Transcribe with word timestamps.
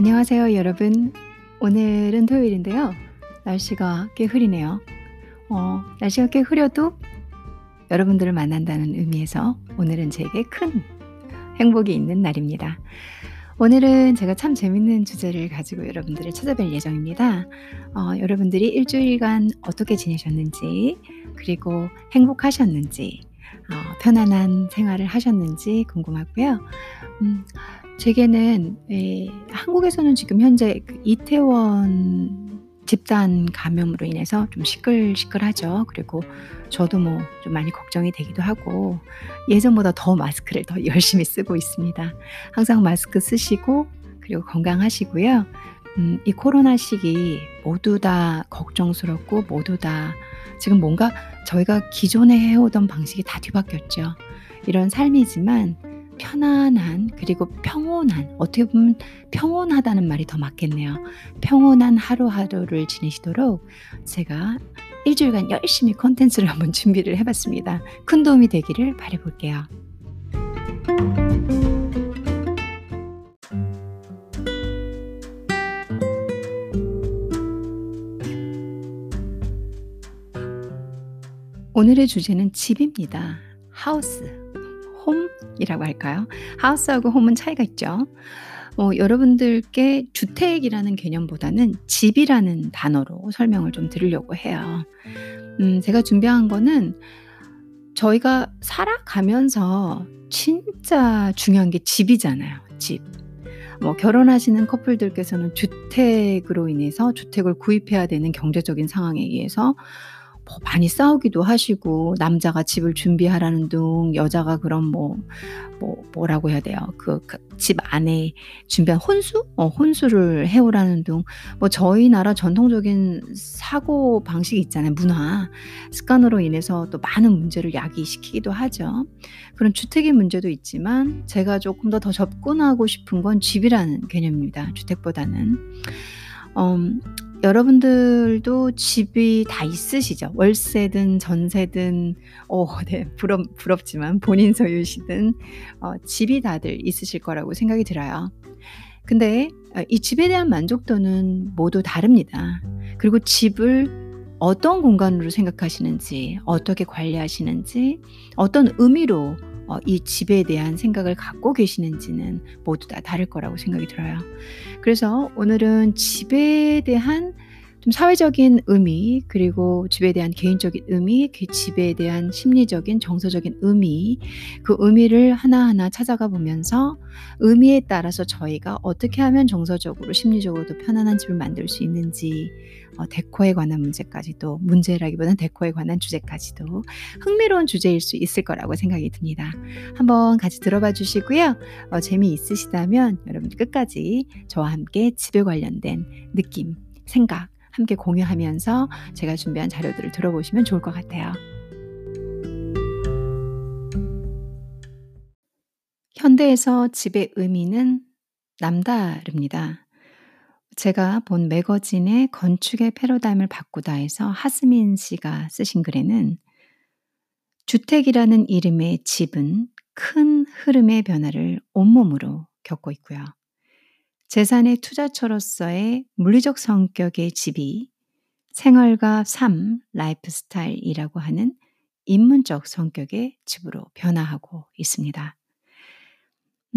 안녕하세요, 0.00 0.54
여러분. 0.54 1.12
오늘은 1.60 2.24
토요일인데요. 2.24 2.94
날씨가 3.44 4.08
꽤 4.14 4.24
흐리네요. 4.24 4.80
어, 5.50 5.82
날씨가 6.00 6.28
꽤 6.28 6.40
흐려도 6.40 6.96
여러분들을 7.90 8.32
만난다는 8.32 8.94
의미에서 8.94 9.58
오늘은 9.76 10.08
제게 10.08 10.42
큰 10.44 10.82
행복이 11.56 11.92
있는 11.92 12.22
날입니다. 12.22 12.78
오늘은 13.58 14.14
제가 14.14 14.32
참 14.36 14.54
재밌는 14.54 15.04
주제를 15.04 15.50
가지고 15.50 15.86
여러분들을 15.86 16.30
찾아뵐 16.30 16.70
예정입니다. 16.70 17.44
어, 17.94 18.18
여러분들이 18.18 18.68
일주일간 18.68 19.50
어떻게 19.60 19.96
지내셨는지, 19.96 20.96
그리고 21.36 21.90
행복하셨는지, 22.14 23.20
어, 23.70 23.98
편안한 24.00 24.70
생활을 24.72 25.04
하셨는지 25.04 25.84
궁금하고요. 25.88 26.58
음, 27.20 27.44
제게는 28.00 28.78
예, 28.90 29.28
한국에서는 29.50 30.14
지금 30.14 30.40
현재 30.40 30.80
그 30.86 30.98
이태원 31.04 32.62
집단 32.86 33.44
감염으로 33.52 34.06
인해서 34.06 34.46
좀 34.50 34.64
시끌시끌하죠. 34.64 35.84
그리고 35.86 36.22
저도 36.70 36.98
뭐 36.98 37.20
좀 37.42 37.52
많이 37.52 37.70
걱정이 37.70 38.10
되기도 38.12 38.42
하고 38.42 38.98
예전보다 39.50 39.92
더 39.94 40.16
마스크를 40.16 40.64
더 40.64 40.76
열심히 40.86 41.24
쓰고 41.24 41.56
있습니다. 41.56 42.14
항상 42.52 42.82
마스크 42.82 43.20
쓰시고 43.20 43.86
그리고 44.20 44.44
건강하시고요. 44.46 45.44
음, 45.98 46.20
이 46.24 46.32
코로나 46.32 46.78
시기 46.78 47.38
모두 47.64 47.98
다 47.98 48.44
걱정스럽고 48.48 49.42
모두 49.42 49.76
다 49.76 50.14
지금 50.58 50.80
뭔가 50.80 51.10
저희가 51.46 51.90
기존에 51.90 52.38
해오던 52.38 52.86
방식이 52.86 53.24
다 53.24 53.40
뒤바뀌었죠. 53.40 54.14
이런 54.66 54.88
삶이지만 54.88 55.89
편안한 56.20 57.10
그리고 57.16 57.46
평온한 57.62 58.36
어떻게 58.38 58.66
보면 58.66 58.96
평온하다는 59.30 60.06
말이 60.06 60.26
더 60.26 60.36
맞겠네요. 60.36 60.96
평온한 61.40 61.96
하루하루를 61.96 62.86
지내시도록 62.86 63.66
제가 64.04 64.58
일주일간 65.06 65.50
열심히 65.50 65.94
콘텐츠를 65.94 66.46
한번 66.50 66.72
준비를 66.72 67.16
해봤습니다. 67.16 67.82
큰 68.04 68.22
도움이 68.22 68.48
되기를 68.48 68.98
바라볼게요. 68.98 69.64
오늘의 81.72 82.06
주제는 82.08 82.52
집입니다. 82.52 83.38
하우스. 83.70 84.39
홈이라고 85.06 85.84
할까요? 85.84 86.26
하우스하고 86.58 87.10
홈은 87.10 87.34
차이가 87.34 87.62
있죠. 87.62 88.06
어, 88.76 88.90
여러분들께 88.96 90.06
주택이라는 90.12 90.96
개념보다는 90.96 91.74
집이라는 91.86 92.70
단어로 92.72 93.30
설명을 93.32 93.72
좀 93.72 93.88
드리려고 93.88 94.34
해요. 94.34 94.84
음, 95.60 95.80
제가 95.80 96.02
준비한 96.02 96.48
거는 96.48 96.98
저희가 97.94 98.52
살아가면서 98.60 100.06
진짜 100.30 101.32
중요한 101.34 101.70
게 101.70 101.78
집이잖아요. 101.80 102.58
집. 102.78 103.02
뭐 103.82 103.96
결혼하시는 103.96 104.66
커플들께서는 104.66 105.54
주택으로 105.54 106.68
인해서 106.68 107.12
주택을 107.12 107.54
구입해야 107.54 108.06
되는 108.06 108.30
경제적인 108.30 108.88
상황에 108.88 109.20
의해서 109.22 109.74
뭐 110.50 110.58
많이 110.64 110.88
싸우기도 110.88 111.42
하시고 111.42 112.16
남자가 112.18 112.64
집을 112.64 112.94
준비하라는 112.94 113.68
둥 113.68 114.14
여자가 114.16 114.56
그럼 114.56 114.84
뭐, 114.86 115.16
뭐 115.78 116.02
뭐라고 116.12 116.50
해야 116.50 116.58
돼요? 116.58 116.76
그집 116.98 117.76
그 117.76 117.84
안에 117.88 118.32
준비한 118.66 119.00
혼수? 119.00 119.46
어, 119.54 119.68
혼수를 119.68 120.48
해오라는 120.48 121.04
둥. 121.04 121.22
뭐 121.60 121.68
저희 121.68 122.08
나라 122.08 122.34
전통적인 122.34 123.34
사고 123.34 124.24
방식이 124.24 124.60
있잖아요. 124.62 124.92
문화. 124.92 125.48
습관으로 125.92 126.40
인해서 126.40 126.86
또 126.90 126.98
많은 126.98 127.32
문제를 127.32 127.72
야기시키기도 127.72 128.50
하죠. 128.50 129.06
그런 129.54 129.72
주택의 129.72 130.12
문제도 130.12 130.48
있지만 130.48 131.22
제가 131.26 131.60
조금 131.60 131.90
더더 131.90 132.10
접근하고 132.10 132.88
싶은 132.88 133.22
건 133.22 133.40
집이라는 133.40 134.08
개념입니다. 134.08 134.72
주택보다는. 134.74 135.82
음, 136.56 137.00
여러분들도 137.42 138.72
집이 138.72 139.46
다 139.48 139.64
있으시죠? 139.64 140.32
월세든 140.34 141.18
전세든 141.18 142.16
어, 142.48 142.66
네, 142.84 143.08
부럽, 143.16 143.56
부럽지만 143.56 144.20
본인 144.20 144.52
소유시든 144.52 145.34
어, 145.80 145.94
집이 146.04 146.42
다들 146.42 146.86
있으실 146.86 147.20
거라고 147.20 147.54
생각이 147.54 147.84
들어요. 147.84 148.30
근데 149.06 149.48
어, 149.74 149.80
이 149.88 150.00
집에 150.00 150.28
대한 150.28 150.50
만족도는 150.50 151.54
모두 151.56 151.82
다릅니다. 151.82 152.60
그리고 152.98 153.18
집을 153.18 154.10
어떤 154.38 154.82
공간으로 154.82 155.30
생각하시는지, 155.30 156.38
어떻게 156.44 156.84
관리하시는지, 156.84 158.00
어떤 158.36 158.74
의미로 158.78 159.36
어, 159.42 159.49
이 159.86 160.00
집에 160.00 160.42
대한 160.42 160.76
생각을 160.76 161.14
갖고 161.14 161.52
계시는지는 161.52 162.40
모두 162.64 162.88
다 162.88 163.00
다를 163.00 163.26
거라고 163.26 163.56
생각이 163.56 163.86
들어요. 163.86 164.18
그래서 164.80 165.30
오늘은 165.36 165.94
집에 165.94 166.82
대한 166.84 167.34
좀 167.80 167.92
사회적인 167.92 168.60
의미, 168.66 169.22
그리고 169.26 169.88
집에 169.88 170.12
대한 170.12 170.30
개인적인 170.32 170.84
의미, 170.88 171.28
그 171.28 171.46
집에 171.46 171.94
대한 171.94 172.30
심리적인, 172.30 173.00
정서적인 173.00 173.58
의미, 173.62 174.18
그 174.62 174.76
의미를 174.78 175.32
하나하나 175.32 175.88
찾아가 175.88 176.28
보면서 176.28 176.98
의미에 177.38 177.80
따라서 177.88 178.24
저희가 178.24 178.78
어떻게 178.82 179.22
하면 179.22 179.46
정서적으로, 179.46 180.12
심리적으로도 180.12 180.76
편안한 180.78 181.16
집을 181.16 181.36
만들 181.36 181.68
수 181.68 181.82
있는지, 181.82 182.50
어, 183.00 183.06
데코에 183.08 183.54
관한 183.54 183.80
문제까지도, 183.80 184.58
문제라기보다는 184.60 185.36
데코에 185.38 185.72
관한 185.72 185.98
주제까지도 185.98 186.82
흥미로운 187.22 187.66
주제일 187.66 188.00
수 188.00 188.16
있을 188.16 188.42
거라고 188.42 188.74
생각이 188.74 189.08
듭니다. 189.08 189.50
한번 189.96 190.36
같이 190.36 190.60
들어봐 190.60 190.92
주시고요. 190.92 191.56
어, 191.90 192.00
재미있으시다면 192.00 193.18
여러분 193.26 193.48
끝까지 193.48 194.26
저와 194.48 194.70
함께 194.70 195.12
집에 195.12 195.42
관련된 195.42 196.04
느낌, 196.34 196.74
생각, 197.06 197.48
함께 197.70 197.94
공유하면서 197.94 198.90
제가 199.14 199.36
준비한 199.36 199.70
자료들을 199.70 200.12
들어보시면 200.12 200.66
좋을 200.66 200.82
것 200.82 200.92
같아요. 200.92 201.32
현대에서 206.16 206.88
집의 206.88 207.30
의미는 207.36 208.02
남다릅니다. 208.60 209.86
제가 210.76 211.20
본 211.20 211.48
매거진의 211.48 212.28
건축의 212.30 212.92
패러다임을 212.92 213.46
바꾸다에서 213.48 214.28
하스민 214.28 214.96
씨가 214.96 215.48
쓰신 215.50 215.82
글에는 215.82 216.38
주택이라는 217.66 218.48
이름의 218.48 219.04
집은 219.04 219.68
큰 219.94 220.46
흐름의 220.46 221.02
변화를 221.02 221.60
온몸으로 221.74 222.46
겪고 222.62 222.90
있고요. 222.92 223.24
재산의 224.28 224.78
투자처로서의 224.78 226.04
물리적 226.14 226.58
성격의 226.58 227.32
집이 227.32 227.90
생활과 228.52 229.24
삶, 229.24 229.80
라이프 229.92 230.30
스타일이라고 230.30 231.20
하는 231.20 231.54
인문적 232.06 232.66
성격의 232.66 233.36
집으로 233.44 233.86
변화하고 233.94 234.66
있습니다. 234.76 235.36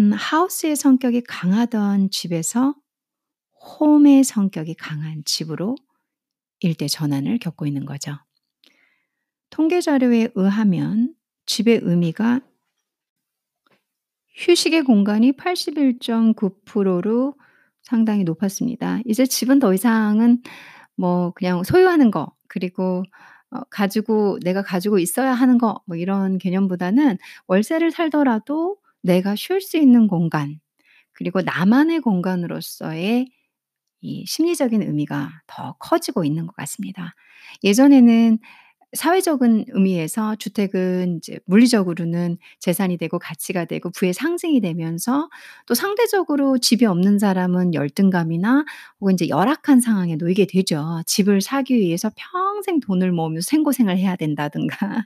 음, 0.00 0.12
house의 0.12 0.76
성격이 0.76 1.22
강하던 1.22 2.10
집에서 2.10 2.74
home의 3.64 4.24
성격이 4.24 4.74
강한 4.74 5.22
집으로 5.24 5.76
일대 6.60 6.88
전환을 6.88 7.38
겪고 7.38 7.66
있는 7.66 7.84
거죠. 7.84 8.16
통계 9.50 9.80
자료에 9.80 10.28
의하면 10.34 11.14
집의 11.46 11.80
의미가 11.82 12.40
휴식의 14.36 14.82
공간이 14.82 15.32
81.9%로 15.32 17.34
상당히 17.82 18.24
높았습니다. 18.24 19.00
이제 19.04 19.26
집은 19.26 19.58
더 19.58 19.72
이상은 19.74 20.42
뭐 20.96 21.32
그냥 21.32 21.62
소유하는 21.62 22.10
거 22.10 22.32
그리고 22.48 23.04
어 23.50 23.60
가지고 23.70 24.38
내가 24.42 24.62
가지고 24.62 24.98
있어야 24.98 25.32
하는 25.34 25.58
거 25.58 25.80
뭐 25.86 25.96
이런 25.96 26.38
개념보다는 26.38 27.18
월세를 27.46 27.90
살더라도 27.92 28.76
내가 29.02 29.36
쉴 29.36 29.60
수 29.60 29.76
있는 29.76 30.08
공간 30.08 30.58
그리고 31.12 31.42
나만의 31.42 32.00
공간으로서의 32.00 33.28
이 34.04 34.24
심리적인 34.26 34.82
의미가 34.82 35.30
더 35.46 35.76
커지고 35.78 36.24
있는 36.24 36.46
것 36.46 36.54
같습니다. 36.56 37.14
예전에는 37.64 38.38
사회적인 38.94 39.64
의미에서 39.72 40.36
주택은 40.36 41.18
이제 41.18 41.40
물리적으로는 41.46 42.38
재산이 42.60 42.96
되고 42.96 43.18
가치가 43.18 43.64
되고 43.64 43.90
부의 43.90 44.12
상징이 44.14 44.60
되면서 44.60 45.28
또 45.66 45.74
상대적으로 45.74 46.58
집이 46.58 46.86
없는 46.86 47.18
사람은 47.18 47.74
열등감이나 47.74 48.64
혹은 49.00 49.14
이제 49.14 49.28
열악한 49.28 49.80
상황에 49.80 50.16
놓이게 50.16 50.46
되죠. 50.46 51.02
집을 51.06 51.40
사기 51.40 51.76
위해서 51.76 52.10
평생 52.14 52.78
돈을 52.80 53.10
모으면서 53.12 53.46
생고생을 53.50 53.98
해야 53.98 54.14
된다든가 54.16 55.04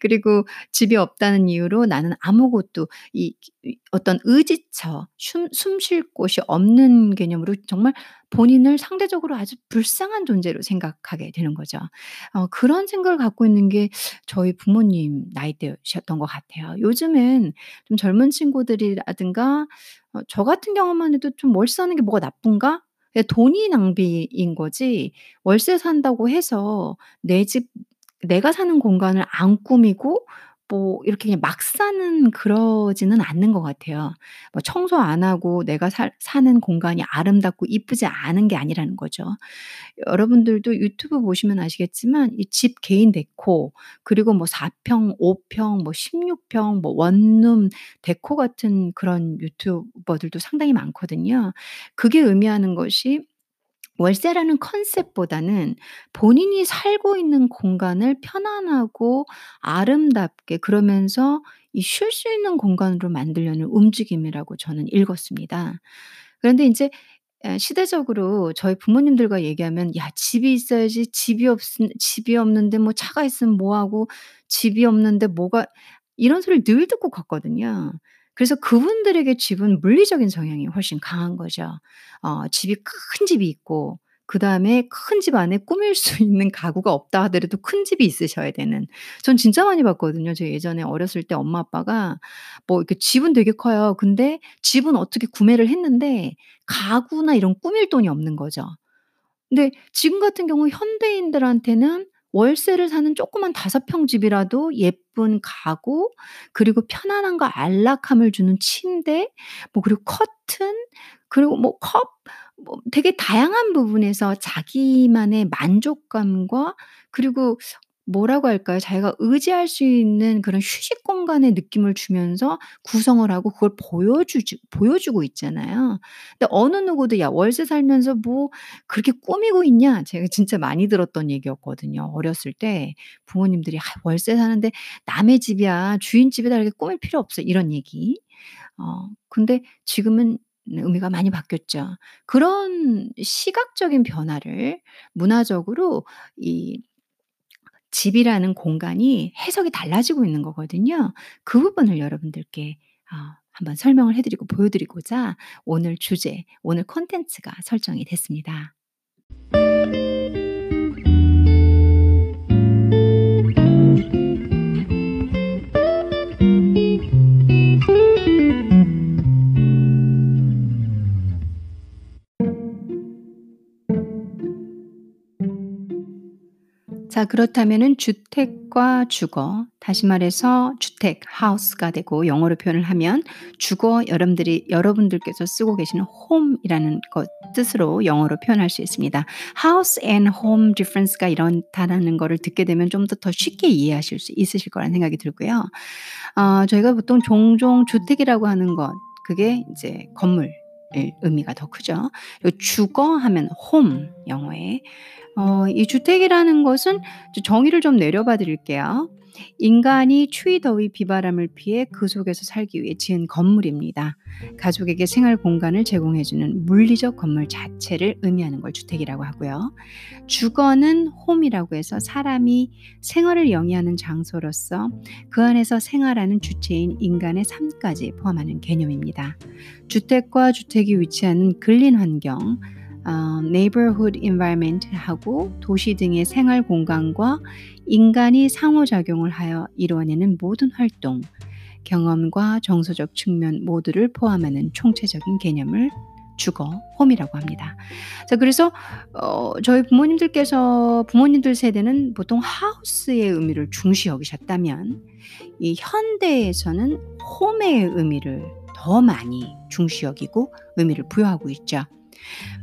그리고 0.00 0.44
집이 0.72 0.96
없다는 0.96 1.48
이유로 1.48 1.86
나는 1.86 2.12
아무것도 2.20 2.88
이이 3.12 3.34
어떤 3.92 4.18
의지처 4.24 5.08
숨 5.18 5.48
숨쉴 5.52 6.04
곳이 6.14 6.40
없는 6.46 7.14
개념으로 7.14 7.54
정말 7.66 7.92
본인을 8.30 8.78
상대적으로 8.78 9.36
아주 9.36 9.56
불쌍한 9.68 10.24
존재로 10.26 10.62
생각하게 10.62 11.32
되는 11.32 11.54
거죠. 11.54 11.78
어 12.34 12.46
그런 12.48 12.86
생각을 12.86 13.18
갖고 13.18 13.46
있는 13.46 13.68
게 13.68 13.88
저희 14.26 14.52
부모님 14.56 15.24
나이대셨던 15.34 16.18
것 16.18 16.26
같아요. 16.26 16.76
요즘엔 16.80 17.52
좀 17.86 17.96
젊은 17.96 18.30
친구들이라든가 18.30 19.66
어 20.14 20.20
저 20.28 20.42
같은 20.44 20.74
경우만 20.74 21.14
해도 21.14 21.30
좀 21.36 21.54
'월세 21.56 21.76
사는 21.76 21.94
게 21.96 22.02
뭐가 22.02 22.18
나쁜가?' 22.20 22.82
예 23.16 23.22
돈이 23.22 23.68
낭비인 23.70 24.54
거지 24.54 25.12
월세 25.44 25.78
산다고 25.78 26.28
해서 26.28 26.96
내 27.22 27.44
집 27.44 27.68
내가 28.22 28.52
사는 28.52 28.78
공간을 28.78 29.24
안 29.30 29.62
꾸미고 29.62 30.26
뭐 30.68 31.00
이렇게 31.04 31.24
그냥 31.28 31.40
막 31.40 31.60
사는 31.62 32.30
그러지는 32.30 33.20
않는 33.20 33.52
것 33.52 33.60
같아요. 33.60 34.14
뭐 34.52 34.60
청소 34.62 34.96
안 34.98 35.24
하고 35.24 35.64
내가 35.64 35.90
살 35.90 36.12
사는 36.20 36.60
공간이 36.60 37.02
아름답고 37.10 37.66
이쁘지 37.68 38.06
않은 38.06 38.46
게 38.48 38.54
아니라는 38.56 38.96
거죠. 38.96 39.24
여러분들도 40.06 40.76
유튜브 40.76 41.20
보시면 41.20 41.58
아시겠지만 41.60 42.30
이 42.38 42.44
집 42.50 42.80
개인 42.82 43.12
데코 43.12 43.72
그리고 44.04 44.32
뭐 44.34 44.46
4 44.46 44.70
평, 44.84 45.14
5 45.18 45.36
평, 45.48 45.78
뭐 45.84 45.92
16 45.92 46.48
평, 46.48 46.80
뭐 46.82 46.92
원룸 46.96 47.68
데코 48.02 48.36
같은 48.36 48.92
그런 48.94 49.38
유튜버들도 49.40 50.38
상당히 50.40 50.72
많거든요. 50.72 51.52
그게 51.96 52.20
의미하는 52.20 52.74
것이 52.74 53.22
월세라는 54.00 54.58
컨셉보다는 54.60 55.76
본인이 56.14 56.64
살고 56.64 57.16
있는 57.18 57.48
공간을 57.48 58.16
편안하고 58.22 59.26
아름답게 59.60 60.56
그러면서 60.58 61.42
이쉴수 61.74 62.32
있는 62.32 62.56
공간으로 62.56 63.10
만들려는 63.10 63.66
움직임이라고 63.66 64.56
저는 64.56 64.86
읽었습니다. 64.88 65.74
그런데 66.40 66.64
에 67.44 67.58
시대적으로 67.58 68.52
저희 68.54 68.76
부모님들과 68.76 69.42
얘기하면 69.44 69.96
"야 69.96 70.10
집이 70.16 70.52
있어야지 70.54 71.06
집이 71.12 71.46
없으 71.48 71.88
집이 71.98 72.36
없는데 72.36 72.78
뭐 72.78 72.92
차가 72.94 73.24
있으면 73.24 73.56
뭐 73.58 73.76
하고 73.76 74.08
집이 74.48 74.84
없는데 74.86 75.28
뭐가" 75.28 75.66
이런 76.18 76.42
소리를 76.42 76.64
늘 76.64 76.86
듣고 76.88 77.10
컸거든요. 77.10 77.92
그래서 78.34 78.54
그분들에게 78.56 79.36
집은 79.36 79.80
물리적인 79.80 80.28
성향이 80.30 80.66
훨씬 80.66 80.98
강한 81.00 81.36
거죠. 81.36 81.78
어 82.22 82.48
집이 82.48 82.76
큰 82.84 83.26
집이 83.26 83.46
있고 83.48 83.98
그 84.26 84.38
다음에 84.38 84.86
큰 84.88 85.20
집 85.20 85.34
안에 85.34 85.58
꾸밀 85.58 85.94
수 85.94 86.22
있는 86.22 86.50
가구가 86.50 86.92
없다 86.92 87.24
하더라도 87.24 87.58
큰 87.58 87.84
집이 87.84 88.04
있으셔야 88.04 88.50
되는. 88.52 88.86
전 89.22 89.36
진짜 89.36 89.64
많이 89.64 89.82
봤거든요. 89.82 90.34
저 90.34 90.44
예전에 90.46 90.82
어렸을 90.82 91.22
때 91.24 91.34
엄마 91.34 91.58
아빠가 91.60 92.18
뭐 92.66 92.78
이렇게 92.80 92.94
집은 92.98 93.32
되게 93.34 93.52
커요. 93.52 93.94
근데 93.98 94.38
집은 94.62 94.96
어떻게 94.96 95.26
구매를 95.26 95.68
했는데 95.68 96.34
가구나 96.66 97.34
이런 97.34 97.54
꾸밀 97.60 97.88
돈이 97.90 98.08
없는 98.08 98.36
거죠. 98.36 98.64
근데 99.48 99.70
지금 99.92 100.20
같은 100.20 100.46
경우 100.46 100.68
현대인들한테는 100.68 102.06
월세를 102.32 102.88
사는 102.88 103.14
조그만 103.14 103.52
5평 103.52 104.06
집이라도 104.08 104.74
예쁜 104.74 105.40
가구 105.42 106.10
그리고 106.52 106.82
편안함과 106.88 107.58
안락함을 107.58 108.32
주는 108.32 108.56
침대 108.60 109.28
뭐 109.72 109.82
그리고 109.82 110.02
커튼 110.04 110.74
그리고 111.28 111.56
뭐 111.56 111.78
컵 111.80 112.20
뭐 112.62 112.78
되게 112.92 113.16
다양한 113.16 113.72
부분에서 113.72 114.34
자기만의 114.36 115.48
만족감과 115.50 116.74
그리고 117.10 117.58
뭐라고 118.10 118.48
할까요? 118.48 118.78
자기가 118.80 119.14
의지할 119.18 119.68
수 119.68 119.84
있는 119.84 120.42
그런 120.42 120.60
휴식 120.60 121.02
공간의 121.04 121.52
느낌을 121.52 121.94
주면서 121.94 122.58
구성을 122.84 123.30
하고 123.30 123.50
그걸 123.50 123.70
보여주지 123.76 124.58
보여주고 124.70 125.22
있잖아요. 125.24 125.98
근데 126.38 126.48
어느 126.50 126.76
누구도 126.78 127.18
"야 127.20 127.28
월세 127.28 127.64
살면서 127.64 128.16
뭐 128.16 128.50
그렇게 128.86 129.12
꾸미고 129.12 129.64
있냐?" 129.64 130.02
제가 130.04 130.26
진짜 130.30 130.58
많이 130.58 130.88
들었던 130.88 131.30
얘기였거든요. 131.30 132.10
어렸을 132.14 132.52
때 132.52 132.94
부모님들이 133.26 133.78
"아 133.78 133.82
월세 134.04 134.36
사는데 134.36 134.70
남의 135.06 135.40
집이야. 135.40 135.98
주인 136.00 136.30
집에다 136.30 136.56
이렇게 136.56 136.70
꾸밀 136.76 136.98
필요 136.98 137.18
없어." 137.20 137.42
이런 137.42 137.72
얘기. 137.72 138.20
어 138.78 139.08
근데 139.28 139.62
지금은 139.84 140.38
의미가 140.68 141.10
많이 141.10 141.30
바뀌었죠. 141.30 141.96
그런 142.26 143.10
시각적인 143.22 144.02
변화를 144.04 144.80
문화적으로 145.14 146.06
이 146.36 146.80
집이라는 147.90 148.54
공간이 148.54 149.32
해석이 149.36 149.70
달라지고 149.70 150.24
있는 150.24 150.42
거거든요. 150.42 151.12
그 151.44 151.60
부분을 151.60 151.98
여러분들께 151.98 152.78
어 153.12 153.40
한번 153.50 153.76
설명을 153.76 154.14
해 154.14 154.22
드리고 154.22 154.46
보여 154.46 154.68
드리고자 154.68 155.36
오늘 155.64 155.96
주제, 155.98 156.44
오늘 156.62 156.84
콘텐츠가 156.84 157.52
설정이 157.62 158.04
됐습니다. 158.04 158.74
자 177.20 177.26
그렇다면은 177.26 177.98
주택과 177.98 179.04
주거 179.10 179.66
다시 179.78 180.06
말해서 180.06 180.72
주택 180.80 181.20
house가 181.42 181.90
되고 181.90 182.26
영어로 182.26 182.56
표현을 182.56 182.80
하면 182.80 183.22
주거 183.58 184.02
여러분들이 184.08 184.64
여러분들께서 184.70 185.44
쓰고 185.44 185.76
계시는 185.76 186.06
home이라는 186.30 187.02
것 187.12 187.28
뜻으로 187.54 188.06
영어로 188.06 188.38
표현할 188.46 188.70
수 188.70 188.80
있습니다. 188.80 189.26
house 189.62 190.02
and 190.02 190.30
home 190.42 190.72
difference가 190.72 191.28
이렇다라는 191.28 192.16
거를 192.16 192.38
듣게 192.38 192.64
되면 192.64 192.88
좀 192.88 193.06
더 193.06 193.16
더 193.16 193.30
쉽게 193.30 193.68
이해하실 193.68 194.18
수 194.18 194.32
있으실 194.34 194.70
거라는 194.70 194.94
생각이 194.94 195.18
들고요. 195.18 195.66
어 196.36 196.64
저희가 196.64 196.94
보통 196.94 197.20
종종 197.20 197.84
주택이라고 197.84 198.46
하는 198.46 198.76
것 198.76 198.94
그게 199.26 199.62
이제 199.72 200.06
건물의 200.14 200.54
의미가 201.20 201.52
더 201.52 201.66
크죠. 201.66 202.10
주거 202.58 203.16
하면 203.16 203.50
home 203.74 204.08
영어에 204.26 204.80
어 205.36 205.66
이 205.68 205.86
주택이라는 205.86 206.64
것은 206.64 207.00
저 207.34 207.40
정의를 207.42 207.80
좀 207.80 207.96
내려봐 207.96 208.36
드릴게요. 208.36 209.08
인간이 209.58 210.28
추위, 210.28 210.60
더위, 210.60 210.88
비바람을 210.90 211.50
피해 211.54 211.86
그 211.90 212.08
속에서 212.08 212.42
살기 212.44 212.82
위해 212.82 212.94
지은 212.98 213.26
건물입니다. 213.26 214.16
가족에게 214.58 215.06
생활 215.06 215.36
공간을 215.36 215.84
제공해 215.84 216.24
주는 216.24 216.66
물리적 216.66 217.16
건물 217.16 217.48
자체를 217.48 218.16
의미하는 218.22 218.60
걸 218.60 218.72
주택이라고 218.72 219.24
하고요. 219.24 219.74
주거는 220.26 221.10
home이라고 221.28 221.76
해서 221.76 221.98
사람이 222.00 222.70
생활을 223.00 223.50
영위하는 223.50 223.96
장소로서 223.96 224.90
그 225.30 225.42
안에서 225.42 225.78
생활하는 225.78 226.40
주체인 226.40 226.96
인간의 227.00 227.44
삶까지 227.44 228.12
포함하는 228.20 228.60
개념입니다. 228.60 229.38
주택과 229.88 230.52
주택이 230.52 230.98
위치하는 231.00 231.58
근린 231.60 231.94
환경 231.94 232.58
어 233.04 233.40
neighborhood 233.42 234.18
environment하고 234.22 235.52
도시 235.60 235.94
등의 235.94 236.24
생활 236.24 236.62
공간과 236.62 237.40
인간이 237.86 238.48
상호작용을 238.48 239.30
하여 239.30 239.66
이루어내는 239.76 240.36
모든 240.40 240.70
활동, 240.72 241.20
경험과 241.84 242.60
정서적 242.62 243.14
측면 243.14 243.64
모두를 243.64 244.12
포함하는 244.12 244.70
총체적인 244.72 245.38
개념을 245.38 245.90
주거, 246.36 246.80
home이라고 246.98 247.36
합니다. 247.36 247.76
자 248.28 248.36
그래서 248.36 248.72
어 249.12 249.52
저희 249.62 249.82
부모님들께서 249.82 251.04
부모님들 251.08 251.54
세대는 251.54 252.14
보통 252.14 252.40
house의 252.40 253.28
의미를 253.28 253.68
중시 253.70 254.08
여기셨다면 254.08 255.02
이 255.58 255.74
현대에서는 255.78 256.98
home의 257.40 257.84
의미를 257.94 258.44
더 258.74 259.02
많이 259.02 259.54
중시 259.68 260.06
여기고 260.06 260.54
의미를 260.76 261.04
부여하고 261.08 261.50
있죠. 261.50 261.84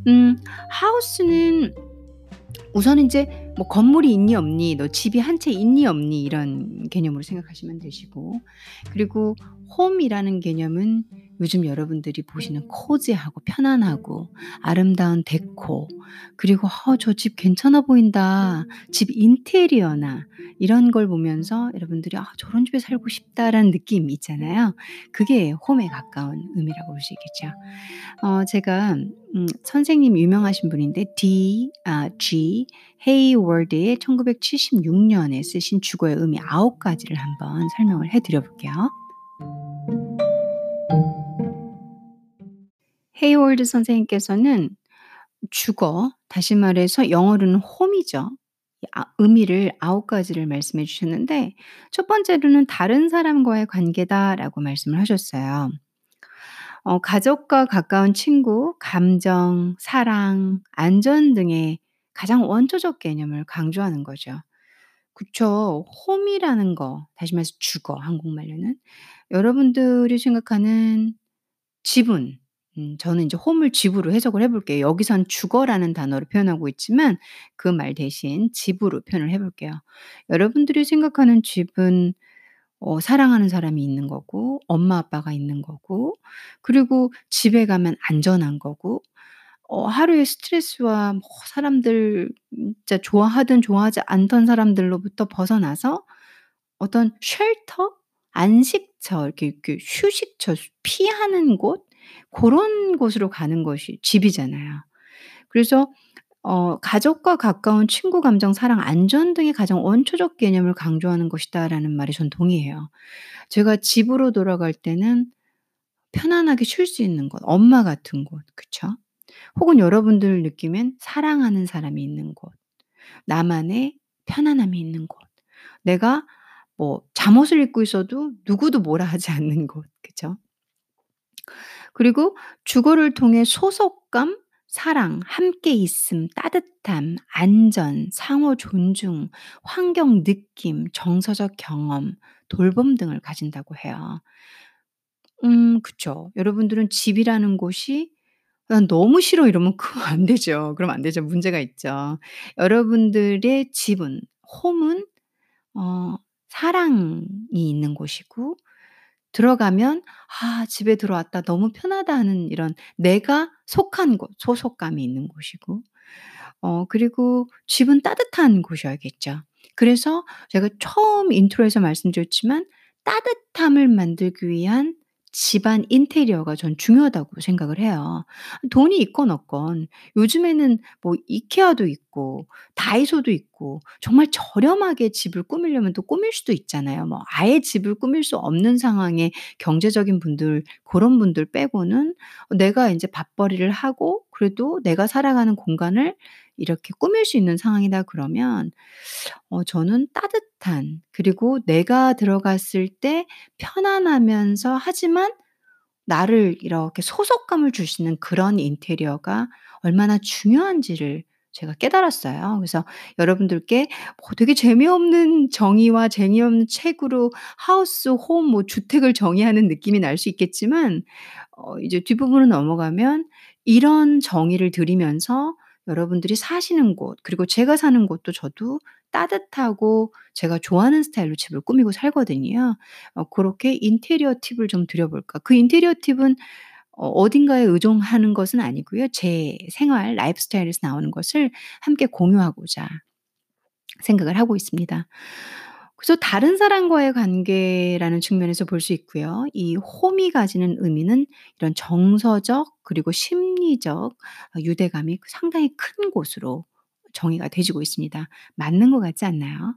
음 0.08 0.38
house는 0.82 1.76
우선 2.74 3.00
인제 3.00 3.47
뭐 3.58 3.68
건물이 3.68 4.12
있니 4.14 4.36
없니, 4.36 4.76
너 4.76 4.88
집이 4.88 5.20
한 5.20 5.38
채 5.40 5.52
있니 5.52 5.86
없니 5.86 6.24
이런 6.24 6.88
개념으로 6.90 7.22
생각하시면 7.24 7.80
되시고 7.80 8.40
그리고 8.92 9.36
home이라는 9.80 10.40
개념은 10.40 11.04
요즘 11.40 11.66
여러분들이 11.66 12.24
보시는 12.24 12.68
코지하고 12.68 13.42
편안하고 13.46 14.30
아름다운 14.62 15.24
데코 15.26 15.88
그리고 16.36 16.68
'어 16.68 16.98
저 16.98 17.14
집 17.14 17.36
괜찮아 17.36 17.82
보인다. 17.82 18.66
집 18.92 19.10
인테리어나 19.12 20.26
이런 20.60 20.90
걸 20.92 21.08
보면서 21.08 21.70
여러분들이 21.76 22.18
'아 22.18 22.26
저런 22.38 22.66
집에 22.66 22.80
살고 22.80 23.08
싶다.'라는 23.10 23.70
느낌이 23.72 24.12
있잖아요. 24.14 24.76
그게 25.12 25.52
홈에 25.68 25.88
가까운 25.88 26.42
의미라고 26.56 26.94
볼 26.94 27.00
수 27.02 27.14
있겠죠. 27.14 27.54
어 28.24 28.46
제가 28.46 28.94
음 29.36 29.46
선생님 29.64 30.18
유명하신 30.18 30.70
분인데 30.70 31.06
D 31.16 31.72
아 31.86 32.10
G 32.18 32.66
헤이워드의 33.06 34.00
1976 34.00 34.96
년에 34.96 35.44
쓰신 35.44 35.82
주거의 35.82 36.16
의미 36.18 36.40
9 36.40 36.80
가지를 36.80 37.18
한번 37.18 37.68
설명을 37.78 38.14
해 38.14 38.20
드려 38.20 38.42
볼게요. 38.42 38.72
헤이월드 43.22 43.66
선생님께서는 43.66 44.70
주거, 45.52 46.12
다시 46.30 46.56
말해서 46.56 47.10
영어로는 47.10 47.56
홈이죠. 47.58 48.30
아 48.96 49.06
의미를 49.20 49.74
9 49.82 50.06
가지를 50.06 50.48
말씀해 50.48 50.86
주셨는데 50.86 51.56
첫 51.92 52.08
번째로는 52.08 52.68
"다른 52.68 53.10
사람과의 53.10 53.68
관계다."라고 53.68 54.62
말씀을 54.62 55.00
하셨어요. 55.00 55.72
어 56.84 57.00
가족과 57.00 57.66
가까운 57.66 58.14
친구, 58.14 58.76
감정, 58.80 59.76
사랑, 59.80 60.62
안전 60.72 61.34
등의 61.34 61.80
가장 62.18 62.44
원초적 62.50 63.00
개념을 63.00 63.46
강조하는 63.46 64.04
거죠. 64.04 64.42
그쵸. 65.14 65.86
홈이라는 66.08 66.76
거 66.76 67.08
다시 67.16 67.34
말해서 67.36 67.54
주거 67.60 67.96
한국말로는 67.96 68.76
여러분들이 69.32 70.18
생각하는 70.20 71.14
지분 71.84 72.40
음 72.78 72.98
저는 73.00 73.24
인제 73.24 73.38
홈을 73.38 73.72
집으로 73.72 74.12
해석을 74.14 74.42
해 74.44 74.48
볼게요. 74.50 74.88
여기선 74.88 75.28
주거라는 75.28 75.94
단어로 75.94 76.28
표현하고 76.32 76.68
있지만 76.70 77.18
그 77.58 77.70
말 77.70 77.94
대신 77.96 78.52
집으로 78.54 79.02
표현을 79.02 79.32
해 79.32 79.40
볼게요. 79.40 79.72
여러분들이 80.30 80.86
생각하는 80.86 81.44
집은 81.44 82.14
어 82.80 83.00
사랑하는 83.00 83.50
사람이 83.50 83.84
있는 83.84 84.08
거고 84.08 84.62
엄마 84.68 84.98
아빠가 85.00 85.32
있는 85.34 85.62
거고 85.64 86.16
그리고 86.62 87.12
집에 87.30 87.66
가면 87.66 87.96
안전한 88.10 88.60
거고 88.60 89.04
어 89.70 89.88
하루의 89.88 90.26
스트레스와 90.26 91.14
뭐 91.14 91.22
사람들 91.48 92.32
진짜 92.56 92.98
좋아하든 93.00 93.62
좋아하지 93.62 94.02
않던 94.08 94.46
사람들로부터 94.46 95.26
벗어나서 95.26 96.04
어떤 96.80 97.14
쉘터? 97.22 97.94
안식처 98.34 99.26
이렇게 99.28 99.48
이렇게 99.48 99.78
휴식처 99.82 100.56
피하는 100.84 101.58
곳 101.58 101.86
고런 102.32 102.98
곳으로 102.98 103.30
가는 103.30 103.64
것이 103.64 104.00
집이잖아요. 104.04 104.84
그래서 105.50 105.92
어 106.44 106.80
"가족과 106.80 107.38
가까운 107.38 107.88
친구 107.90 108.22
감정, 108.22 108.54
사랑, 108.54 108.80
안전 108.82 109.34
등의 109.36 109.54
가장 109.54 109.84
원초적 109.86 110.38
개념을 110.38 110.74
강조하는 110.76 111.30
것이다."라는 111.30 111.96
말에 111.98 112.14
전 112.14 112.30
동의해요. 112.32 112.90
제가 113.50 113.78
집으로 113.78 114.32
돌아갈 114.32 114.74
때는 114.74 115.28
편안하게 116.14 116.66
쉴 116.66 116.88
수 116.88 117.04
있는 117.04 117.30
곳, 117.30 117.42
엄마 117.46 117.84
같은 117.84 118.26
곳 118.26 118.42
그쵸? 118.56 118.90
혹은 119.60 119.80
여러분들 119.80 120.44
느낌엔 120.44 120.96
사랑하는 121.00 121.66
사람이 121.66 122.04
있는 122.04 122.34
곳, 122.34 122.52
나만의 123.26 123.98
편안함이 124.26 124.80
있는 124.80 125.08
곳, 125.08 125.20
내가 125.84 126.26
뭐 126.78 127.04
잠옷을 127.16 127.62
입고 127.62 127.82
있어도 127.84 128.32
누구도 128.48 128.80
뭐라 128.82 129.06
하지 129.06 129.32
않는 129.34 129.68
곳 129.68 129.86
그죠? 130.04 130.38
그리고 131.94 132.38
주거를 132.64 133.14
통해 133.14 133.44
소속감, 133.44 134.38
사랑, 134.68 135.22
함께 135.26 135.72
있음, 135.72 136.28
따뜻함, 136.36 137.16
안전, 137.34 138.08
상호 138.12 138.56
존중, 138.56 139.30
환경 139.64 140.24
느낌, 140.24 140.86
정서적 140.94 141.54
경험, 141.58 142.14
돌봄 142.50 142.96
등을 142.96 143.20
가진다고 143.22 143.76
해요. 143.84 144.22
음 145.44 145.82
그쵸. 145.82 146.32
여러분들은 146.36 146.90
집이라는 146.90 147.58
곳이' 147.58 148.12
난 148.70 148.88
너무 148.88 149.22
싫어.' 149.22 149.48
이러면 149.48 149.78
그거 149.78 150.02
안 150.02 150.26
되죠. 150.26 150.74
그러면 150.78 150.96
안 150.96 151.02
되죠. 151.02 151.22
문제가 151.22 151.60
있죠. 151.60 152.20
여러분들의 152.58 153.72
집은 153.72 154.22
home은 154.64 155.06
어 155.76 156.18
사랑이 156.50 157.26
있는 157.54 157.96
곳이고 157.96 158.58
들어가면 159.34 160.04
'아 160.42 160.66
집에 160.70 160.96
들어왔다. 160.98 161.42
너무 161.44 161.72
편하다.' 161.74 162.14
하는 162.16 162.50
이런 162.52 162.76
내가 162.98 163.52
속한 163.68 164.18
곳, 164.20 164.32
소속감이 164.40 165.04
있는 165.04 165.28
곳이고 165.30 165.82
어 166.62 166.86
그리고 166.88 167.50
집은 167.68 168.02
따뜻한 168.04 168.62
곳이어야겠죠. 168.64 169.44
그래서 169.76 170.26
제가 170.50 170.70
처음 170.80 171.32
intro에서 171.34 171.80
말씀드렸지만 171.82 172.66
따뜻함을 173.06 173.88
만들기 173.90 174.48
위한 174.50 174.96
집안 175.40 175.86
인테리어가 175.90 176.56
전 176.56 176.76
중요하다고 176.78 177.42
생각을 177.42 177.78
해요. 177.78 178.26
돈이 178.72 178.98
있건 178.98 179.30
없건 179.30 179.88
요즘에는 180.16 180.80
뭐 181.02 181.14
이케아도 181.28 181.86
있고 181.86 182.48
다이소도 182.74 183.30
있고 183.30 183.80
정말 184.02 184.28
저렴하게 184.32 185.10
집을 185.10 185.44
꾸미려면 185.44 185.94
또 185.94 186.02
꾸밀 186.02 186.34
수도 186.34 186.54
있잖아요. 186.54 187.06
뭐 187.06 187.20
아예 187.32 187.60
집을 187.60 187.94
꾸밀 187.96 188.24
수 188.24 188.36
없는 188.38 188.80
상황의 188.80 189.32
경제적인 189.60 190.20
분들 190.20 190.64
고런 190.84 191.20
분들 191.20 191.46
빼고는 191.46 192.16
내가 192.58 192.90
인제 192.90 193.06
밥벌이를 193.08 193.70
하고 193.70 194.24
그래도 194.32 194.80
내가 194.84 195.06
살아가는 195.06 195.56
공간을 195.56 196.16
이렇게 196.58 196.92
꾸밀 197.00 197.26
수 197.26 197.38
있는 197.38 197.58
상황이다 197.58 198.04
그러면 198.04 198.72
어 199.50 199.64
저는 199.64 200.08
따뜻한 200.14 201.02
그리고 201.12 201.60
내가 201.66 202.14
들어갔을 202.14 202.90
때 202.90 203.26
편안하면서 203.58 204.76
하지만 204.78 205.32
나를 206.06 206.58
이렇게 206.62 207.02
소속감을 207.02 207.72
있는 208.02 208.18
그런 208.20 208.60
인테리어가 208.60 209.50
얼마나 209.82 210.18
중요한지를 210.20 211.24
제가 211.52 211.74
깨달았어요. 211.74 212.58
그래서 212.60 212.86
여러분들께 213.20 213.88
뭐 214.22 214.30
되게 214.38 214.54
재미없는 214.54 215.50
정의와 215.52 216.08
재미없는 216.08 216.68
책으로 216.70 217.32
하우스, 217.58 218.10
홈 218.10 218.46
뭐 218.52 218.64
주택을 218.66 219.14
정의하는 219.14 219.68
느낌이 219.68 220.00
날 220.00 220.18
수 220.18 220.30
있겠지만 220.30 221.04
어 221.58 221.80
이제 221.80 222.00
뒷부분으로 222.02 222.46
넘어가면 222.48 223.26
이런 223.66 224.20
정의를 224.20 224.72
드리면서 224.72 225.56
여러분들이 225.88 226.36
사시는 226.36 226.96
곳 226.96 227.18
그리고 227.24 227.46
제가 227.46 227.78
사는 227.78 228.06
곳도 228.08 228.32
저도 228.32 228.80
따뜻하고 229.12 230.14
제가 230.34 230.60
좋아하는 230.60 231.04
스타일로 231.04 231.36
집을 231.36 231.62
꾸미고 231.62 231.92
살거든요. 231.92 232.78
어 233.16 233.24
고렇게 233.30 233.74
인테리어 233.80 234.36
팁을 234.42 234.68
좀 234.68 234.86
드려 234.88 235.08
볼까. 235.08 235.40
그 235.40 235.54
인테리어 235.56 235.94
팁은 236.02 236.36
어 236.94 237.08
어딘가에 237.10 237.64
의존하는 237.64 238.34
것은 238.34 238.60
아니고요. 238.62 239.08
제 239.14 239.58
생활 239.72 240.16
라이프 240.16 240.42
스타일에서 240.42 240.80
나오는 240.84 241.12
것을 241.12 241.52
함께 241.82 242.08
공유하고자 242.08 242.88
생각을 244.04 244.38
하고 244.38 244.56
있습니다. 244.56 245.08
그래서 245.98 246.16
다른 246.18 246.58
사람과의 246.58 247.14
관계라는 247.14 248.22
측면에서 248.22 248.66
볼 248.66 248.80
수 248.82 248.94
있고요. 248.94 249.46
이 249.54 249.76
홈이 249.76 250.32
가지는 250.32 250.78
의미는 250.80 251.26
이런 251.60 251.74
정서적 251.76 252.68
그리고 252.84 253.12
심리적 253.12 253.96
어 254.14 254.60
유대감이 254.60 255.20
상당히 255.28 255.76
큰 255.76 256.12
곳으로 256.12 256.66
정의가 257.14 257.48
되지고 257.50 257.82
있습니다. 257.82 258.30
맞는 258.56 258.92
것 258.92 259.00
같지 259.00 259.26
않나요? 259.26 259.76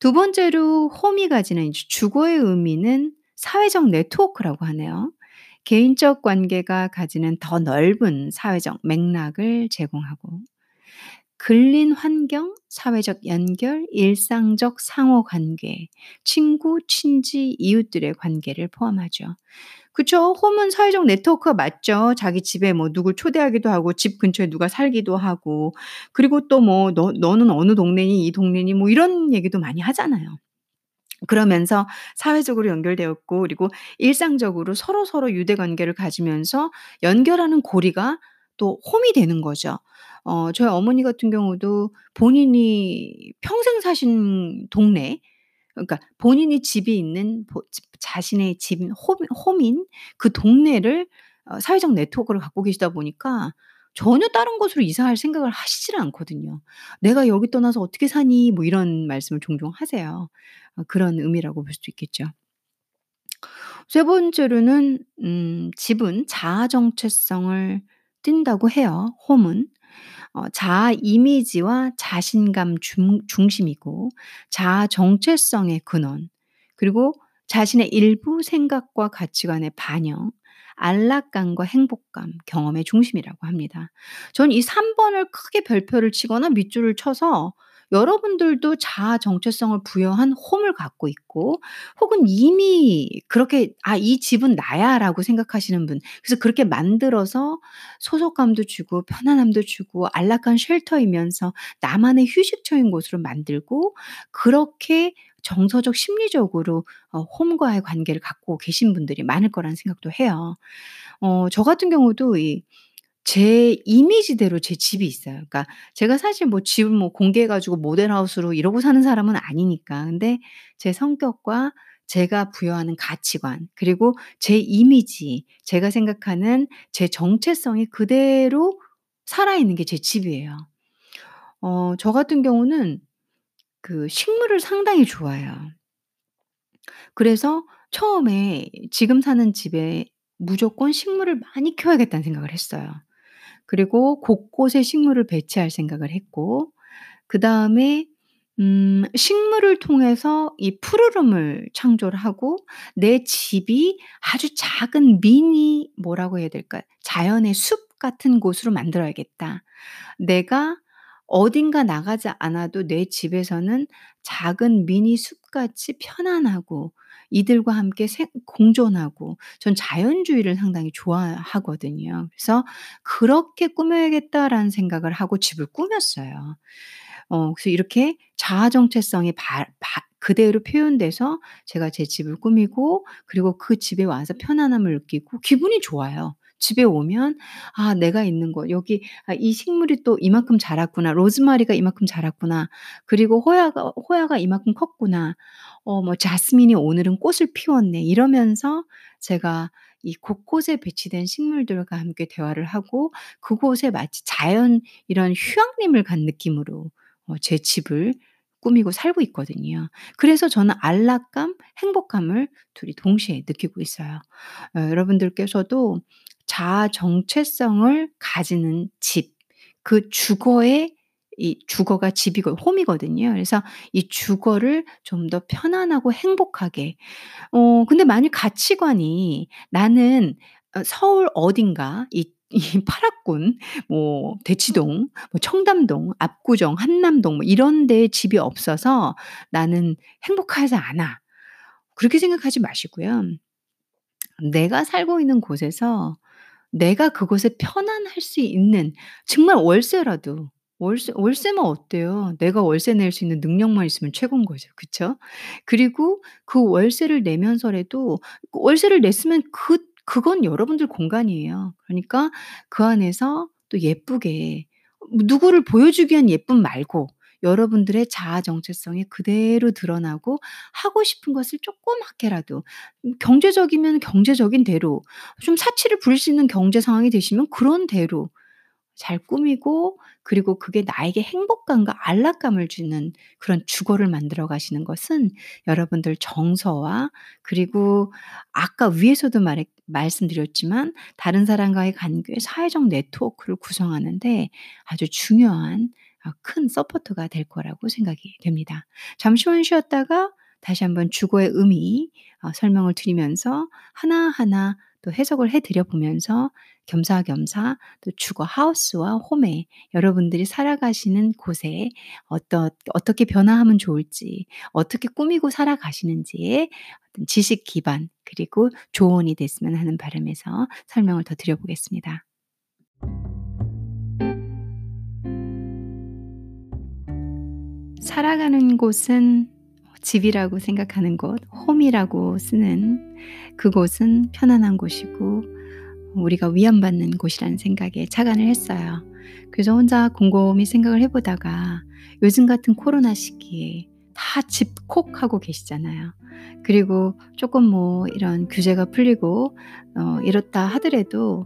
두 0.00 0.12
번째로 0.12 0.88
홈이 0.90 1.28
가지는 1.28 1.72
주거의 1.72 2.38
의미는 2.38 3.12
사회적 3.36 3.90
네트워크라고 3.90 4.64
하네요. 4.66 5.12
개인적 5.64 6.22
관계가 6.22 6.88
가지는 6.88 7.36
더 7.40 7.58
넓은 7.60 8.30
사회적 8.32 8.80
맥락을 8.82 9.68
제공하고 9.70 10.40
근린 11.42 11.92
환경, 11.92 12.54
사회적 12.68 13.26
연결, 13.26 13.84
일상적 13.90 14.80
상호 14.80 15.24
관계, 15.24 15.88
친구, 16.24 16.78
친지, 16.86 17.56
이웃들의 17.58 18.14
관계를 18.14 18.68
포함하죠. 18.68 19.34
그쵸. 19.92 20.34
홈은 20.34 20.70
사회적 20.70 21.06
네트워크가 21.06 21.54
맞죠. 21.54 22.14
자기 22.16 22.42
집에 22.42 22.72
뭐 22.72 22.90
누굴 22.92 23.16
초대하기도 23.16 23.70
하고 23.70 23.92
집 23.94 24.18
근처에 24.18 24.48
누가 24.50 24.68
살기도 24.68 25.16
하고 25.16 25.74
그리고 26.12 26.48
또 26.48 26.60
뭐 26.60 26.92
"너 26.92 27.12
너는 27.12 27.50
어느 27.50 27.74
동네니? 27.74 28.26
이 28.26 28.32
동네니?" 28.32 28.74
뭐 28.74 28.90
이런 28.90 29.34
얘기도 29.34 29.58
많이 29.60 29.80
하잖아요. 29.82 30.36
그러면서 31.28 31.86
사회적으로 32.16 32.68
연결되었고 32.68 33.42
그리고 33.42 33.68
일상적으로 33.98 34.74
서로서로 34.74 35.32
유대 35.32 35.54
관계를 35.54 35.94
가지면서 35.94 36.70
연결하는 37.02 37.62
고리가 37.62 38.18
또 38.56 38.80
홈이 38.92 39.12
되는 39.12 39.40
거죠. 39.40 39.78
어 40.24 40.52
저희 40.52 40.68
어머니 40.68 41.02
같은 41.02 41.30
경우도 41.30 41.90
본인이 42.14 43.32
평생 43.40 43.80
사신 43.80 44.68
동네 44.70 45.20
그러니까 45.74 45.98
본인이 46.18 46.60
집이 46.62 46.96
있는 46.98 47.46
자신의 48.00 48.58
집 48.58 48.80
홈 48.82 49.16
홈인 49.46 49.86
그 50.18 50.32
동네를 50.32 51.06
어 51.46 51.60
사회적 51.60 51.92
네트워크를 51.94 52.40
갖고 52.40 52.62
계시다 52.62 52.90
보니까 52.90 53.52
전혀 53.94 54.28
다른 54.28 54.58
곳으로 54.58 54.82
이사할 54.82 55.16
생각을 55.18 55.50
하시지를 55.50 56.00
않거든요. 56.02 56.60
"내가 57.00 57.28
여기 57.28 57.50
떠나서 57.50 57.80
어떻게 57.80 58.08
사니?" 58.08 58.50
뭐 58.52 58.64
이런 58.64 59.06
말씀을 59.08 59.40
종종 59.40 59.70
하세요. 59.74 60.28
어 60.76 60.82
그런 60.88 61.18
의미라고 61.20 61.64
볼 61.64 61.72
수도 61.74 61.84
있겠죠. 61.90 62.24
세 63.88 64.02
번째로는 64.04 64.98
음 65.22 65.70
집은 65.76 66.26
자아 66.26 66.68
정체성을 66.68 67.82
띈다고 68.22 68.70
해요 68.70 69.14
홈은. 69.28 69.68
어 70.34 70.48
자아 70.50 70.92
이미지와 71.00 71.92
자신감 71.98 72.76
중 72.80 73.20
중심이고 73.28 74.10
자아 74.50 74.86
정체성의 74.88 75.80
근원 75.84 76.28
그리고 76.76 77.14
자신의 77.48 77.88
일부 77.88 78.42
생각과 78.42 79.08
가치관의 79.08 79.72
반영, 79.76 80.30
안락감과 80.76 81.64
행복감, 81.64 82.32
경험의 82.46 82.84
중심이라고 82.84 83.46
합니다. 83.46 83.90
전 84.32 84.50
이 84.52 84.62
3 84.62 84.96
번을 84.96 85.26
크게 85.30 85.62
별표를 85.64 86.12
치거나 86.12 86.48
밑줄을 86.50 86.96
쳐서 86.96 87.52
여러분들도 87.92 88.76
자아 88.76 89.18
정체성을 89.18 89.78
부여한 89.84 90.32
홈을 90.32 90.72
갖고 90.74 91.08
있고 91.08 91.60
혹은 92.00 92.24
이미 92.26 93.08
그렇게 93.28 93.72
'아 93.84 93.96
이 93.96 94.18
집은 94.20 94.56
나야.'라고 94.56 95.22
생각하시는 95.22 95.86
분 95.86 96.00
그래서 96.24 96.40
그렇게 96.40 96.64
만들어서 96.64 97.60
소속감도 98.00 98.64
주고 98.64 99.02
편안함도 99.02 99.62
주고 99.62 100.06
안락한 100.12 100.56
쉘터이면서 100.58 101.52
나만의 101.80 102.26
휴식처인 102.28 102.90
곳으로 102.90 103.18
만들고 103.20 103.94
그렇게 104.30 105.14
정서적 105.42 105.96
심리적으로 105.96 106.86
어 107.12 107.22
홈과의 107.22 107.82
관계를 107.82 108.20
갖고 108.20 108.58
계신 108.58 108.92
분들이 108.94 109.22
많을 109.24 109.50
거라는 109.50 109.76
생각도 109.76 110.10
해요. 110.18 110.56
어 111.20 111.48
저 111.50 111.62
같은 111.62 111.90
경우도 111.90 112.36
이 112.38 112.62
제 113.24 113.76
이미지대로 113.84 114.58
제 114.58 114.74
집이 114.74 115.06
있어요. 115.06 115.34
그러니까 115.34 115.66
제가 115.94 116.18
사실 116.18 116.46
뭐 116.48 116.60
집을 116.60 116.90
뭐 116.90 117.12
공개해 117.12 117.46
가지고 117.46 117.76
모델하우스로 117.76 118.52
이러고 118.54 118.80
사는 118.80 119.00
사람은 119.02 119.36
아니니까. 119.36 120.04
근데 120.06 120.38
제 120.78 120.92
성격과 120.92 121.72
제가 122.08 122.50
부여하는 122.50 122.96
가치관 122.96 123.68
그리고 123.74 124.14
제 124.40 124.58
이미지 124.58 125.44
제가 125.64 125.90
생각하는 125.90 126.66
제 126.92 127.08
정체성이 127.08 127.86
그대로 127.86 128.80
살아있는 129.26 129.76
게 129.76 129.84
제 129.84 129.98
집이에요. 129.98 130.56
어 131.60 131.94
저 131.98 132.12
같은 132.12 132.42
경우는 132.42 133.00
그 133.82 134.08
식물을 134.08 134.60
상당히 134.60 135.04
좋아해요. 135.06 135.70
그래서 137.14 137.64
처음에 137.90 138.70
지금 138.90 139.20
사는 139.20 139.52
집에 139.52 140.06
무조건 140.38 140.92
'식물을 140.92 141.36
많이 141.54 141.76
키워야겠다.'는 141.76 142.22
생각을 142.22 142.52
했어요. 142.52 142.92
그리고 143.72 144.20
곳곳에 144.20 144.82
식물을 144.82 145.26
배치할 145.26 145.70
생각을 145.70 146.10
했고 146.10 146.72
그 147.26 147.40
다음에 147.40 148.06
음 148.60 149.04
식물을 149.16 149.78
통해서 149.78 150.54
이 150.58 150.78
푸르름을 150.80 151.70
창조를 151.72 152.18
하고 152.18 152.58
내 152.94 153.24
집이 153.24 153.98
아주 154.34 154.54
작은 154.54 155.22
미니 155.22 155.90
뭐라고 155.96 156.38
해야 156.38 156.48
될까요? 156.50 156.82
'자연의 157.02 157.54
숲 157.54 157.98
같은 157.98 158.40
곳으로 158.40 158.72
만들어야겠다.' 158.72 159.64
내가 160.18 160.76
어딘가 161.26 161.82
나가지 161.82 162.28
않아도 162.38 162.86
내 162.86 163.06
집에서는 163.06 163.86
작은 164.22 164.86
미니 164.86 165.16
숲같이 165.16 165.94
편안하고 165.98 166.92
이들과 167.32 167.72
함께 167.72 168.06
생 168.06 168.26
공존하고 168.46 169.38
전 169.60 169.74
자연주의를 169.74 170.56
상당히 170.56 170.90
좋아하거든요. 170.94 172.28
그래서 172.32 172.64
'그렇게 173.04 173.68
꾸며야겠다.'라는 173.68 174.70
생각을 174.70 175.12
하고 175.12 175.38
집을 175.38 175.66
꾸몄어요. 175.66 176.56
어 177.28 177.54
그래서 177.54 177.70
이렇게 177.70 178.16
자아 178.36 178.68
정체성이 178.70 179.32
바 179.32 179.66
바 179.80 180.02
그대로 180.20 180.60
표현돼서 180.62 181.40
제가 181.66 181.90
제 181.90 182.04
집을 182.04 182.36
꾸미고 182.36 183.04
그리고 183.26 183.58
그 183.58 183.76
집에 183.78 184.04
와서 184.04 184.34
편안함을 184.38 184.92
느끼고 184.94 185.40
기분이 185.40 185.80
좋아요. 185.80 186.36
집에 186.62 186.84
오면 186.84 187.38
'아 187.76 187.94
내가 187.94 188.24
있는 188.24 188.52
곳 188.52 188.70
여기 188.70 189.02
아 189.26 189.34
이 189.34 189.52
식물이 189.52 190.02
또 190.04 190.18
이만큼 190.20 190.58
자랐구나. 190.58 191.12
로즈마리가 191.12 191.74
이만큼 191.74 192.06
자랐구나. 192.06 192.68
그리고 193.06 193.40
호야가 193.42 193.92
호야가 194.08 194.38
이만큼 194.38 194.74
컸구나. 194.74 195.34
어 195.84 196.02
뭐 196.02 196.14
자스민이 196.16 196.74
오늘은 196.74 197.18
꽃을 197.18 197.52
피웠네.' 197.54 198.02
이러면서 198.02 198.84
제가 199.20 199.70
이 200.02 200.14
곳곳에 200.14 200.76
배치된 200.78 201.26
식물들과 201.26 201.96
함께 201.98 202.26
대화를 202.30 202.64
하고 202.64 203.12
그곳에 203.40 203.90
마치 203.90 204.24
자연 204.24 204.80
이런 205.08 205.32
휴양림을 205.36 206.02
간 206.04 206.20
느낌으로 206.26 206.90
어 207.28 207.36
제 207.40 207.58
집을 207.58 208.14
꾸미고 208.60 208.90
살고 208.92 209.20
있거든요. 209.22 209.88
그래서 210.16 210.48
저는 210.48 210.74
안락감, 210.80 211.56
행복감을 211.82 212.48
둘이 212.74 212.94
동시에 212.94 213.42
느끼고 213.48 213.80
있어요. 213.80 214.20
어 214.76 214.80
여러분들께서도 214.90 216.00
자아 216.52 216.88
정체성을 216.88 218.10
가지는 218.18 218.88
집 219.00 219.32
그 219.84 220.08
주거의 220.10 220.94
이 221.38 221.58
주거가 221.66 222.10
집이고 222.12 222.52
홈이거든요. 222.56 223.30
그래서 223.32 223.62
이 223.92 224.08
주거를 224.08 224.84
좀 225.02 225.28
더 225.30 225.42
편안하고 225.48 226.12
행복하게 226.12 226.96
어 227.52 227.84
근데 227.86 228.04
만일 228.04 228.30
가치관이 228.30 229.48
'나는 229.70 230.36
어 230.76 230.82
서울 230.84 231.28
어딘가 231.34 232.06
이 232.12 232.24
이 232.54 232.60
파락군 232.86 233.58
뭐 233.88 234.36
대치동 234.44 235.08
뭐 235.32 235.38
청담동 235.40 236.12
압구정 236.18 236.74
한남동 236.78 237.36
뭐 237.36 237.44
이런 237.44 237.86
데에 237.86 238.08
집이 238.08 238.36
없어서 238.38 239.16
나는 239.50 239.96
행복하지 240.28 240.74
않아.' 240.76 241.20
그렇게 241.96 242.18
생각하지 242.18 242.60
마시고요. 242.60 243.22
내가 244.50 244.84
살고 244.84 245.20
있는 245.20 245.40
곳에서 245.40 246.16
내가 246.72 247.10
그곳에 247.10 247.50
편안할 247.58 248.20
수 248.20 248.40
있는 248.40 248.94
정말 249.26 249.56
월세라도 249.56 250.50
월세 250.80 251.12
월세면 251.16 251.64
어때요? 251.64 252.34
내가 252.40 252.62
월세 252.62 252.94
낼 252.94 253.12
수 253.12 253.24
있는 253.24 253.40
능력만 253.40 253.86
있으면 253.86 254.12
최고인 254.12 254.44
거죠. 254.46 254.70
그쵸? 254.76 255.16
그리고 255.66 256.22
그 256.46 256.62
월세를 256.64 257.22
내면서라도 257.22 258.20
월세를 258.52 259.00
냈으면 259.02 259.42
그 259.52 259.78
그건 260.06 260.44
여러분들 260.44 260.88
공간이에요. 260.88 261.74
그러니까 261.86 262.30
그 262.68 262.84
안에서 262.84 263.48
또 263.68 263.78
예쁘게 263.80 264.66
누구를 265.12 265.64
보여주기 265.64 266.14
위한 266.14 266.28
예쁨 266.30 266.62
말고 266.62 267.08
여러분들의 267.42 268.06
자아 268.08 268.40
정체성이 268.40 269.04
그대로 269.04 269.70
드러나고 269.72 270.38
하고 270.72 271.04
싶은 271.04 271.32
것을 271.32 271.58
조그맣게라도 271.62 272.64
음 273.04 273.14
경제적이면 273.18 274.00
경제적인 274.00 274.64
대로 274.64 275.02
좀 275.42 275.56
사치를 275.56 275.98
부릴 276.00 276.18
수 276.18 276.30
있는 276.30 276.46
경제 276.46 276.80
상황이 276.80 277.10
되시면 277.10 277.48
그런 277.50 277.86
대로 277.86 278.30
잘 278.94 279.18
꾸미고 279.18 279.98
그리고 280.22 280.58
그게 280.58 280.84
나에게 280.86 281.22
행복감과 281.22 281.94
안락감을 282.04 282.68
주는 282.68 283.12
그런 283.38 283.62
주거를 283.66 284.06
만들어 284.06 284.46
가시는 284.46 284.84
것은 284.84 285.30
여러분들 285.66 286.16
정서와 286.20 287.10
그리고 287.42 288.12
아까 288.52 288.88
위에서도 288.88 289.40
말했 289.40 289.66
말씀드렸지만 289.86 290.94
다른 291.16 291.46
사람과의 291.46 291.94
관계 291.94 292.34
사회적 292.40 292.88
네트워크를 292.88 293.56
구성하는 293.56 294.18
데 294.20 294.50
아주 294.84 295.08
중요한 295.08 295.88
아 295.88 296.11
큰 296.42 296.68
support가 296.68 297.28
될 297.28 297.44
거라고 297.44 297.88
생각이 297.88 298.36
됩니다. 298.40 298.86
잠시만 299.18 299.62
쉬었다가 299.62 300.32
다시 300.60 300.84
한번 300.84 301.10
주거의 301.10 301.50
의미 301.52 302.10
어 302.42 302.52
설명을 302.52 302.94
드리면서 302.94 303.68
하나하나 303.92 304.76
또 305.02 305.12
해석을 305.12 305.50
해 305.50 305.60
드려 305.60 305.82
보면서 305.82 306.50
겸사겸사 306.86 307.76
또 308.00 308.10
주거 308.16 308.44
house와 308.44 309.16
home에 309.16 309.66
여러분들이 309.94 310.44
살아가시는 310.44 311.32
곳에 311.32 311.90
어떠 312.26 312.70
어떻게 312.94 313.24
변화하면 313.24 313.78
좋을지 313.78 314.46
어떻게 314.72 315.08
꾸미고 315.08 315.50
살아가시는지에 315.50 316.68
지식 317.26 317.64
기반 317.64 318.08
그리고 318.24 318.70
조언이 318.92 319.34
됐으면 319.34 319.74
하는 319.74 319.98
바람에서 319.98 320.68
설명을 320.86 321.24
더 321.24 321.34
드려 321.34 321.56
보겠습니다. 321.56 322.24
살아가는 328.02 328.76
곳은 328.78 329.46
집이라고 330.00 330.58
생각하는 330.58 331.16
곳, 331.16 331.38
홈이라고 331.52 332.36
쓰는 332.38 333.14
그곳은 333.56 334.30
편안한 334.32 334.76
곳이고 334.76 335.44
우리가 336.16 336.48
위안받는 336.48 337.12
곳이라는 337.12 337.58
생각에 337.58 338.06
착안을 338.10 338.44
했어요. 338.44 339.04
그래서 339.52 339.72
혼자 339.72 340.08
곰곰이 340.08 340.66
생각을 340.66 341.00
해 341.00 341.06
보다가 341.06 341.84
요즘 342.22 342.46
같은 342.46 342.74
코로나 342.74 343.14
시기에 343.14 343.86
다 344.14 344.42
집콕하고 344.42 345.38
계시잖아요. 345.38 346.12
그리고 346.64 347.14
쪼끔 347.36 347.62
뭐 347.62 348.08
이런 348.08 348.48
규제가 348.48 348.86
풀리고 348.86 349.56
어 349.96 350.20
이렇다 350.24 350.66
하더라도 350.66 351.44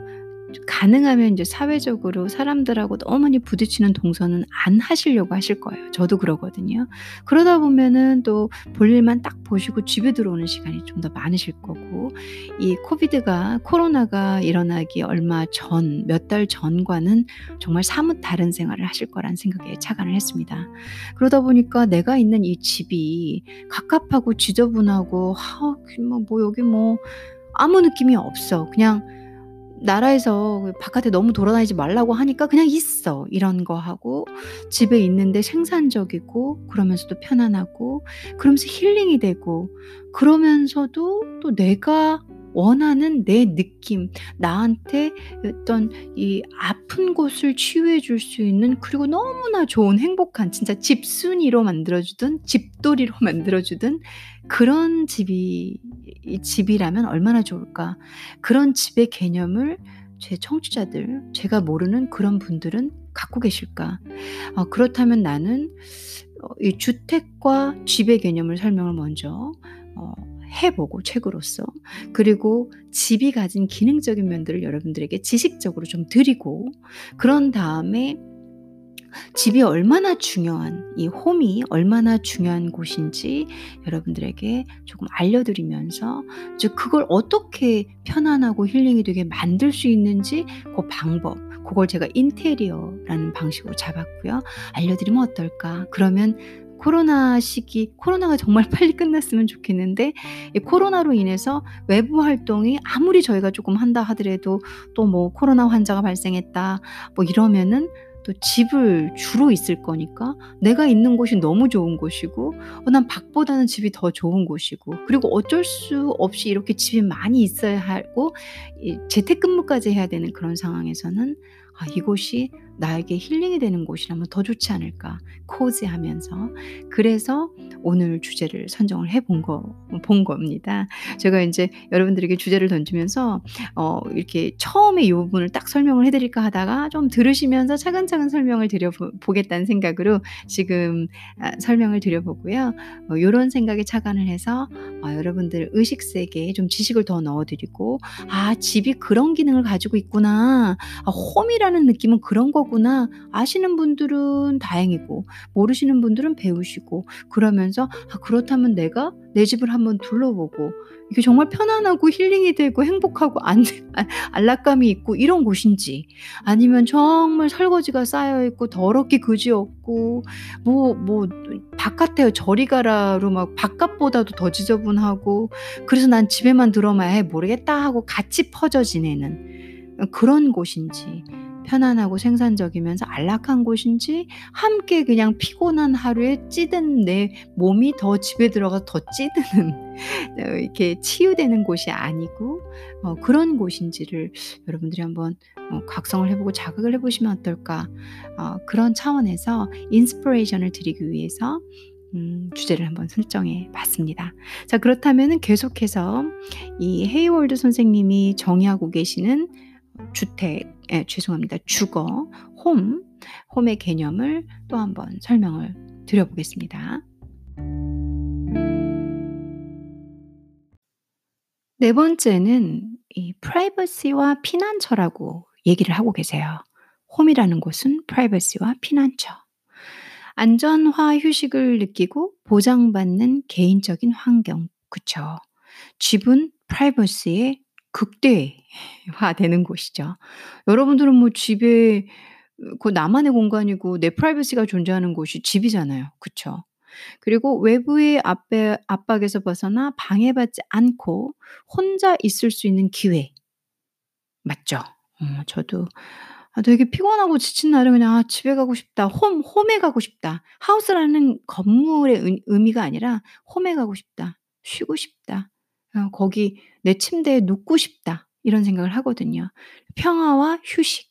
가능하면 0.66 1.28
인제 1.30 1.44
사회적으로 1.44 2.28
사람들하고 2.28 2.98
너무 2.98 3.18
많이 3.20 3.38
부딪히는 3.38 3.92
동선은 3.94 4.44
안 4.64 4.80
하시려고 4.80 5.34
하실 5.34 5.60
거예요. 5.60 5.90
저도 5.90 6.18
그러거든요. 6.18 6.86
그러다 7.24 7.58
보면은 7.58 8.22
또 8.22 8.50
볼일만 8.74 9.22
딱 9.22 9.42
보시고 9.44 9.84
집에 9.84 10.12
들어오는 10.12 10.46
시간이 10.46 10.84
좀 10.84 10.96
더 11.00 11.10
많으실 11.10 11.52
거고 11.60 12.10
이 12.58 12.74
코비드가 12.76 13.58
코로나가 13.62 14.40
일어나기 14.40 15.02
얼마 15.02 15.44
전 15.52 16.04
몇 16.08 16.28
달 16.28 16.46
전과는 16.46 17.26
정말 17.60 17.82
사뭇 17.84 18.20
다른 18.22 18.50
생활을 18.50 18.86
하실 18.86 19.08
거라는 19.08 19.36
생각에 19.36 19.74
착안을 19.78 20.14
했습니다. 20.14 20.66
그러다 21.16 21.40
보니까 21.42 21.84
내가 21.86 22.16
있는 22.16 22.44
이 22.44 22.56
집이 22.56 23.42
갑갑하고 23.68 24.34
지저분하고 24.34 25.34
하그뭐뭐 25.34 26.42
여기 26.42 26.62
뭐 26.62 26.96
아무 27.54 27.80
느낌이 27.82 28.16
없어. 28.16 28.70
그냥 28.70 29.06
나라에서 29.86 30.62
그 30.66 30.72
바깥에 30.80 31.10
너무 31.10 31.32
돌아다니지 31.32 31.74
말라고 31.74 32.12
하니까 32.14 32.46
그냥 32.46 32.66
있어. 32.66 33.26
이런 33.30 33.64
거 33.64 33.76
하고 33.76 34.26
집에 34.70 34.98
있는데 35.00 35.42
생산적이고 35.42 36.68
그러면서도 36.68 37.20
편안하고 37.20 38.06
그러면서 38.38 38.66
힐링이 38.66 39.18
되고 39.18 39.70
그러면서도 40.12 41.40
또 41.42 41.54
내가 41.54 42.22
원하는 42.56 43.22
내 43.26 43.54
느낌 43.54 44.08
나한테 44.38 45.12
어떤 45.44 45.90
이 46.16 46.42
아픈 46.58 47.12
곳을 47.12 47.54
치유해 47.54 48.00
줄 48.00 48.18
수 48.18 48.40
있는 48.40 48.80
그리고 48.80 49.06
너무나 49.06 49.66
좋은 49.66 49.98
행복한 49.98 50.50
진짜 50.52 50.72
집순이로 50.74 51.62
만들어 51.62 52.00
주든 52.00 52.40
집돌이로 52.46 53.14
만들어 53.20 53.60
주든 53.60 54.00
그런 54.48 55.06
집이 55.06 55.78
이 56.24 56.38
집이라면 56.42 57.06
얼마나 57.06 57.42
좋을까. 57.42 57.96
그런 58.40 58.74
집의 58.74 59.08
개념을 59.10 59.78
제 60.18 60.36
청취자들 60.36 61.22
제가 61.34 61.60
모르는 61.60 62.10
그런 62.10 62.38
분들은 62.38 62.90
갖고 63.12 63.40
계실까. 63.40 64.00
어 64.56 64.64
그렇다면 64.64 65.22
나는 65.22 65.74
어이 66.60 66.78
주택과 66.78 67.76
집의 67.86 68.20
개념을 68.20 68.56
설명을 68.56 68.92
먼저 68.92 69.52
어 69.96 70.36
해 70.62 70.74
보고 70.74 71.02
책으로써 71.02 71.64
그리고 72.12 72.72
집이 72.90 73.32
가진 73.32 73.66
기능적인 73.66 74.26
면들을 74.26 74.62
여러분들에게 74.62 75.22
지식적으로 75.22 75.84
좀 75.84 76.06
드리고 76.08 76.68
그런 77.16 77.50
다음에 77.50 78.16
집이 79.34 79.62
얼마나 79.62 80.14
중요한 80.16 80.92
이 80.96 81.06
홈이 81.08 81.62
얼마나 81.70 82.18
중요한 82.18 82.70
곳인지 82.70 83.46
여러분들에게 83.86 84.66
조금 84.84 85.06
알려드리면서 85.10 86.22
즉 86.58 86.74
그걸 86.76 87.06
어떻게 87.08 87.86
편안하고 88.04 88.66
힐링이 88.66 89.02
되게 89.02 89.24
만들 89.24 89.72
수 89.72 89.88
있는지 89.88 90.44
그 90.76 90.86
방법 90.88 91.38
그걸 91.66 91.86
제가 91.88 92.06
인테리어라는 92.14 93.32
방식으로 93.32 93.74
잡았고요. 93.74 94.42
알려드리면 94.72 95.22
어떨까? 95.30 95.86
그러면 95.90 96.38
코로나 96.78 97.40
시기 97.40 97.90
코로나가 97.96 98.36
정말 98.36 98.64
빨리 98.70 98.92
끝났으면 98.92 99.46
좋겠는데 99.46 100.12
이 100.54 100.58
코로나로 100.60 101.12
인해서 101.14 101.64
외부 101.88 102.22
활동이 102.22 102.78
아무리 102.84 103.22
저희가 103.22 103.50
조금 103.50 103.76
한다 103.76 104.02
하더라도 104.02 104.60
또 104.94 105.06
뭐 105.06 105.32
"코로나 105.32 105.66
환자가 105.66 106.02
발생했다." 106.02 106.80
뭐 107.14 107.24
이러면은 107.24 107.88
또 108.26 108.32
집을 108.40 109.12
주로 109.16 109.52
있을 109.52 109.82
거니까 109.82 110.34
내가 110.60 110.86
있는 110.86 111.16
곳이 111.16 111.36
너무 111.36 111.68
좋은 111.68 111.96
곳이고 111.96 112.54
어 112.86 112.90
난 112.90 113.06
밖보다는 113.06 113.66
집이 113.68 113.92
더 113.92 114.10
좋은 114.10 114.44
곳이고 114.46 114.94
그리고 115.06 115.28
어쩔 115.36 115.64
수 115.64 116.10
없이 116.18 116.48
이렇게 116.48 116.74
집이 116.74 117.02
많이 117.02 117.42
있어야 117.42 117.78
하고 117.78 118.34
이 118.82 118.98
재택근무까지 119.08 119.92
해야 119.92 120.06
되는 120.08 120.32
그런 120.32 120.56
상황에서는 120.56 121.36
'아 121.78 121.86
이곳이 121.94 122.50
나에게 122.78 123.16
힐링이 123.18 123.58
되는 123.58 123.84
곳이라면 123.84 124.26
더 124.30 124.42
좋지 124.42 124.72
않을까.' 124.72 125.18
코지하면서 125.46 126.50
그래서 126.90 127.50
오늘 127.82 128.20
주제를 128.20 128.68
선정을 128.68 129.10
해본 129.10 129.42
거 129.42 129.74
본 130.02 130.24
겁니다. 130.24 130.86
제가 131.18 131.40
인제 131.40 131.68
여러분들에게 131.92 132.36
주제를 132.36 132.68
던지면서 132.68 133.42
어 133.76 134.00
이렇게 134.14 134.52
처음에 134.58 135.02
이 135.04 135.12
부분을 135.12 135.48
딱 135.50 135.68
설명을 135.68 136.04
해 136.06 136.10
드릴까 136.10 136.42
하다가 136.44 136.88
좀 136.90 137.08
들으시면서 137.08 137.76
차근차근 137.76 138.28
설명을 138.28 138.68
드려 138.68 138.90
보 138.90 139.10
보겠다는 139.20 139.64
생각으로 139.66 140.20
지금 140.46 141.06
아 141.40 141.52
설명을 141.60 142.00
드려 142.00 142.20
보고요. 142.20 142.72
어 143.10 143.14
요런 143.20 143.50
생각에 143.50 143.84
착안을 143.84 144.26
해서 144.26 144.68
어 145.02 145.12
여러분들 145.14 145.70
의식 145.72 146.02
세계에 146.02 146.52
좀 146.52 146.68
지식을 146.68 147.04
더 147.04 147.20
넣어 147.20 147.44
드리고 147.44 147.98
'아 148.28 148.54
집이 148.54 148.94
그런 148.94 149.34
기능을 149.34 149.62
가지고 149.62 149.96
있구나. 149.96 150.76
아 151.04 151.10
홈이라는 151.10 151.86
느낌은 151.86 152.20
그런 152.20 152.52
거 152.52 152.64
구나.' 152.68 153.08
아시는 153.32 153.76
분들은 153.76 154.58
다행이고 154.58 155.26
모르시는 155.54 156.00
분들은 156.00 156.36
배우시고 156.36 157.06
그러면서 157.30 157.88
'아 158.12 158.18
그렇다면 158.22 158.74
내가 158.74 159.12
내 159.34 159.44
집을 159.44 159.72
한번 159.72 159.98
둘러보고 159.98 160.72
이게 161.10 161.20
정말 161.20 161.48
편안하고 161.50 162.10
힐링이 162.10 162.54
되고 162.54 162.82
행복하고 162.84 163.40
안안 163.40 163.64
안락감이 164.32 164.88
있고 164.90 165.14
이런 165.16 165.44
곳인지 165.44 166.06
아니면 166.44 166.86
정말 166.86 167.48
설거지가 167.50 168.04
쌓여 168.04 168.44
있고 168.46 168.68
더럽게 168.68 169.20
그지 169.20 169.50
없고 169.50 170.24
뭐 170.64 170.94
뭐 170.94 171.28
바깥에 171.76 172.32
저리 172.32 172.66
가라로 172.66 173.30
막 173.30 173.54
바깥보다도 173.54 174.34
더 174.36 174.50
지저분하고 174.50 175.50
그래서 175.86 176.06
'난 176.06 176.28
집에만 176.28 176.72
들어오면 176.72 177.08
에이 177.10 177.22
모르겠다.' 177.22 177.74
하고 177.82 178.04
같이 178.06 178.50
퍼져 178.50 178.82
지내는 178.82 179.96
어 180.00 180.06
그런 180.10 180.52
곳인지 180.52 181.24
편안하고 181.66 182.18
생산적이면서 182.18 183.04
안락한 183.06 183.64
곳인지 183.64 184.28
함께 184.52 185.04
그냥 185.04 185.36
피곤한 185.38 185.94
하루에 185.94 186.48
찌든 186.48 187.04
내 187.04 187.34
몸이 187.56 187.94
더 187.98 188.16
집에 188.16 188.48
들어가서 188.48 188.84
더 188.84 189.00
찌드는 189.00 189.72
어 190.38 190.56
이렇게 190.58 190.98
치유되는 191.00 191.64
곳이 191.64 191.90
아니고 191.90 192.60
어 193.02 193.14
그런 193.16 193.58
곳인지를 193.58 194.32
여러분들이 194.68 195.02
한번 195.02 195.34
어 195.70 195.84
각성을 195.86 196.28
해 196.30 196.38
보고 196.38 196.52
자각을 196.52 196.94
해 196.94 196.98
보시면 196.98 197.38
어떨까. 197.38 197.88
어 198.38 198.58
그런 198.66 198.94
차원에서 198.94 199.70
inspiration을 199.90 200.70
드리기 200.70 201.10
위해서 201.10 201.60
음 202.14 202.50
주제를 202.54 202.86
한번 202.86 203.08
설정해 203.08 203.68
봤습니다. 203.72 204.32
자 204.66 204.78
그렇다면은 204.78 205.40
계속해서 205.40 206.24
이 206.78 207.06
헤이월드 207.06 207.56
선생님이 207.56 208.36
정의하고 208.36 208.90
계시는 208.90 209.48
주택 210.12 210.75
예 210.92 211.04
죄송합니다. 211.04 211.58
주거, 211.66 212.30
홈, 212.64 213.02
홈의 213.54 213.76
개념을 213.76 214.46
또 214.68 214.76
한번 214.76 215.18
설명을 215.20 215.74
드려 216.06 216.26
보겠습니다. 216.26 217.02
네 221.78 221.92
번째는 221.92 222.96
이 223.14 223.32
프라이버시와 223.40 224.40
피난처라고 224.42 225.46
얘기를 225.66 225.94
하고 225.94 226.12
계세요. 226.12 226.58
홈이라는 227.18 227.60
곳은 227.60 228.04
프라이버시와 228.06 228.76
피난처. 228.80 229.34
안전과 230.34 231.18
휴식을 231.18 231.78
느끼고 231.78 232.32
보장받는 232.44 233.42
개인적인 233.48 234.12
환경. 234.12 234.68
그쵸. 234.90 235.36
집은 235.98 236.50
프라이버시의 236.68 237.60
극대화되는 237.96 239.64
곳이죠. 239.64 240.16
여러분들은 240.68 241.14
뭐 241.14 241.30
집에 241.30 242.06
어그 242.74 242.90
나만의 242.90 243.32
공간이고 243.32 243.98
내 243.98 244.10
프라이버시가 244.10 244.66
존재하는 244.66 245.14
곳이 245.14 245.42
집이잖아요. 245.42 246.06
그쵸? 246.20 246.64
그리고 247.20 247.60
외부의 247.60 248.20
압배 248.24 248.78
압박에서 248.86 249.40
벗어나 249.40 249.92
방해받지 249.98 250.62
않고 250.70 251.34
혼자 251.76 252.16
있을 252.22 252.50
수 252.50 252.66
있는 252.66 252.90
기회. 252.90 253.30
맞죠? 254.42 254.78
어 254.78 255.42
저도 255.46 255.86
아 256.52 256.62
되게 256.62 256.88
피곤하고 256.90 257.38
지친 257.38 257.70
날은 257.70 257.92
그냥 257.92 258.14
'아 258.16 258.22
집에 258.28 258.54
가고 258.54 258.74
싶다. 258.74 259.06
홈 259.06 259.40
홈에 259.42 259.78
가고 259.78 260.00
싶다.' 260.00 260.42
하우스라는 260.60 261.38
건물의 261.46 262.16
의 262.18 262.42
의미가 262.46 262.82
아니라 262.82 263.22
'홈에 263.54 263.74
가고 263.74 263.94
싶다. 263.94 264.38
쉬고 264.62 264.96
싶다. 264.96 265.50
어 265.96 266.10
거기 266.12 266.60
내 266.86 266.94
침대에 266.98 267.40
눕고 267.42 267.76
싶다.' 267.78 268.28
이런 268.44 268.64
생각을 268.64 268.90
하거든요. 268.96 269.50
평화와 269.96 270.60
휴식, 270.64 271.10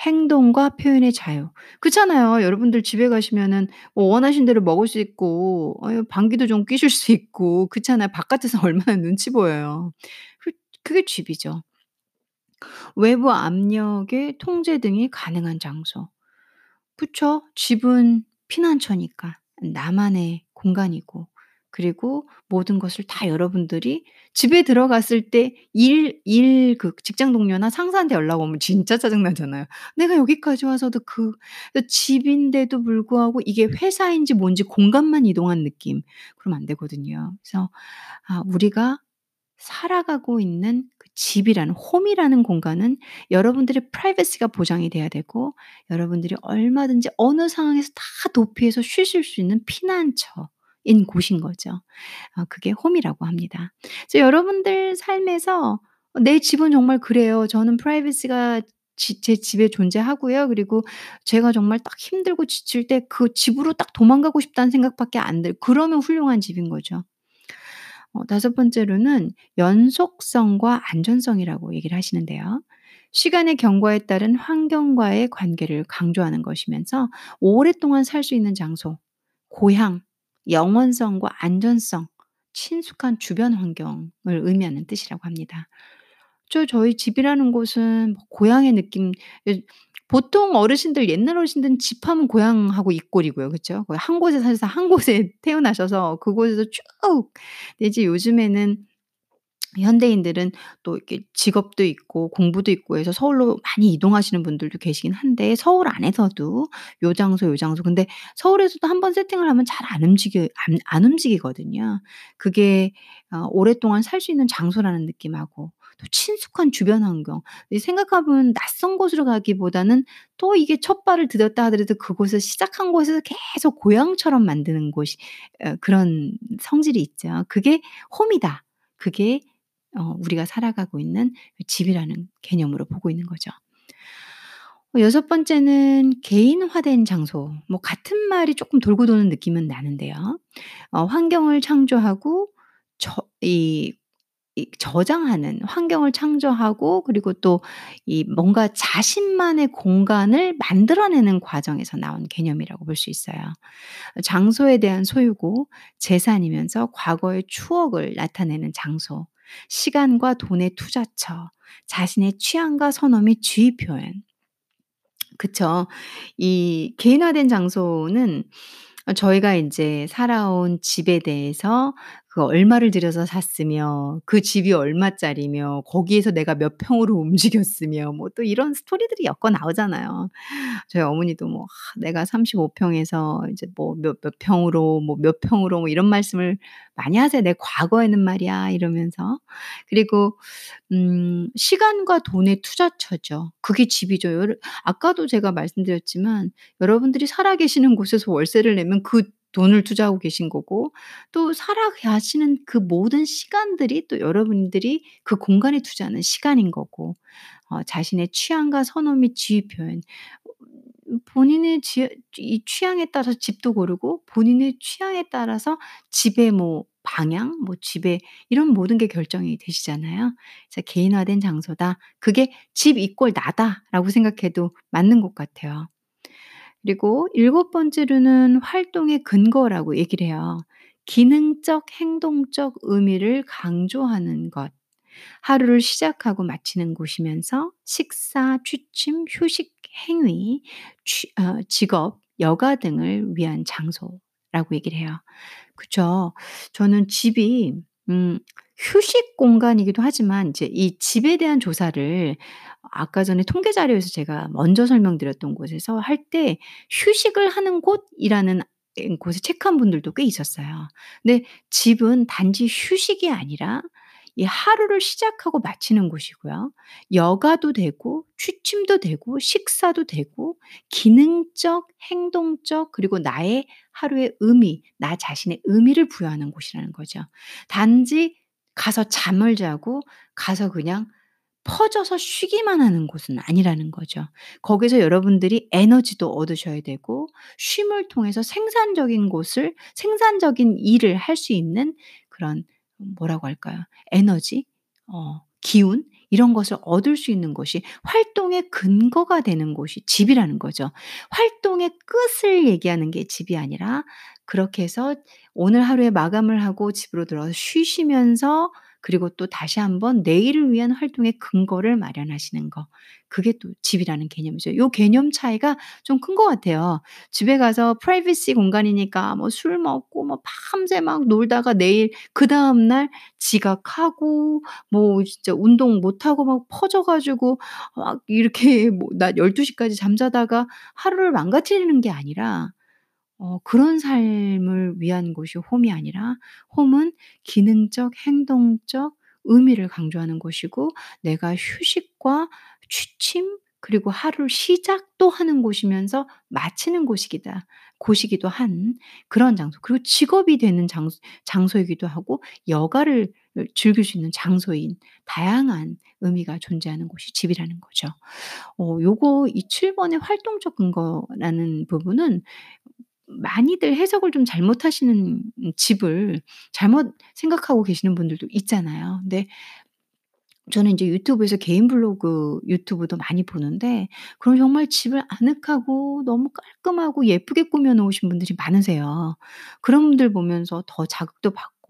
행동과 0.00 0.70
표현의 0.76 1.12
자유. 1.12 1.50
그렇잖아요. 1.80 2.42
여러분들 2.44 2.82
집에 2.82 3.08
가시면은 3.08 3.68
뭐 3.94 4.06
원하신 4.06 4.44
대로 4.46 4.60
먹을 4.60 4.88
수 4.88 4.98
있고 5.00 5.78
어 5.82 6.02
방귀도 6.08 6.46
좀 6.48 6.64
뀌실 6.66 6.90
수 6.90 7.12
있고 7.12 7.68
그렇잖아요. 7.68 8.08
바깥에서 8.12 8.60
얼마나 8.66 8.96
눈치 8.96 9.30
보여요. 9.30 9.92
그 10.40 10.52
그게 10.84 11.04
집이죠. 11.04 11.62
외부 12.96 13.30
압력의 13.30 14.38
통제 14.38 14.78
등이 14.78 15.10
가능한 15.10 15.58
장소. 15.60 16.08
그쵸. 16.96 17.42
집은 17.54 18.24
피난처니까 18.48 19.38
나만의 19.62 20.44
공간이고 20.54 21.28
그리고 21.72 22.28
모든 22.48 22.78
것을 22.78 23.04
다 23.06 23.26
여러분들이 23.28 24.04
집에 24.34 24.62
들어갔을 24.62 25.30
때 25.30 25.54
일 25.74 26.20
일 26.26 26.76
그 26.78 26.92
직장 27.02 27.32
동료나 27.32 27.70
상사한테 27.70 28.14
연락 28.14 28.40
오면 28.40 28.60
진짜 28.60 28.96
짜증 28.98 29.22
나잖아요. 29.24 29.66
내가 29.96 30.16
여기까지 30.16 30.66
와서도 30.66 31.00
그그 31.00 31.86
집인데도 31.88 32.82
불구하고 32.84 33.40
이게 33.46 33.64
회사인지 33.66 34.34
뭔지 34.34 34.62
공간만 34.64 35.26
이동한 35.26 35.64
느낌. 35.64 36.02
그러면 36.38 36.58
안 36.60 36.66
되거든요. 36.66 37.34
그래서 37.42 37.70
아 38.28 38.42
우리가 38.46 38.98
살아가고 39.58 40.40
있는 40.40 40.84
그 40.98 41.08
집이라는 41.14 41.74
home이라는 41.74 42.42
공간은 42.42 42.98
여러분들의 43.30 43.90
프라이버시가 43.92 44.48
보장이 44.48 44.90
돼야 44.90 45.08
되고 45.08 45.54
여러분들이 45.90 46.34
얼마든지 46.42 47.10
어느 47.16 47.48
상황에서 47.48 47.90
다 47.94 48.02
도피해서 48.34 48.82
쉬실 48.82 49.22
수 49.24 49.40
있는 49.40 49.60
피난처 49.66 50.48
인 50.84 51.04
곳인 51.06 51.40
거죠. 51.40 51.82
어 52.36 52.44
그게 52.48 52.70
home이라고 52.72 53.26
합니다. 53.26 53.72
그래서 54.10 54.24
여러분들 54.24 54.96
삶에서 54.96 55.80
어 56.14 56.24
내 56.24 56.40
집은 56.40 56.72
정말 56.72 56.98
그래요. 57.00 57.46
저는 57.48 57.76
프라이버시가 57.78 58.62
지 58.96 59.20
제 59.22 59.36
집에 59.36 59.68
존재하고요. 59.68 60.48
그리고 60.48 60.82
제가 61.24 61.52
정말 61.52 61.78
딱 61.80 61.94
힘들고 61.98 62.44
지칠 62.46 62.86
때 62.86 63.00
그 63.08 63.32
집으로 63.34 63.72
딱 63.74 63.92
도망가고 63.94 64.40
싶다는 64.40 64.70
생각밖에 64.70 65.18
안 65.18 65.42
들 65.42 65.54
그러면 65.60 66.00
훌륭한 66.00 66.40
집인 66.40 66.68
거죠. 66.68 67.04
어 68.12 68.24
다섯 68.26 68.54
번째로는 68.54 69.30
연속성과 69.58 70.82
안전성이라고 70.92 71.74
얘기를 71.74 71.96
하시는데요. 71.96 72.62
시간의 73.12 73.56
경과에 73.56 74.00
따른 74.00 74.34
환경과의 74.36 75.28
관계를 75.30 75.84
강조하는 75.88 76.42
것이면서 76.42 77.08
오랫동안 77.40 78.04
살 78.04 78.22
수 78.22 78.34
있는 78.34 78.54
장소, 78.54 78.98
고향, 79.48 80.00
영원성과 80.48 81.28
안전성, 81.40 82.06
친숙한 82.52 83.18
주변 83.18 83.54
환경을 83.54 84.10
의미하는 84.26 84.86
뜻이라고 84.86 85.20
합니다. 85.24 85.68
저 86.50 86.66
저희 86.66 86.96
집이라는 86.96 87.52
곳은 87.52 88.14
뭐 88.14 88.24
고향의 88.30 88.72
느낌 88.74 89.12
예 89.48 89.62
보통 90.08 90.54
어르신들 90.56 91.08
옛날 91.08 91.38
어르신들은 91.38 91.78
집 91.78 92.06
하면 92.08 92.28
고향하고 92.28 92.92
이꼴이고요. 92.92 93.50
거의 93.86 93.98
한 93.98 94.20
곳에 94.20 94.40
사셔서 94.40 94.66
한 94.66 94.88
곳에 94.90 95.32
태어나셔서 95.42 96.18
그곳에서 96.20 96.64
쭉 96.70 97.32
이제 97.80 98.04
요즘에는 98.04 98.76
현대인들은 99.78 100.52
또 100.82 100.96
이렇게 100.96 101.20
직업도 101.34 101.84
있고 101.84 102.28
공부도 102.30 102.70
있고 102.70 102.98
해서 102.98 103.12
서울로 103.12 103.58
많이 103.64 103.92
이동하시는 103.94 104.42
분들도 104.42 104.78
계시긴 104.78 105.12
한데 105.14 105.56
서울 105.56 105.88
안에서도 105.88 106.68
요 107.04 107.12
장소, 107.14 107.46
요 107.48 107.56
장소 107.56 107.82
근데 107.82 108.06
서울에서도 108.36 108.86
한번 108.88 109.12
세팅을 109.12 109.48
하면 109.48 109.64
잘 109.64 109.82
안 109.92 110.02
움직여 110.04 110.42
안 110.66 110.78
안 110.86 111.04
움직이거든요. 111.04 112.00
그게 112.38 112.92
어 113.32 113.46
오랫동안 113.50 114.02
살 114.02 114.20
수 114.20 114.30
있는 114.30 114.46
장소라는 114.46 115.06
느낌하고 115.06 115.72
또 115.98 116.06
친숙한 116.10 116.70
주변 116.72 117.02
환경 117.02 117.42
보면 118.24 118.52
낯선 118.54 118.98
곳으로 118.98 119.24
가기보다는 119.24 120.04
또 120.36 120.54
이게 120.56 120.78
첫 120.80 121.04
발을 121.04 121.28
디뎠다 121.28 121.56
하더라도 121.64 121.94
그곳을 121.96 122.40
시작한 122.40 122.92
곳에서 122.92 123.20
계속 123.54 123.76
고향처럼 123.80 124.44
만드는 124.44 124.90
곳이 124.92 125.16
어 125.64 125.76
그런 125.80 126.32
성질이 126.60 127.00
있죠. 127.00 127.44
그게 127.48 127.80
홈이다. 128.18 128.64
그게 128.96 129.40
어 129.98 130.14
우리가 130.20 130.46
살아가고 130.46 131.00
있는 131.00 131.32
그 131.56 131.64
집이라는 131.66 132.28
개념으로 132.42 132.86
보고 132.86 133.10
있는 133.10 133.26
거죠. 133.26 133.50
어 134.94 135.00
여섯 135.00 135.26
번째는 135.26 136.20
개인화된 136.22 137.04
장소. 137.06 137.52
뭐 137.68 137.80
같은 137.80 138.18
말이 138.28 138.54
쪼끔 138.54 138.78
돌고 138.78 139.06
도는 139.06 139.28
느낌은 139.30 139.66
나는데요. 139.68 140.38
어 140.92 141.04
환경을 141.04 141.60
창조하고 141.62 142.48
저 142.98 143.22
이 143.42 143.94
이 144.56 144.66
저장하는 144.78 145.60
환경을 145.64 146.12
창조하고 146.12 147.04
그리고 147.04 147.32
또 147.34 147.60
이 148.06 148.24
뭔가 148.24 148.68
자신만의 148.68 149.68
공간을 149.68 150.56
만들어내는 150.60 151.40
과정에서 151.40 151.96
나온 151.98 152.26
개념이라고 152.28 152.84
볼 152.86 152.96
수 152.96 153.10
있어요. 153.10 153.36
장소에 154.24 154.78
대한 154.78 155.04
소유고 155.04 155.68
재산이면서 155.98 156.90
과거의 156.94 157.44
추억을 157.48 158.14
나타내는 158.16 158.72
장소, 158.74 159.26
시간과 159.68 160.34
돈의 160.34 160.74
투자처, 160.76 161.50
자신의 161.86 162.38
취향과 162.38 162.90
선호 162.92 163.20
및 163.20 163.40
주의 163.42 163.76
표현. 163.76 164.12
그쵸. 165.38 165.86
이 166.38 166.94
개인화된 166.98 167.48
장소는 167.48 168.44
어 169.06 169.12
저희가 169.14 169.54
인제 169.54 170.06
살아온 170.08 170.80
집에 170.82 171.18
대해서 171.20 171.94
그 172.34 172.42
얼마를 172.44 172.90
들여서 172.90 173.26
샀으며 173.26 174.20
그 174.24 174.40
집이 174.40 174.72
얼마짜리며 174.72 175.82
거기에서 175.86 176.30
내가 176.30 176.54
몇 176.54 176.78
평으로 176.78 177.18
움직였으며 177.62 178.12
뭐 178.12 178.28
또 178.34 178.42
이런 178.42 178.72
스토리들이 178.74 179.24
엮어 179.26 179.50
나오잖아요. 179.50 180.30
저희 180.88 181.02
어머니도 181.02 181.46
뭐 181.48 181.64
"아 181.64 181.66
내가 182.00 182.24
35 182.24 182.72
평에서 182.74 183.42
이제 183.52 183.66
뭐몇 183.76 184.20
몇 184.22 184.34
평으로 184.38 185.00
뭐 185.02 185.16
몇 185.20 185.40
평으로" 185.40 185.80
뭐 185.80 185.88
이런 185.88 186.06
말씀을 186.06 186.56
많이 186.94 187.18
하세요. 187.18 187.42
"내 187.42 187.54
과거에는 187.58 188.18
말이야." 188.20 188.70
이러면서. 188.70 189.38
그리고 189.88 190.38
음 190.92 191.48
시간과 191.56 192.20
돈의 192.20 192.60
투자처죠. 192.62 193.52
그게 193.60 193.86
집이죠. 193.88 194.32
여러 194.32 194.54
아까도 194.84 195.26
제가 195.26 195.52
말씀드렸지만 195.52 196.50
여러분들이 196.80 197.26
살아 197.26 197.56
계시는 197.56 197.96
곳에서 197.96 198.32
월세를 198.32 198.74
내면 198.76 199.02
그 199.02 199.24
돈을 199.52 199.84
투자하고 199.84 200.18
계신 200.18 200.48
거고 200.48 200.94
또 201.32 201.52
살아가시는 201.52 202.58
그 202.66 202.78
모든 202.78 203.24
시간들이 203.24 204.06
또 204.08 204.20
여러분들이 204.20 205.04
그 205.24 205.36
공간에 205.36 205.80
투자하는 205.80 206.22
시간인 206.22 206.70
거고 206.70 207.16
어 207.70 207.82
자신의 207.84 208.28
취향과 208.30 208.84
선호 208.84 209.14
및 209.14 209.34
지위 209.36 209.68
표현 209.68 210.00
음 211.08 211.20
본인의 211.26 211.80
지 211.82 212.08
이 212.38 212.62
취향에 212.64 213.06
따라서 213.12 213.34
집도 213.34 213.72
고르고 213.74 214.22
본인의 214.26 214.78
취향에 214.80 215.24
따라서 215.30 215.78
집의 216.10 216.52
뭐 216.52 216.84
방향 217.02 217.58
뭐 217.66 217.74
집의 217.80 218.20
이런 218.48 218.68
모든 218.68 218.96
게 218.98 219.06
결정이 219.08 219.58
되시잖아요. 219.58 220.32
그래서 220.70 220.82
'개인화된 220.86 221.40
장소다. 221.40 221.98
그게 222.20 222.52
집 222.74 222.96
이꼴 222.98 223.32
나다.'라고 223.34 224.08
생각해도 224.10 224.74
맞는 224.90 225.20
것 225.20 225.34
같아요. 225.34 225.88
그리고 226.82 227.28
일곱 227.34 227.70
번째로는 227.70 228.56
활동의 228.62 229.22
근거라고 229.24 229.96
얘기를 229.96 230.26
해요. 230.26 230.58
기능적, 231.06 231.86
행동적 232.00 232.74
의미를 232.82 233.44
강조하는 233.46 234.50
것. 234.50 234.72
하루를 235.42 235.80
시작하고 235.80 236.42
마치는 236.44 236.94
곳이면서 236.94 237.72
식사, 237.84 238.58
취침, 238.64 239.24
휴식, 239.30 239.74
행위, 240.08 240.62
취 241.04 241.28
어 241.38 241.62
직업, 241.68 242.20
여가 242.40 242.76
등을 242.76 243.36
위한 243.36 243.64
장소라고 243.66 244.74
얘기를 244.74 244.98
해요. 244.98 245.18
그쵸. 245.76 246.34
저는 246.72 247.08
집이 247.08 247.74
음 248.10 248.38
휴식 248.78 249.36
공간이기도 249.36 250.02
하지만 250.02 250.48
이제 250.48 250.66
이 250.70 250.98
집에 250.98 251.36
대한 251.36 251.60
조사를 251.60 252.36
아까 252.90 253.24
전에 253.24 253.42
통계 253.46 253.70
자료에서 253.72 254.08
제가 254.10 254.48
먼저 254.52 254.86
설명드렸던 254.86 255.54
곳에서 255.54 255.98
할 255.98 256.24
때 256.30 256.58
휴식을 256.90 257.48
하는 257.50 257.80
곳이라는 257.80 258.60
에 258.98 259.16
곳에 259.18 259.40
체크한 259.40 259.76
분들도 259.78 260.12
꽤 260.14 260.22
있었어요. 260.24 260.88
근데 261.22 261.44
집은 261.70 262.26
단지 262.26 262.66
휴식이 262.66 263.30
아니라 263.30 263.82
이 264.36 264.44
하루를 264.44 265.00
시작하고 265.00 265.60
마치는 265.60 266.08
곳이고요. 266.08 266.72
여가도 267.12 267.72
되고 267.72 268.24
취침도 268.38 268.98
되고 268.98 269.38
식사도 269.38 270.04
되고 270.04 270.56
기능적, 270.88 271.88
행동적 272.10 272.92
그리고 272.92 273.18
나의 273.18 273.66
하루의 273.92 274.34
의미, 274.40 274.82
나 274.98 275.16
자신의 275.16 275.60
의미를 275.64 276.08
부여하는 276.08 276.50
곳이라는 276.50 276.92
거죠. 276.92 277.20
단지 277.68 278.36
가서 278.74 279.04
잠을 279.04 279.54
자고 279.54 280.00
가서 280.34 280.70
그냥 280.70 281.08
퍼져서 281.64 282.18
쉬기만 282.18 282.80
하는 282.80 283.06
곳은 283.06 283.38
아니라는 283.38 283.92
거죠. 283.92 284.26
거기서 284.62 284.98
여러분들이 284.98 285.68
에너지도 285.70 286.28
얻으셔야 286.30 286.80
되고 286.80 287.28
쉼을 287.56 288.08
통해서 288.08 288.42
생산적인 288.42 289.28
곳을 289.28 289.74
생산적인 289.94 290.76
일을 290.78 291.14
할 291.16 291.36
수 291.36 291.52
있는 291.52 291.94
그런 292.28 292.64
뭐라고 293.16 293.46
할까요? 293.46 293.78
에너지, 294.12 294.64
어 295.06 295.42
기운 295.60 296.04
이런 296.30 296.54
것을 296.54 296.78
얻을 296.82 297.16
수 297.16 297.30
있는 297.30 297.54
곳이 297.54 297.82
활동의 298.02 298.70
근거가 298.70 299.42
되는 299.42 299.74
곳이 299.74 300.02
집이라는 300.06 300.58
거죠. 300.58 300.90
활동의 301.30 301.92
끝을 302.06 302.66
얘기하는 302.66 303.10
게 303.10 303.24
집이 303.24 303.56
아니라 303.56 304.04
그렇게 304.44 304.82
해서 304.82 305.14
오늘 305.54 305.82
하루에 305.82 306.10
마감을 306.10 306.62
하고 306.64 306.92
집으로 306.92 307.26
들어와서 307.26 307.52
쉬시면서 307.54 308.72
그리고 309.02 309.28
또 309.30 309.46
다시 309.46 309.80
한번 309.80 310.22
내일을 310.22 310.72
위한 310.72 310.92
활동의 310.92 311.34
근거를 311.38 311.96
마련하시는 311.96 312.70
거. 312.70 312.86
그게 313.28 313.54
또 313.60 313.70
집이라는 313.82 314.28
개념이죠. 314.28 314.76
요 314.76 314.90
개념 314.90 315.30
차이가 315.32 315.76
좀 316.04 316.20
큰 316.20 316.34
것 316.36 316.46
같아요. 316.46 317.02
집에 317.30 317.58
가서 317.58 317.94
프라이버시 318.00 318.54
공간이니까 318.54 319.34
뭐 319.36 319.48
술 319.50 319.78
먹고 319.78 320.24
뭐 320.24 320.40
밤새 320.44 321.00
막 321.00 321.26
놀다가 321.26 321.72
내일 321.74 322.10
그 322.34 322.46
다음 322.46 322.86
날 322.88 323.08
지각하고 323.38 324.62
뭐 324.90 325.22
진짜 325.24 325.52
운동 325.54 326.00
못 326.00 326.26
하고 326.26 326.44
막 326.44 326.62
퍼져 326.68 327.02
가지고 327.02 327.60
막 327.96 328.20
이렇게 328.26 328.90
뭐 328.90 329.08
낮 329.18 329.36
12 329.36 329.64
시까지 329.64 329.96
잠자다가 329.96 330.66
하루를 330.94 331.32
망가뜨리는 331.32 332.00
게 332.00 332.10
아니라 332.10 332.70
어 333.44 333.58
그런 333.64 333.98
삶을 333.98 334.94
위한 334.98 335.34
곳이 335.34 335.58
홈이 335.58 335.90
아니라 335.92 336.36
홈은 336.76 337.12
기능적, 337.42 338.12
행동적 338.26 339.16
의미를 339.44 339.88
강조하는 339.88 340.38
곳이고 340.38 340.90
내가 341.22 341.54
휴식과 341.56 342.48
취침 342.88 343.58
그리고 343.80 344.10
하루 344.12 344.46
시작도 344.48 345.28
하는 345.28 345.60
곳이면서 345.62 346.28
마치는 346.50 347.04
곳이기다 347.04 347.66
곳이기도 347.98 348.48
한 348.48 348.94
그런 349.28 349.56
장소. 349.56 349.80
그리고 349.82 350.02
직업이 350.04 350.56
되는 350.58 350.86
장소 350.86 351.18
장소이기도 351.44 352.06
하고 352.06 352.42
여가를 352.68 353.32
을 353.58 353.68
즐길 353.74 354.04
수 354.04 354.16
있는 354.18 354.30
장소인 354.32 354.96
다양한 355.26 355.96
의미가 356.22 356.58
존재하는 356.60 357.08
곳이 357.08 357.32
집이라는 357.34 357.80
거죠. 357.80 358.08
어 358.78 358.98
요거 359.02 359.48
이 359.54 359.64
7 359.68 359.94
번의 359.96 360.20
활동적 360.20 360.76
근거라는 360.76 361.86
부분은 361.88 362.42
많이들 363.38 363.94
해석을 363.96 364.30
좀 364.32 364.44
잘못하시는 364.44 365.42
집을 365.76 366.40
잘못 366.72 367.14
생각하고 367.34 367.82
계시는 367.82 368.14
분들도 368.14 368.46
있잖아요. 368.50 369.20
근데 369.22 369.46
저는 370.70 370.92
인제 370.92 371.06
유튜브에서 371.08 371.56
개인 371.56 371.88
블로그 371.88 372.60
유튜브도 372.68 373.16
많이 373.16 373.42
보는데 373.44 374.08
그럼 374.38 374.56
정말 374.58 374.88
집을 374.88 375.22
아늑하고 375.28 376.22
너무 376.24 376.50
깔끔하고 376.50 377.26
예쁘게 377.26 377.64
꾸며 377.64 377.94
놓으신 377.94 378.28
분들이 378.28 378.54
많으세요. 378.56 379.36
그런 379.80 380.02
분들 380.02 380.32
보면서 380.32 380.84
더 380.86 381.04
자극도 381.06 381.50
받고' 381.50 381.72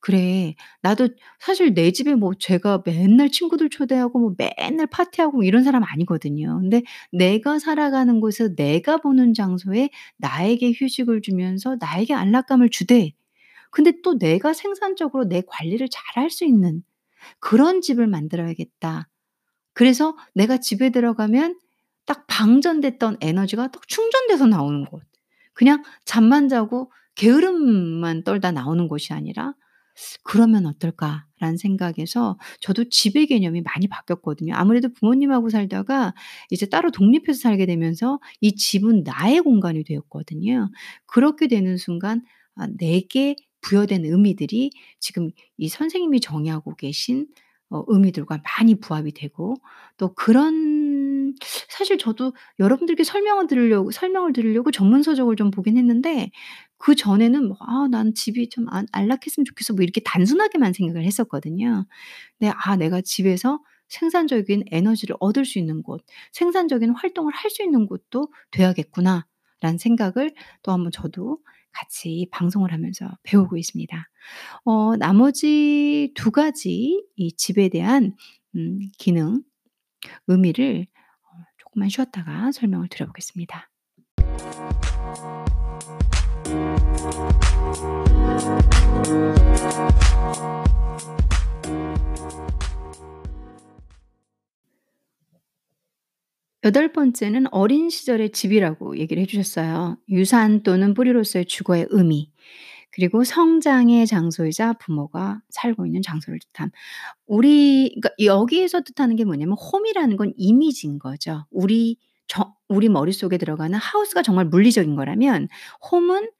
그래 0.00 0.54
나도' 0.82 1.08
사실 1.40 1.74
내 1.74 1.92
집에 1.92 2.14
뭐 2.14 2.32
제가 2.38 2.82
맨날 2.84 3.30
친구들 3.30 3.68
초대하고 3.70 4.18
뭐 4.18 4.34
맨날 4.38 4.86
파티하고 4.86 5.38
뭐 5.38 5.44
이런 5.44 5.64
사람 5.64 5.82
아니거든요. 5.84 6.58
근데 6.60 6.82
내가 7.12 7.58
살아가는 7.58 8.20
곳에서 8.20 8.54
내가 8.54 8.98
보는 8.98 9.34
장소에 9.34 9.90
나에게 10.18 10.72
휴식을 10.76 11.22
주면서 11.22 11.76
나에게 11.80 12.14
안락감을 12.14 12.70
주되 12.70 13.12
근데 13.70 13.92
또 14.04 14.18
내가 14.18 14.52
생산적으로 14.54 15.24
내 15.28 15.42
관리를 15.46 15.88
잘 15.90 16.02
할 16.16 16.30
수 16.30 16.44
있는 16.44 16.82
그런 17.40 17.80
집을 17.82 18.06
만들어야겠다. 18.06 19.08
그래서 19.74 20.16
내가 20.34 20.58
집에 20.58 20.90
들어가면 20.90 21.58
딱 22.06 22.26
방전됐던 22.26 23.18
에너지가 23.20 23.68
딱 23.70 23.88
충전돼서 23.88 24.46
나오는 24.46 24.84
곳. 24.86 25.02
그냥 25.54 25.82
잠만 26.04 26.48
자고 26.48 26.90
게으름만 27.14 28.24
떨다 28.24 28.52
나오는 28.52 28.88
곳이 28.88 29.12
아니라 29.12 29.54
'그러면 30.24 30.66
어떨까.'라는 30.66 31.56
생각에서 31.58 32.38
저도 32.60 32.88
집의 32.88 33.26
개념이 33.26 33.62
많이 33.62 33.88
바뀌었거든요. 33.88 34.54
아무래도 34.54 34.88
부모님하고 34.92 35.50
살다가 35.50 36.14
이제 36.50 36.66
따로 36.66 36.90
독립해서 36.90 37.38
살게 37.40 37.66
되면서 37.66 38.18
이 38.40 38.54
집은 38.56 39.02
나의 39.04 39.40
공간이 39.40 39.84
되었거든요. 39.84 40.70
그렇게 41.06 41.48
되는 41.48 41.76
순간 41.76 42.22
아 42.56 42.66
내게 42.78 43.36
부여된 43.60 44.04
의미들이 44.06 44.70
지금 45.00 45.30
이 45.58 45.68
선생님이 45.68 46.20
정의하고 46.20 46.74
계신 46.76 47.26
어 47.70 47.84
의미들과 47.88 48.40
많이 48.58 48.74
부합이 48.80 49.12
되고 49.12 49.56
또 49.98 50.14
그런 50.14 50.81
사실 51.68 51.98
저도 51.98 52.34
여러분들께 52.58 53.04
설명을 53.04 53.46
드리려고 53.46 53.90
설명을 53.90 54.32
드리려고 54.32 54.70
전문 54.70 55.02
서적을 55.02 55.36
좀 55.36 55.50
보긴 55.50 55.76
했는데 55.78 56.30
그 56.78 56.94
전에는 56.94 57.48
뭐 57.48 57.56
'아 57.60 57.88
난 57.90 58.14
집이 58.14 58.48
좀 58.50 58.66
안 58.70 58.86
안락했으면 58.92 59.44
좋겠어.' 59.44 59.74
뭐 59.74 59.82
이렇게 59.82 60.00
단순하게만 60.04 60.72
생각을 60.72 61.04
했었거든요. 61.04 61.86
네 62.40 62.52
'아 62.54 62.76
내가 62.76 63.00
집에서 63.02 63.60
생산적인 63.88 64.64
에너지를 64.72 65.16
얻을 65.20 65.44
수 65.44 65.58
있는 65.58 65.82
곳, 65.82 66.02
생산적인 66.32 66.90
활동을 66.92 67.32
할 67.34 67.50
수 67.50 67.62
있는 67.62 67.86
곳도 67.86 68.28
돼야겠구나.'라는 68.52 69.78
생각을 69.78 70.34
또 70.62 70.72
한번 70.72 70.90
저도 70.92 71.38
같이 71.72 72.28
방송을 72.32 72.72
하면서 72.72 73.10
배우고 73.24 73.56
있습니다. 73.58 74.08
어 74.66 74.96
나머지 74.96 76.12
2 76.16 76.30
가지 76.32 77.04
이 77.16 77.32
집에 77.36 77.68
대한 77.70 78.14
음 78.56 78.80
기능, 78.98 79.42
의미를 80.28 80.86
어 80.96 81.01
조금만 81.72 81.88
쉬었다가 81.88 82.52
설명을 82.52 82.88
드려 82.88 83.06
보겠습니다. 83.06 83.68
여덟 96.64 96.92
번째는 96.92 97.46
어린 97.50 97.90
시절의 97.90 98.30
집이라고 98.30 98.98
얘기를 98.98 99.20
해 99.20 99.26
주셨어요. 99.26 99.98
유산 100.08 100.62
또는 100.62 100.94
뿌리로서의 100.94 101.46
주거의 101.46 101.86
의미 101.90 102.30
그리고 102.92 103.24
성장의 103.24 104.06
장소이자 104.06 104.74
부모가 104.74 105.40
살고 105.50 105.86
있는 105.86 106.02
장소를 106.02 106.38
뜻함. 106.52 106.70
우리 107.26 107.88
그러니까 108.00 108.10
여기에서 108.24 108.82
뜻하는 108.82 109.16
게 109.16 109.24
뭐냐면 109.24 109.56
홈이라는 109.56 110.16
건 110.16 110.32
이미지인 110.36 110.98
거죠. 110.98 111.44
우리 111.50 111.96
저 112.28 112.54
우리 112.68 112.88
머릿속에 112.88 113.38
들어가는 113.38 113.78
하우스가 113.78 114.22
정말 114.22 114.46
물리적인 114.46 114.94
거라면 114.96 115.48
홈은 115.90 116.30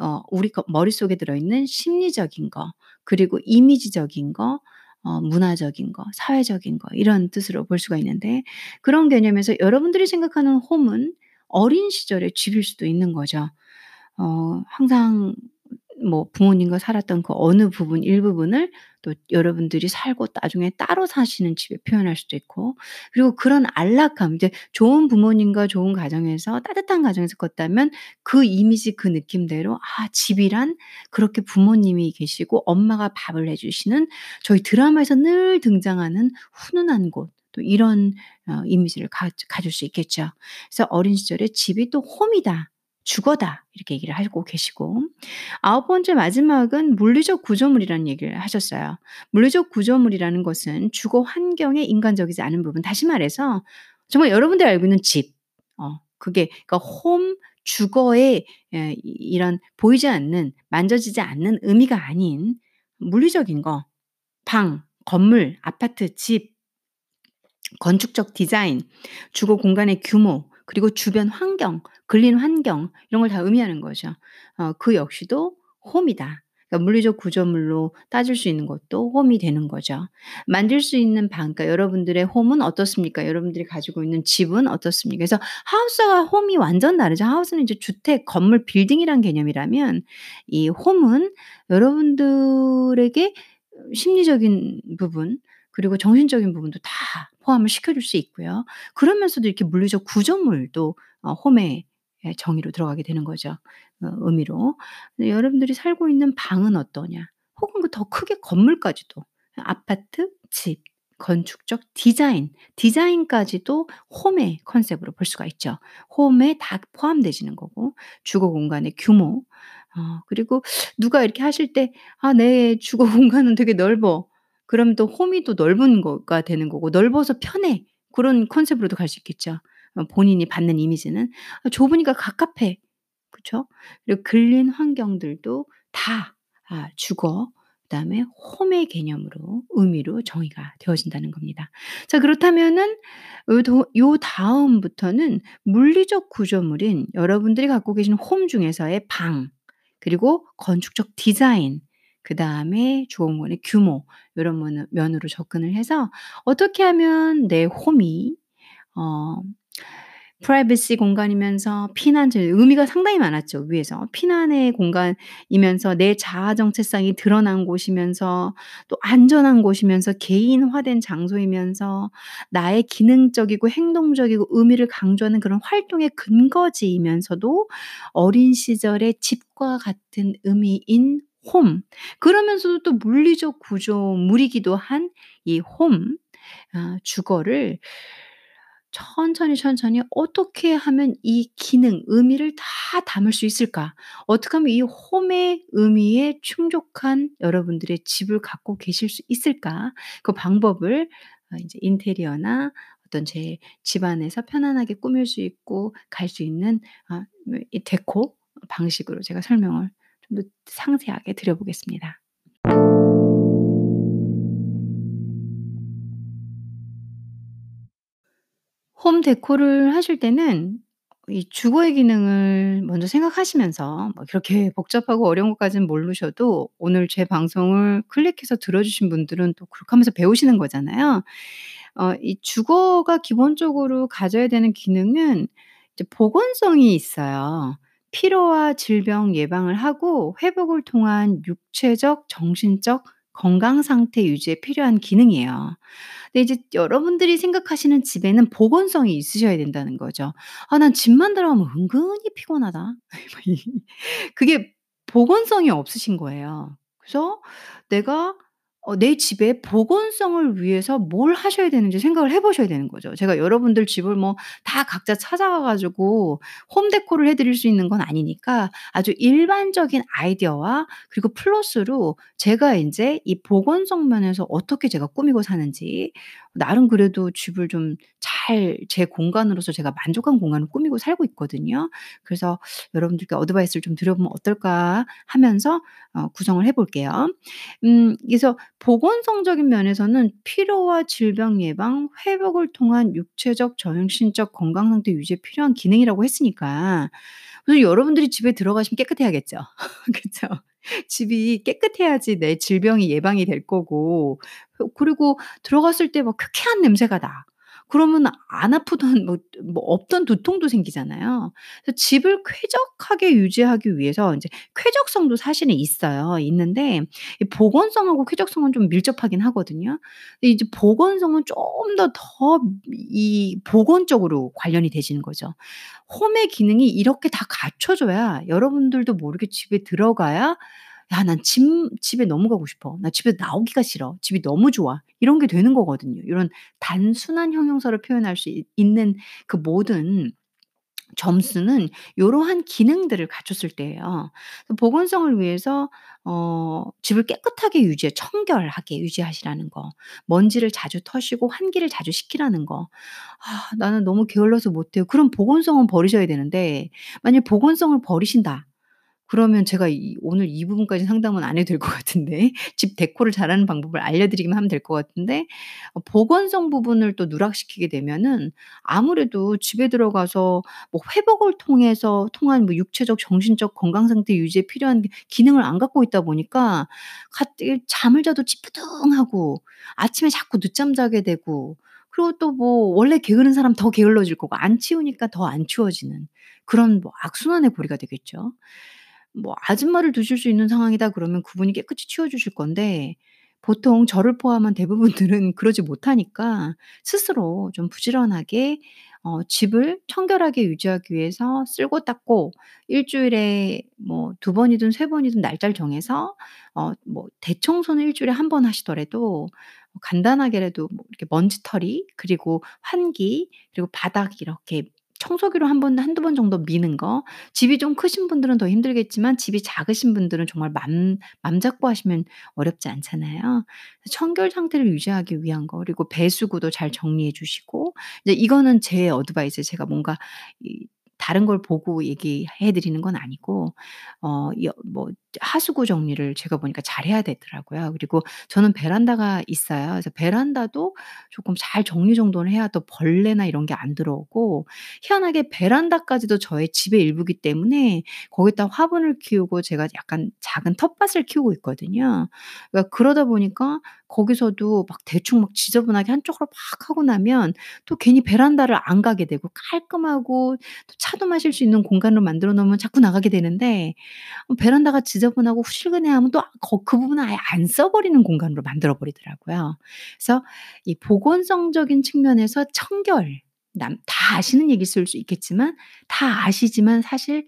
어 0.00 0.22
우리 0.30 0.50
거 0.50 0.64
머릿속에 0.68 1.16
들어있는 1.16 1.66
심리적인 1.66 2.50
거 2.50 2.72
그리고 3.04 3.38
이미지적인 3.44 4.32
거 4.32 4.60
어 5.04 5.20
문화적인 5.20 5.92
거 5.92 6.04
사회적인 6.14 6.78
거 6.78 6.88
이런 6.92 7.30
뜻으로 7.30 7.64
볼 7.64 7.78
수가 7.78 7.96
있는데 7.98 8.42
그런 8.82 9.08
개념에서 9.08 9.54
여러분들이 9.60 10.06
생각하는 10.06 10.56
홈은 10.56 11.14
어린 11.48 11.88
시절의 11.90 12.32
집일 12.34 12.62
수도 12.64 12.84
있는 12.84 13.12
거죠. 13.12 13.48
어 14.18 14.62
항상 14.68 15.34
뭐 16.04 16.28
부모님과 16.32 16.78
살았던 16.78 17.22
그 17.22 17.32
어느 17.36 17.70
부분 17.70 18.02
일부분을 18.02 18.70
또 19.02 19.14
여러분들이 19.30 19.88
살고 19.88 20.26
나중에 20.42 20.70
따로 20.76 21.06
사시는 21.06 21.56
집에 21.56 21.76
표현할 21.84 22.16
수도 22.16 22.36
있고 22.36 22.76
그리고 23.12 23.34
그런 23.36 23.64
안락함 23.74 24.34
이제 24.36 24.50
좋은 24.72 25.08
부모님과 25.08 25.66
좋은 25.68 25.92
가정에서 25.92 26.60
따뜻한 26.60 27.02
가정에서 27.02 27.36
컸다면 27.36 27.90
그 28.22 28.44
이미지 28.44 28.92
그 28.96 29.08
느낌대로 29.08 29.74
'아 29.76 30.08
집이란 30.12 30.76
그렇게 31.10 31.42
부모님이 31.42 32.12
계시고 32.12 32.62
엄마가 32.66 33.10
밥을 33.14 33.48
해 33.48 33.56
주시는 33.56 34.08
저희 34.42 34.62
드라마에서 34.62 35.14
늘 35.16 35.60
등장하는 35.60 36.30
훈훈한 36.52 37.10
곳.' 37.10 37.30
또 37.52 37.62
이런 37.62 38.12
어 38.46 38.62
이미지를 38.66 39.08
가 39.08 39.30
가질 39.48 39.72
수 39.72 39.84
있겠죠. 39.86 40.30
그래서 40.70 40.86
어린 40.90 41.16
시절에 41.16 41.48
집이 41.48 41.90
또 41.90 42.00
홈이다. 42.00 42.70
주거다. 43.08 43.64
이렇게 43.72 43.94
얘기를 43.94 44.14
하고 44.14 44.44
계시고. 44.44 45.08
아홉 45.62 45.86
번째 45.86 46.12
마지막은 46.12 46.94
물리적 46.96 47.40
구조물이라는 47.40 48.06
얘기를 48.06 48.38
하셨어요. 48.38 48.98
물리적 49.30 49.70
구조물이라는 49.70 50.42
것은 50.42 50.90
주거 50.92 51.22
환경에 51.22 51.82
인간적이지 51.82 52.42
않은 52.42 52.62
부분. 52.62 52.82
다시 52.82 53.06
말해서 53.06 53.64
정말 54.08 54.30
여러분들이 54.30 54.68
알고 54.68 54.84
있는 54.84 54.98
집. 55.02 55.34
어 55.78 56.00
그게 56.18 56.50
그러니까 56.66 56.76
홈 56.76 57.34
주거의 57.64 58.44
예 58.74 58.94
이런 59.02 59.58
보이지 59.78 60.06
않는 60.06 60.52
만져지지 60.68 61.22
않는 61.22 61.60
의미가 61.62 61.96
아닌 62.08 62.56
물리적인 62.98 63.62
거. 63.62 63.86
방, 64.44 64.82
건물, 65.06 65.56
아파트, 65.62 66.14
집. 66.14 66.52
건축적 67.80 68.34
디자인, 68.34 68.82
주거 69.32 69.56
공간의 69.56 70.00
규모 70.02 70.47
그리고 70.68 70.90
주변 70.90 71.28
환경, 71.28 71.82
근린 72.06 72.36
환경 72.38 72.90
이런 73.10 73.22
걸 73.22 73.30
다 73.30 73.40
의미하는 73.40 73.80
거죠. 73.80 74.14
어 74.58 74.72
그 74.78 74.94
역시도 74.94 75.56
홈이다. 75.94 76.42
그러니까 76.68 76.84
물리적 76.84 77.16
구조물로 77.16 77.94
따질 78.10 78.36
수 78.36 78.48
있는 78.50 78.66
것도 78.66 79.10
홈이 79.12 79.38
되는 79.38 79.68
거죠. 79.68 80.08
만들 80.46 80.80
수 80.82 80.98
있는 80.98 81.30
방 81.30 81.54
그러니까 81.54 81.68
여러분들의 81.68 82.24
홈은 82.26 82.60
어떻습니까? 82.60 83.26
여러분들이 83.26 83.64
가지고 83.64 84.04
있는 84.04 84.22
집은 84.24 84.68
어떻습니까? 84.68 85.20
그래서 85.20 85.38
하우스와 85.64 86.24
홈이 86.24 86.58
완전 86.58 86.98
다르죠. 86.98 87.24
하우스는 87.24 87.62
이제 87.62 87.76
주택, 87.80 88.26
건물, 88.26 88.66
빌딩이란 88.66 89.22
개념이라면 89.22 90.02
이 90.48 90.68
홈은 90.68 91.32
여러분들에게 91.70 93.32
심리적인 93.94 94.82
부분 94.98 95.38
그리고 95.72 95.96
정신적인 95.96 96.52
부분도 96.52 96.78
다 96.82 97.30
포함을 97.48 97.68
시켜줄 97.68 98.02
수 98.02 98.16
있고요. 98.18 98.64
그러면서도 98.94 99.48
이렇게 99.48 99.64
물리적 99.64 100.04
구조물도 100.04 100.96
어 101.22 101.32
홈의 101.34 101.84
예 102.26 102.32
정의로 102.36 102.70
들어가게 102.72 103.02
되는 103.02 103.24
거죠. 103.24 103.50
어 104.02 104.08
의미로. 104.20 104.76
여러분들이 105.18 105.74
살고 105.74 106.08
있는 106.08 106.34
방은 106.36 106.76
어떠냐? 106.76 107.26
혹은 107.60 107.82
그 107.82 107.88
더 107.90 108.04
크게 108.04 108.36
건물까지도 108.42 109.24
아파트, 109.56 110.30
집, 110.50 110.82
건축적 111.18 111.80
디자인, 111.94 112.50
디자인까지도 112.76 113.88
홈의 114.24 114.58
컨셉으로 114.64 115.12
볼 115.12 115.26
수가 115.26 115.46
있죠. 115.46 115.78
홈에 116.16 116.56
다 116.60 116.78
포함되지는 116.92 117.56
거고 117.56 117.94
주거 118.24 118.48
공간의 118.50 118.94
규모 118.98 119.42
어 119.96 120.20
그리고 120.28 120.62
누가 120.98 121.24
이렇게 121.24 121.42
하실 121.42 121.72
때 121.72 121.92
"아 122.18 122.32
내 122.34 122.76
주거 122.78 123.04
공간은 123.28 123.54
되게 123.56 123.72
넓어." 123.74 124.27
그러면 124.68 124.96
또 124.96 125.06
홈이 125.06 125.44
또 125.44 125.54
넓은 125.54 126.02
거가 126.02 126.42
되는 126.42 126.70
거고 126.70 126.90
"넓어서 126.90 127.36
편해." 127.42 127.84
그런 128.14 128.48
컨셉으로도 128.48 128.96
갈 128.96 129.08
수 129.08 129.20
있겠죠. 129.20 129.60
어 129.96 130.04
본인이 130.06 130.46
받는 130.46 130.78
이미지는. 130.80 131.30
아 131.64 131.70
"좁으니까 131.70 132.14
갑갑해." 132.14 132.78
그쵸? 133.30 133.68
그리고 134.06 134.22
근린 134.24 134.68
환경들도 134.70 135.66
다 135.92 136.34
아 136.70 136.90
주거 136.96 137.50
그다음에 137.84 138.24
홈의 138.60 138.86
개념으로 138.88 139.62
의미로 139.70 140.22
정의가 140.22 140.74
되어진다는 140.80 141.30
겁니다. 141.30 141.70
자 142.08 142.20
그렇다면은 142.20 142.98
요도요 143.50 144.18
다음부터는 144.20 145.40
물리적 145.64 146.28
구조물인 146.30 147.06
여러분들이 147.14 147.66
갖고 147.68 147.94
계신 147.94 148.12
홈 148.14 148.48
중에서의 148.48 149.06
방 149.08 149.48
그리고 150.00 150.46
건축적 150.58 151.08
디자인 151.16 151.80
그 152.22 152.34
다음에 152.36 153.06
주거 153.08 153.26
공간의 153.26 153.60
규모 153.64 154.04
요런 154.36 154.58
면으 154.58 154.86
면으로 154.90 155.28
접근을 155.28 155.74
해서 155.74 156.10
어떻게 156.44 156.82
하면 156.84 157.48
내 157.48 157.64
홈이 157.64 158.36
어 158.96 159.42
프라이버시 160.42 160.96
공간이면서 160.96 161.90
피난처 161.94 162.38
의미가 162.40 162.86
상당히 162.86 163.18
많았죠 163.18 163.66
위에서. 163.70 164.06
피난의 164.12 164.72
공간이면서 164.72 165.96
내 165.96 166.14
자아 166.14 166.54
정체성이 166.54 167.14
드러난 167.16 167.64
곳이면서 167.66 168.54
또 168.86 168.96
안전한 169.02 169.62
곳이면서 169.62 170.12
개인화된 170.20 171.00
장소이면서 171.00 172.10
나의 172.50 172.84
기능적이고 172.84 173.68
행동적이고 173.68 174.46
의미를 174.50 174.86
강조하는 174.86 175.40
그런 175.40 175.58
활동의 175.62 176.10
근거지이면서도 176.10 177.68
어린 178.12 178.52
시절의 178.54 179.14
집과 179.20 179.78
같은 179.78 180.34
의미인 180.44 181.20
홈 181.52 181.82
그러면서도 182.20 182.82
또 182.82 182.92
물리적 182.92 183.58
구조물이기도 183.60 184.76
한 184.76 185.10
이 185.46 185.60
홈 185.60 186.16
아 186.74 186.98
주거를 187.04 187.78
천천히, 188.90 189.54
천천히 189.56 190.00
'어떻게 190.10 190.72
하면 190.74 191.14
이 191.22 191.50
기능, 191.56 192.02
의미를 192.06 192.54
다 192.56 193.00
담을 193.06 193.32
수 193.32 193.44
있을까? 193.46 193.94
어떻게 194.26 194.56
하면 194.56 194.70
이 194.70 194.80
홈의 194.80 195.66
의미에 195.72 196.38
충족한 196.42 197.30
여러분들의 197.40 197.98
집을 198.04 198.40
갖고 198.40 198.76
계실 198.78 199.08
수 199.10 199.22
있을까?' 199.28 199.92
그 200.22 200.32
방법을 200.32 201.08
어 201.52 201.56
인제 201.60 201.78
인테리어나 201.82 202.72
어떤 203.06 203.24
제 203.26 203.58
집안에서 203.82 204.42
편안하게 204.46 204.94
꾸밀 204.94 205.26
수 205.26 205.40
있고 205.42 205.94
갈 206.10 206.28
수 206.28 206.42
있는 206.42 206.80
아뭐이 207.08 207.82
데코 207.84 208.36
방식으로 208.68 209.20
제가 209.22 209.40
설명을 209.42 209.90
좀 210.30 210.36
더 210.36 210.48
상세하게 210.66 211.32
드려 211.34 211.54
보겠습니다. 211.56 212.20
홈 219.04 219.20
데코를 219.20 219.94
하실 219.94 220.18
때는 220.18 220.78
이 221.30 221.46
주거의 221.50 221.94
기능을 221.94 222.82
먼저 222.86 223.06
생각하시면서 223.06 224.12
뭐 224.16 224.24
그렇게 224.28 224.70
복잡하고 224.76 225.26
어려운 225.28 225.50
것까지는 225.50 225.86
모르셔도 225.86 226.68
오늘 226.78 227.06
제 227.08 227.24
방송을 227.24 228.02
클릭해서 228.08 228.56
들어 228.56 228.82
주신 228.82 229.08
분들은 229.10 229.54
또 229.56 229.66
그렇게 229.66 229.88
하면서 229.90 230.10
배우시는 230.10 230.58
거잖아요. 230.58 231.22
어 231.96 232.14
이 232.22 232.38
주거가 232.42 233.18
기본적으로 233.18 234.08
가져야 234.08 234.48
되는 234.48 234.72
기능은 234.72 235.48
이제 235.94 236.04
보건성이 236.10 236.94
있어요. 236.94 237.78
피로와 238.12 238.74
질병 238.74 239.34
예방을 239.34 239.74
하고 239.74 240.36
회복을 240.42 240.82
통한 240.82 241.42
육체적, 241.46 242.26
정신적 242.28 243.04
건강 243.32 243.82
상태 243.82 244.24
유지에 244.24 244.56
필요한 244.60 244.98
기능이에요. 244.98 245.76
근데 246.32 246.42
이제 246.42 246.58
여러분들이 246.74 247.38
생각하시는 247.38 248.02
집에는 248.04 248.50
보건성이 248.50 249.16
있으셔야 249.16 249.56
된다는 249.58 249.96
거죠. 249.98 250.32
'아 250.70 250.78
난 250.78 250.92
집만 250.94 251.34
들어가면 251.34 251.68
은근히 251.76 252.20
피곤하다.' 252.36 252.94
이 253.48 253.62
그게 254.34 254.74
보건성이 255.06 255.70
없으신 255.70 256.16
거예요. 256.18 256.76
그래서 256.98 257.40
내가 257.90 258.34
어 258.88 258.96
내 258.96 259.16
집의 259.16 259.60
보건성을 259.62 260.62
위해서 260.62 260.98
뭘 260.98 261.34
하셔야 261.34 261.68
되는지 261.70 261.98
생각을 261.98 262.30
해 262.32 262.40
보셔야 262.40 262.66
되는 262.68 262.88
거죠. 262.88 263.14
제가 263.14 263.36
여러분들 263.38 263.86
집을 263.86 264.16
뭐 264.16 264.34
다 264.64 264.84
각자 264.84 265.14
찾아가 265.14 265.60
가지고 265.60 266.40
홈 266.74 266.88
데코를 266.90 267.28
해 267.28 267.34
드릴 267.34 267.54
수 267.54 267.68
있는 267.68 267.88
건 267.88 268.00
아니니까 268.00 268.70
아주 268.92 269.12
일반적인 269.16 270.02
아이디어와 270.14 270.86
그리고 271.10 271.28
플러스로 271.34 272.16
제가 272.38 272.74
인제 272.74 273.20
이 273.24 273.40
보건성 273.42 274.08
면에서 274.08 274.46
어떻게 274.48 274.88
제가 274.88 275.06
꾸미고 275.08 275.42
사는지 275.42 276.12
나름 276.54 276.88
그래도 276.88 277.30
집을 277.30 277.68
좀 277.68 277.96
잘 278.20 278.78
제 278.88 279.04
공간으로서 279.04 279.72
제가 279.72 279.92
만족한 280.06 280.38
공간을 280.40 280.68
꾸미고 280.68 280.96
살고 280.98 281.24
있거든요. 281.26 281.90
그래서 282.24 282.58
'여러분들께 282.94 283.34
어드바이스를 283.34 283.82
좀 283.82 283.94
드려 283.94 284.14
보면 284.14 284.30
어떨까?' 284.34 285.04
하면서 285.26 285.82
어 286.14 286.28
구성을 286.28 286.64
해 286.64 286.72
볼게요. 286.72 287.28
음 287.84 288.16
그래서 288.26 288.56
보건성적인 288.78 289.68
면에서는 289.68 290.30
피로와 290.44 291.04
질병 291.04 291.60
예방, 291.62 292.08
회복을 292.26 292.72
통한 292.72 293.14
육체적, 293.14 293.76
정신적 293.78 294.52
건강 294.52 294.90
상태 294.90 295.12
유지에 295.12 295.36
필요한 295.42 295.74
기능이라고 295.74 296.24
했으니까 296.24 297.10
그래서 297.64 297.82
여러분들이 297.82 298.30
집에 298.30 298.52
들어가시면 298.52 298.96
깨끗해야겠죠. 298.96 299.58
그쵸? 300.14 300.48
집이 301.08 301.62
깨끗해야지 301.64 302.38
내 302.38 302.56
질병이 302.58 303.10
예방이 303.10 303.44
될 303.46 303.66
거고 303.66 304.40
그 304.72 304.86
그리고 304.94 305.38
들어갔을 305.62 306.12
때 306.12 306.22
막 306.22 306.36
쾌쾌한 306.38 306.82
냄새가 306.82 307.18
나. 307.20 307.44
그러면 307.88 308.26
안 308.50 308.74
아프던 308.74 309.24
뭐 309.26 309.36
뭐 309.64 309.82
없던 309.84 310.24
두통도 310.24 310.68
생기잖아요. 310.68 311.52
그래서 311.84 311.94
집을 311.96 312.42
쾌적하게 312.46 313.32
유지하기 313.32 313.98
위해서 313.98 314.32
인제 314.34 314.48
쾌적성도 314.74 315.36
사실은 315.36 315.74
있어요. 315.74 316.38
있는데 316.40 317.00
이 317.40 317.44
보건성하고 317.50 318.24
쾌적성은 318.24 318.72
좀 318.72 318.88
밀접하긴 318.88 319.40
하거든요. 319.42 319.98
근데 320.40 320.52
이제 320.52 320.64
보건성은 320.72 321.44
좀 321.46 321.56
더 321.96 322.12
더 322.12 322.60
이 323.10 323.58
보건적으로 323.64 324.52
관련이 324.54 324.90
되시는 324.90 325.22
거죠. 325.22 325.54
홈의 326.20 326.48
기능이 326.48 326.88
이렇게 326.88 327.28
다 327.28 327.44
갖춰져야 327.48 328.42
여러분들도 328.48 329.14
모르게 329.14 329.48
집에 329.50 329.82
들어가야' 329.84 330.56
야 331.12 331.24
난 331.24 331.42
집 331.42 331.62
집에 332.02 332.24
너무 332.26 332.48
가고 332.48 332.66
싶어. 332.66 332.98
나 333.00 333.10
집에서 333.10 333.36
나오기가 333.40 333.82
싫어. 333.82 334.16
집이 334.22 334.42
너무 334.42 334.70
좋아.' 334.70 335.02
이런 335.20 335.38
게 335.38 335.46
되는 335.46 335.74
거거든요. 335.74 336.20
이런 336.24 336.50
단순한 336.80 337.52
형용사로 337.54 338.00
표현할 338.02 338.36
수있 338.36 338.66
있는 338.76 339.14
그 339.46 339.56
모든 339.56 340.32
점수는 341.16 341.88
요러한 342.18 342.64
기능들을 342.64 343.26
갖췄을 343.28 343.70
때예요. 343.70 344.30
그 344.68 344.74
보건성을 344.76 345.40
위해서 345.40 345.90
어 346.24 346.84
집을 347.02 347.24
깨끗하게 347.26 347.82
유지해 347.82 348.10
청결하게 348.14 348.98
유지하시라는 349.00 349.70
거. 349.70 349.90
먼지를 350.26 350.70
자주 350.70 351.00
터시고 351.04 351.48
환기를 351.48 351.88
자주 351.88 352.12
시키라는 352.12 352.66
거. 352.66 352.88
'아 353.40 353.76
나는 353.78 354.04
너무 354.04 354.26
게을러서 354.26 354.70
못 354.72 354.96
해요.' 354.98 355.06
그럼 355.08 355.30
보건성은 355.32 355.88
버리셔야 355.88 356.26
되는데 356.26 356.90
만약 357.22 357.44
보건성을 357.44 358.00
버리신다. 358.02 358.67
그러면 359.28 359.64
제가 359.64 359.88
이 359.88 360.16
오늘 360.22 360.46
이 360.48 360.64
부분까지 360.66 361.04
상담은 361.04 361.44
안 361.44 361.58
해도 361.58 361.68
될 361.68 361.78
것 361.78 361.88
같은데 361.90 362.50
집 362.76 362.96
데코를 362.96 363.30
잘하는 363.32 363.66
방법을 363.66 364.00
알려 364.00 364.28
드리기만 364.28 364.56
하면 364.56 364.68
될 364.68 364.80
것 364.80 364.94
같은데 364.94 365.46
어 365.94 366.00
보건성 366.00 366.70
부분을 366.70 367.14
또 367.16 367.26
누락시키게 367.26 367.88
되면은 367.88 368.52
아무래도 368.82 369.56
집에 369.58 369.88
들어가서 369.88 370.62
뭐 370.90 371.00
회복을 371.16 371.54
통해서 371.58 372.28
통한 372.32 372.64
뭐 372.66 372.74
육체적, 372.74 373.18
정신적 373.18 373.74
건강 373.74 374.08
상태 374.08 374.34
유지에 374.36 374.62
필요한 374.68 375.02
기 375.02 375.10
기능을 375.28 375.62
안 375.62 375.78
갖고 375.78 376.02
있다 376.02 376.22
보니까 376.22 376.88
가뜩 377.32 377.82
잠을 377.86 378.22
자도 378.22 378.44
찌뿌둥하고 378.44 379.62
아침에 379.96 380.30
자꾸 380.30 380.58
늦잠 380.60 380.94
자게 380.94 381.22
되고 381.22 381.76
그리고 382.10 382.32
또 382.38 382.52
뭐 382.52 382.88
원래 382.96 383.18
게으른 383.18 383.52
사람 383.52 383.74
더 383.74 383.90
게을러질 383.90 384.36
거고 384.36 384.56
안 384.56 384.78
치우니까 384.78 385.28
더 385.28 385.46
안 385.46 385.66
치워지는 385.68 386.26
그런 386.64 387.00
뭐 387.00 387.12
악순환의 387.22 387.70
고리가 387.70 387.96
되겠죠. 387.96 388.52
뭐 389.34 389.54
아줌마를 389.68 390.12
두실 390.12 390.38
수 390.38 390.48
있는 390.48 390.68
상황이다 390.68 391.10
그러면 391.10 391.42
그분이 391.42 391.72
깨끗이 391.72 392.06
치워 392.08 392.28
주실 392.28 392.54
건데 392.54 393.16
보통 393.62 394.06
저를 394.06 394.38
포함한 394.38 394.74
대부분들은 394.74 395.54
그러지 395.56 395.82
못하니까 395.82 396.74
스스로 397.04 397.70
좀 397.74 397.88
부지런하게 397.88 398.78
어 399.24 399.42
집을 399.44 400.00
청결하게 400.06 400.62
유지하기 400.64 401.12
위해서 401.14 401.64
쓸고 401.66 402.00
닦고 402.04 402.52
1 402.88 403.04
주일에 403.06 403.82
뭐2 404.08 404.54
번이든 404.54 404.92
3 404.92 405.08
번이든 405.08 405.40
날짜를 405.40 405.74
정해서 405.74 406.34
어 406.74 406.92
뭐 407.04 407.26
대청소는 407.40 408.04
1 408.06 408.14
주일에 408.14 408.32
1번 408.32 408.64
하시더라도 408.64 409.48
간단하게라도 410.02 410.88
뭐 410.92 411.04
이렇게 411.08 411.26
먼지털이 411.30 412.06
그리고 412.16 412.62
환기 412.82 413.50
그리고 413.74 413.88
바닥 413.92 414.40
이렇게 414.40 414.84
청소기로 415.18 415.66
1번1-2번 415.66 416.34
정도 416.36 416.58
미는 416.58 416.96
거. 416.96 417.24
집이 417.52 417.78
좀 417.78 417.94
크신 417.94 418.28
분들은 418.28 418.58
더 418.58 418.68
힘들겠지만 418.68 419.36
집이 419.36 419.62
작으신 419.62 420.14
분들은 420.14 420.46
정말 420.46 420.70
맘 420.70 421.18
맘 421.42 421.60
잡고 421.60 421.88
하시면 421.88 422.24
어렵지 422.54 422.88
않잖아요. 422.88 423.64
청결 424.10 424.50
상태를 424.50 424.86
유지하기 424.88 425.42
위한 425.42 425.66
거 425.66 425.78
그리고 425.78 426.08
배수구도 426.08 426.70
잘 426.70 426.90
정리해 426.90 427.32
주시고 427.32 427.94
이제 428.24 428.32
이거는 428.32 428.80
제 428.80 429.08
어드바이스 429.10 429.62
제가 429.64 429.86
뭔가 429.86 430.16
이 430.60 430.86
다른 431.18 431.46
걸 431.46 431.60
보고 431.62 432.04
얘기해 432.04 432.72
드리는 432.72 433.00
건 433.00 433.16
아니고 433.16 433.74
어여뭐 434.22 435.08
하수구 435.40 435.86
정리를 435.86 436.34
제가 436.34 436.56
보니까 436.58 436.82
잘해야 436.82 437.22
되더라고요. 437.22 437.92
그리고 437.92 438.20
저는 438.48 438.72
베란다가 438.72 439.42
있어요. 439.46 439.90
그래서 439.90 440.10
베란다도 440.10 440.96
조금 441.30 441.54
잘 441.58 441.84
정리 441.84 442.14
정돈을 442.14 442.50
해야 442.50 442.68
또 442.68 442.80
벌레나 442.86 443.46
이런 443.46 443.66
게 443.66 443.74
안 443.78 443.94
들어오고 443.94 444.66
희한하게 445.02 445.50
베란다까지도 445.50 446.38
저의 446.38 446.68
집의 446.72 447.00
일부이기 447.02 447.34
때문에 447.40 448.02
거기다 448.30 448.66
화분을 448.66 449.18
키우고 449.20 449.62
제가 449.62 449.86
약간 449.96 450.30
작은 450.40 450.74
텃밭을 450.74 451.24
키우고 451.26 451.52
있거든요. 451.54 452.28
그러니까 452.70 452.88
그러다 452.90 453.24
보니까 453.24 453.80
거기서도 454.08 454.86
막 454.88 454.98
대충 455.04 455.40
막 455.42 455.54
지저분하게 455.54 456.10
한쪽으로 456.12 456.46
막 456.46 456.88
하고 456.88 457.02
나면 457.02 457.52
또 457.84 457.96
괜히 457.96 458.22
베란다를 458.22 458.78
안 458.84 459.02
가게 459.02 459.26
되고 459.26 459.50
깔끔하고 459.70 460.56
또 460.56 460.94
차도 460.98 461.26
마실 461.26 461.52
수 461.52 461.62
있는 461.64 461.82
공간으로 461.82 462.22
만들어 462.22 462.52
놓으면 462.54 462.78
자꾸 462.78 463.00
나가게 463.00 463.28
되는데 463.28 463.94
어 464.48 464.54
베란다가 464.54 465.00
지저 465.02 465.27
분하고 465.34 465.62
후실근해하면 465.62 466.30
또거그 466.30 466.98
부분은 467.00 467.24
아예 467.24 467.36
안 467.52 467.66
써 467.66 467.90
버리는 467.90 468.22
공간으로 468.22 468.62
만들어 468.62 468.96
버리더라고요. 468.98 469.78
그래서 470.18 470.44
이 470.84 470.94
보건성적인 470.98 472.02
측면에서 472.02 472.64
청결 472.72 473.40
남 473.74 473.98
다 474.06 474.36
아시는 474.38 474.70
얘기일 474.70 474.86
수 474.86 475.16
있겠지만 475.18 475.76
다 476.08 476.46
아시지만 476.46 477.02
사실 477.02 477.46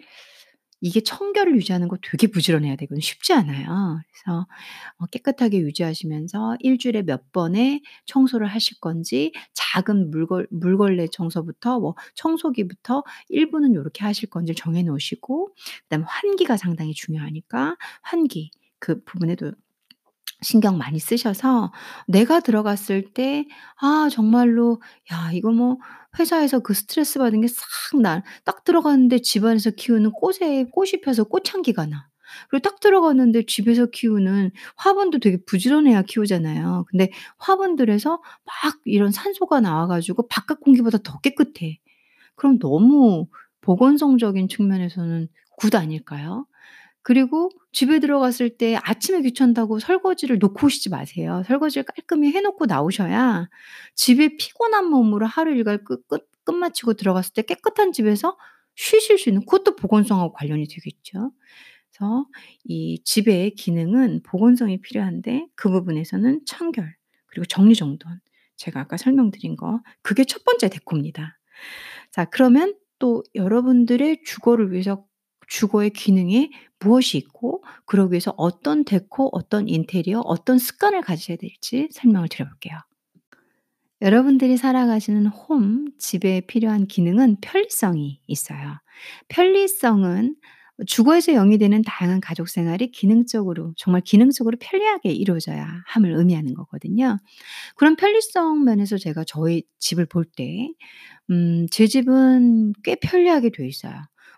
이게 0.81 1.01
청결을 1.03 1.55
유지하는 1.57 1.89
거 1.89 1.97
되게 2.03 2.26
부지런해야 2.28 2.76
되거든요. 2.76 3.01
쉽지 3.01 3.33
않아요. 3.35 4.01
그래서 4.24 4.47
어 4.99 5.07
깨끗하게 5.07 5.59
유지하시면서 5.59 6.57
1 6.61 6.78
주일에 6.78 7.03
몇 7.03 7.33
번의 7.33 7.83
청소를 8.07 8.47
하실 8.47 8.78
건지 8.81 9.33
작은 9.55 10.11
물걸 10.11 10.47
물걸레 10.51 11.09
청소부터 11.12 11.81
뭐 11.81 11.95
청소기부터 12.14 13.05
일부는 13.28 13.74
요렇게 13.74 14.05
하실 14.05 14.31
건지를 14.31 14.57
정해 14.57 14.83
놓으시고 14.83 15.55
그다음에 15.85 16.05
환기가 16.09 16.57
상당히 16.57 16.95
중요하니까 16.95 17.76
환기 18.03 18.51
그 18.78 19.03
부분에도 19.05 19.53
신경 20.43 20.78
많이 20.78 20.99
쓰셔서 20.99 21.72
내가 22.09 22.41
들어갔을 22.41 23.12
때 23.14 23.47
아 23.80 24.09
정말로 24.11 24.80
'야 25.12 25.30
이거 25.32 25.51
뭐 25.53 25.76
회사에서 26.18 26.61
그 26.61 26.74
스트레스 26.74 27.18
받은 27.18 27.41
게 27.43 27.49
싹 27.49 28.01
나.' 28.01 28.22
딱 28.45 28.64
들어갔는데 28.64 29.20
집안에서 29.22 29.70
키우는 29.72 30.12
꽃에 30.12 30.64
꽃이 30.72 31.01
펴서 31.05 31.24
꽃향기가 31.24 31.86
나. 31.86 32.09
그리고 32.49 32.62
딱 32.62 32.80
들어갔는데 32.80 33.45
집에서 33.47 33.86
키우는 33.86 34.53
화분도 34.76 35.18
되게 35.18 35.38
부지런해야 35.47 36.03
키우잖아요. 36.03 36.84
근데 36.88 37.11
화분들에서 37.38 38.11
막 38.45 38.76
이런 38.84 39.11
산소가 39.11 39.61
나와 39.61 39.86
가지고 39.88 40.28
바깥 40.28 40.61
공기보다 40.61 40.99
더 41.03 41.18
깨끗해. 41.20 41.78
그럼 42.36 42.59
너무 42.59 43.26
보건성적인 43.62 44.49
측면에서는 44.49 45.28
good 45.59 45.74
아닐까요? 45.76 46.47
그리고 47.03 47.51
집에 47.72 47.98
들어갔을 47.98 48.57
때 48.59 48.76
아침에 48.82 49.22
귀찮다고 49.22 49.78
설거지를 49.78 50.38
놓고 50.38 50.66
오시지 50.66 50.90
마세요. 50.90 51.42
설거지를 51.46 51.84
깔끔히 51.84 52.32
해 52.32 52.40
놓고 52.40 52.66
나오셔야 52.66 53.48
집에 53.94 54.36
피곤한 54.36 54.86
몸으로 54.90 55.26
하루 55.26 55.55
일과를 55.55 55.84
끝 55.84 56.07
끝 56.09 56.28
끝마치고 56.44 56.94
들어갔을 56.94 57.34
때 57.34 57.42
깨끗한 57.42 57.92
집에서 57.92 58.36
쉬실 58.74 59.18
수 59.18 59.28
있는 59.28 59.42
그것도 59.44 59.76
보건성하고 59.76 60.32
관련이 60.32 60.66
되겠죠. 60.68 61.32
그래서 61.92 62.26
이 62.64 63.03
집의 63.05 63.53
기능은 63.53 64.22
보건성이 64.24 64.80
필요한데 64.80 65.48
그 65.55 65.70
부분에서는 65.70 66.42
청결 66.46 66.96
그리고 67.26 67.44
정리정돈 67.46 68.20
제가 68.57 68.80
아까 68.80 68.96
설명드린 68.96 69.57
거 69.57 69.80
그게 70.03 70.24
첫 70.24 70.44
번째 70.44 70.68
deco입니다. 70.70 71.38
자 72.11 72.24
그러면 72.26 72.74
또 72.98 73.22
여러분들의 73.34 74.22
주거를 74.24 74.72
위해서 74.72 75.05
주거의 75.51 75.90
기능에 75.90 76.51
무엇이 76.80 77.18
있고 77.18 77.64
그러기 77.86 78.14
위해서 78.14 78.34
어떤 78.38 78.86
데코, 78.86 79.30
어떤 79.32 79.68
인테리어, 79.68 80.20
어떤 80.20 80.59
습관을 80.59 81.03
가지셔야 81.03 81.38
될지 81.38 81.88
설명을 81.92 82.28
드려 82.30 82.48
볼게요. 82.48 82.78
여러분들이 84.03 84.57
살아가시는 84.57 85.26
홈, 85.26 85.86
집에 85.98 86.40
필요한 86.42 86.86
기능은 86.86 87.36
편리성이 87.42 88.20
있어요. 88.26 88.78
편리성은 89.28 90.36
주거에서 90.86 91.34
영위되는 91.34 91.82
다양한 91.82 92.22
가족 92.22 92.48
생활이 92.48 92.90
기능적으로 92.90 93.74
정말 93.76 94.01
기능적으로 94.01 94.57
편리하게 94.59 95.12
이루어져야 95.12 95.66
함을 95.86 96.12
의미하는 96.14 96.55
거거든요. 96.55 97.18
그런 97.76 97.96
편리성 97.96 98.64
면에서 98.64 98.96
제가 98.96 99.24
저희 99.26 99.62
집을 99.78 100.07
볼 100.07 100.24
때 100.36 100.68
음 101.30 101.66
제 101.70 101.86
집은 101.86 102.72
꽤 102.84 102.96
편리하게 102.96 103.51
돼 103.51 103.66
있어요. 103.68 103.94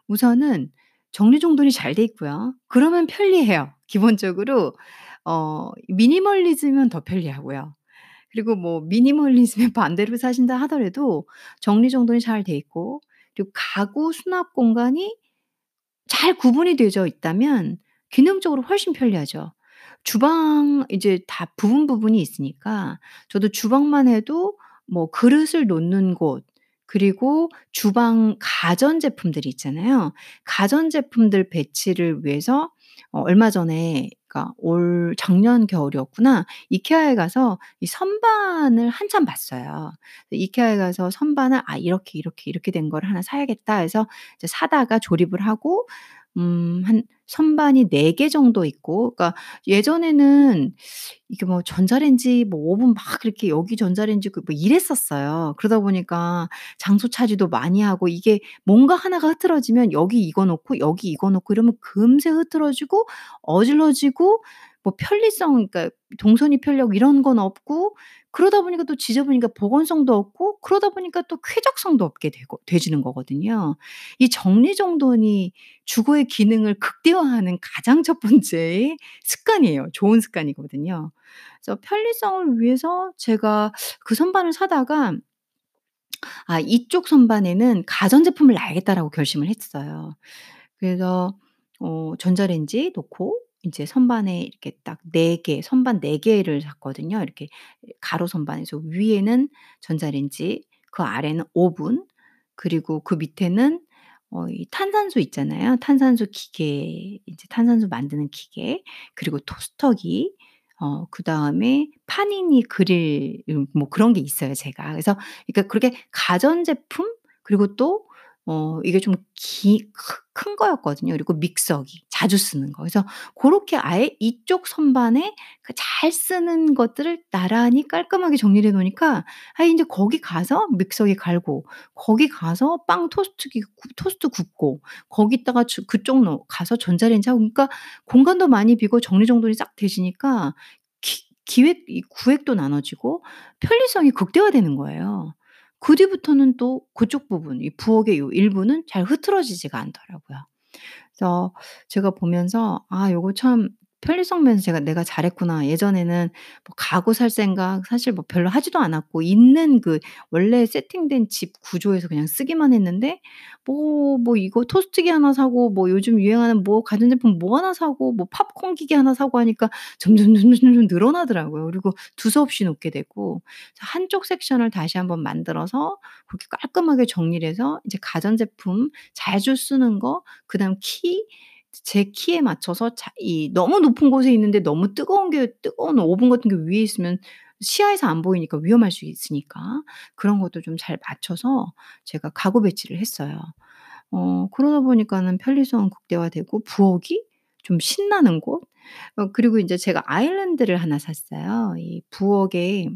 우선은 0.09 0.71
정리정돈이 1.13 1.71
잘 1.73 1.95
돼 1.95 2.03
있고요. 2.05 2.55
그러면 2.69 3.07
편리해요. 3.07 3.73
기본적으로 3.87 4.75
어 5.25 5.71
미니멀리즘은 5.89 6.89
더 6.89 7.01
편리하고요. 7.05 7.75
그리고 8.33 8.57
뭐 8.57 8.81
미니멀리즘의 8.83 9.73
반대로 9.75 10.17
사신다 10.17 10.57
하더라도 10.63 11.27
정리정돈이 11.61 12.21
잘 12.21 12.45
돼 12.45 12.57
있고 12.57 13.01
그리고 13.35 13.51
가구 13.55 14.13
수납 14.13 14.55
공간이 14.55 15.17
잘 16.09 16.35
구분이 16.35 16.77
되어져 16.77 17.07
있다면 17.07 17.79
기능적으로 18.11 18.63
훨씬 18.63 18.93
편리하죠. 18.93 19.53
주방 20.05 20.85
이제 20.91 21.21
다 21.29 21.53
부분, 21.57 21.87
부분이 21.87 22.21
있으니까 22.21 22.99
저도 23.29 23.49
주방만 23.51 24.09
해도 24.09 24.59
뭐 24.87 25.11
그릇을 25.11 25.67
놓는 25.67 26.15
곳 26.15 26.45
그리고 26.93 27.49
주방 27.73 28.37
가전제품들이 28.39 29.49
있잖아요. 29.51 30.13
가전제품들 30.45 31.49
배치를 31.49 32.25
위해서 32.25 32.71
어 33.13 33.21
얼마 33.23 33.51
전에 33.51 34.11
그러니까 34.29 34.53
올 34.59 35.15
작년 35.19 35.67
겨울이었구나. 35.67 36.45
이케아에 36.71 37.15
가서 37.15 37.59
이 37.81 37.87
선반을 37.87 38.91
한참 38.91 39.25
봤어요. 39.25 39.93
이케아에 40.31 40.77
가서 40.77 41.11
선반을 41.11 41.63
'아 41.67 41.77
이렇게, 41.79 42.19
이렇게, 42.19 42.51
이렇게 42.51 42.71
된 42.73 42.91
거를 42.91 43.09
하나 43.09 43.23
사야겠다.' 43.23 43.77
해서 43.79 44.07
사다가 44.47 44.99
조립을 44.99 45.41
하고 45.47 45.87
음 46.39 46.83
한 46.85 47.03
선반이 47.27 47.85
4 47.91 48.13
개 48.13 48.29
정도 48.29 48.65
있고 48.67 49.15
그러니까 49.15 49.35
예전에는 49.67 50.75
이게 51.29 51.47
뭐 51.47 51.63
전자레인지 51.63 52.45
뭐 52.47 52.61
오븐 52.61 52.95
막 52.95 53.05
이렇게 53.25 53.49
여기 53.49 53.77
전자레인지 53.77 54.31
그 54.31 54.41
뭐 54.41 54.55
이랬었어요. 54.57 55.55
그러다 55.59 55.81
보니까 55.81 56.49
장소 56.79 57.09
차지도 57.09 57.49
많이 57.49 57.81
하고 57.83 58.09
이게 58.09 58.41
뭔가 58.65 58.95
하나가 58.97 59.29
흐트러지면 59.29 59.93
여기 59.93 60.21
이거 60.27 60.45
놓고 60.45 60.79
여기 60.81 61.09
이거 61.11 61.31
놓고 61.31 61.53
이러면 61.55 61.75
금세 61.81 62.31
흐트러지고 62.31 63.07
어질러지고 63.43 64.43
뭐 64.85 64.95
편리성 64.99 65.53
그러니까 65.55 65.91
동선이 66.19 66.61
편리하고 66.61 66.93
이런 66.95 67.23
건 67.23 67.39
없고 67.39 67.97
그러다 68.33 68.63
보니까 68.63 68.85
또 68.85 68.97
지저분하니까 68.97 69.49
보건성도 69.55 70.15
없고 70.15 70.59
그러다 70.61 70.91
보니까 70.91 71.23
또 71.29 71.39
쾌적성도 71.43 72.05
없게 72.05 72.31
되고 72.31 72.59
되지는 72.67 73.03
거거든요. 73.03 73.77
이 74.19 74.29
정리정돈이 74.31 75.53
주거의 75.85 76.25
기능을 76.27 76.75
극대화하는 76.81 77.59
가장 77.61 78.03
첫 78.03 78.21
번째 78.21 78.97
습관이에요. 79.25 79.89
좋은 79.93 80.21
습관이거든요. 80.21 81.13
그래서 81.63 81.79
편리성을 81.83 82.61
위해서 82.61 83.13
제가 83.19 83.73
그 84.05 84.15
선반을 84.15 84.53
사다가 84.53 85.13
'아 86.47 86.61
이쪽 86.61 87.09
선반에는 87.09 87.85
가전제품을 87.87 88.55
놔야겠다.'라고 88.55 89.11
결심을 89.11 89.49
했어요. 89.49 90.17
그래서 90.79 91.39
어 91.81 92.15
전자레인지 92.19 92.93
놓고 92.95 93.39
인제 93.63 93.87
선반에 93.87 94.43
이렇게 94.43 94.73
딱 94.85 94.99
4 95.13 95.37
개 95.43 95.63
선반 95.63 96.01
4 96.01 96.19
개를 96.19 96.61
샀거든요. 96.63 97.23
이렇게 97.23 97.49
가로 98.01 98.27
선반에서 98.27 98.79
위에는 98.85 99.49
전자레인지 99.81 100.65
그 100.93 101.03
아래는 101.03 101.45
오븐 101.55 102.05
그리고 102.57 103.01
그 103.01 103.15
밑에는 103.15 103.81
어 104.31 104.49
이 104.51 104.67
탄산수 104.71 105.21
있잖아요. 105.21 105.77
탄산수 105.81 106.29
기계 106.33 107.19
이제 107.27 107.47
탄산수 107.51 107.89
만드는 107.89 108.31
기계 108.31 108.83
그리고 109.15 109.39
토스터기 109.41 110.35
어 110.81 111.07
그다음에 111.11 111.89
파니니 112.07 112.63
그릴 112.65 113.43
음 113.51 113.67
뭐 113.75 113.89
그런 113.91 114.13
게 114.15 114.21
있어요 114.21 114.55
제가. 114.55 114.93
그래서 114.93 115.17
그러니까 115.47 115.69
그렇게 115.71 115.97
가전제품 116.13 117.15
그리고 117.45 117.77
또 117.77 118.07
어 118.47 118.81
이게 118.85 118.99
좀 119.01 119.15
기 119.37 119.79
크 119.93 120.23
큰 120.35 120.57
거였거든요. 120.57 121.13
그리고 121.15 121.35
믹서기 121.35 122.05
자주 122.23 122.39
쓰는 122.39 122.73
거. 122.73 122.83
그래서 122.83 123.05
고렇게 123.35 123.77
아예 123.77 124.15
이쪽 124.21 124.67
선반에 124.69 125.35
그잘 125.63 126.13
쓰는 126.13 126.75
것들을 126.75 127.25
나란히 127.31 127.87
깔끔하게 127.89 128.37
정리를 128.37 128.69
해 128.69 128.73
놓으니까 128.73 129.25
아 129.59 129.65
인제 129.65 129.85
거기 129.89 130.21
가서 130.21 130.69
믹서기 130.77 131.17
갈고 131.17 131.67
거기 131.95 132.29
가서 132.29 132.85
빵 132.87 133.09
토스트기 133.09 133.61
구 133.77 133.89
토스트 133.97 134.29
굽고 134.29 134.81
거기다가 135.09 135.65
주 135.65 135.85
그쪽 135.87 136.23
놓 136.23 136.45
가서 136.49 136.77
전자레인지 136.77 137.29
하고 137.29 137.39
그러니까 137.41 137.69
공간도 138.05 138.47
많이 138.49 138.77
비고 138.77 139.01
정리 139.01 139.27
정돈이 139.27 139.55
싹 139.55 139.75
되지니까 139.77 140.55
기 141.01 141.25
기획 141.45 141.85
이 141.89 142.03
구획도 142.09 142.55
나눠지고 142.55 143.25
편리성이 143.61 144.13
극대화되는 144.13 144.77
거예요. 144.77 145.35
그 145.81 145.97
뒤부터는 145.97 146.57
또 146.57 146.83
그쪽 146.95 147.29
부분 147.29 147.61
이 147.61 147.71
부엌의 147.77 148.19
요 148.19 148.31
일부는 148.31 148.85
잘 148.87 149.03
흐트러지지가 149.03 149.77
않더라고요. 149.79 150.47
그래서 151.23 151.53
제가 151.89 152.11
보면서 152.13 152.85
'아 152.91 153.11
요거 153.13 153.35
참 153.35 153.69
편리성 154.03 154.43
면에서 154.45 154.63
제가 154.63 154.81
내가 154.81 155.05
잘했구나.' 155.05 155.67
예전에는 155.67 156.29
뭐 156.67 156.75
가구 156.77 157.15
살 157.15 157.31
생각 157.31 157.87
사실 157.87 158.13
뭐 158.13 158.25
별로 158.29 158.49
하지도 158.51 158.79
않았고 158.81 159.23
있는 159.23 159.81
그 159.81 159.99
원래 160.31 160.67
세팅된 160.67 161.29
집 161.29 161.53
구조에서 161.63 162.09
그냥 162.09 162.27
쓰기만 162.27 162.73
했는데 162.75 163.21
뭐 163.65 164.03
뭐 164.19 164.37
이거 164.37 164.65
토스트기 164.65 165.09
하나 165.09 165.33
사고 165.33 165.71
뭐 165.71 165.91
요즘 165.91 166.21
유행하는 166.21 166.63
뭐 166.65 166.83
가전제품 166.85 167.39
뭐 167.39 167.57
하나 167.59 167.73
사고 167.73 168.13
뭐 168.13 168.27
팝콘 168.31 168.75
기계 168.75 168.95
하나 168.95 169.15
사고 169.15 169.39
하니까 169.39 169.71
점점 169.99 170.35
점점점점 170.35 170.87
늘어나더라고요. 170.91 171.65
그리고 171.67 171.93
두서없이 172.17 172.65
놓게 172.65 172.91
되고 172.91 173.43
한쪽 173.81 174.25
섹션을 174.27 174.71
다시 174.71 174.99
한번 174.99 175.23
만들어서 175.23 175.99
그렇게 176.27 176.47
깔끔하게 176.51 177.07
정리를 177.07 177.47
해서 177.49 177.81
이제 177.85 177.99
가전제품 178.01 178.91
자주 179.15 179.57
쓰는 179.57 179.99
거 179.99 180.23
그다음 180.47 180.77
키 180.81 181.25
제 181.73 182.05
키에 182.05 182.41
맞춰서 182.43 182.95
자 182.95 183.11
이 183.19 183.51
너무 183.55 183.81
높은 183.81 184.11
곳에 184.11 184.33
있는데 184.33 184.61
너무 184.61 184.95
뜨거운 184.95 185.31
게 185.31 185.53
뜨거운 185.63 185.99
오븐 186.01 186.29
같은 186.31 186.49
게 186.51 186.57
위에 186.57 186.83
있으면 186.83 187.19
시야에서 187.61 188.07
안 188.09 188.23
보이니까 188.23 188.59
위험할 188.59 188.91
수 188.93 189.05
있으니까 189.07 189.61
그런 190.17 190.41
것도 190.41 190.61
좀 190.63 190.77
잘 190.79 190.99
맞춰서 191.09 191.73
제가 192.05 192.31
가구 192.31 192.61
배치를 192.63 192.99
했어요. 192.99 193.41
어 194.11 194.49
그러다 194.53 194.81
보니까는 194.81 195.39
편리성은 195.39 195.91
극대화되고 195.91 196.63
부엌이 196.65 197.25
좀 197.63 197.79
신나는 197.81 198.41
곳 198.41 198.63
어 199.17 199.31
그리고 199.33 199.59
인제 199.61 199.77
제가 199.77 200.03
아일랜드를 200.07 200.77
하나 200.77 200.99
샀어요. 200.99 201.75
이 201.79 202.03
부엌에 202.11 202.89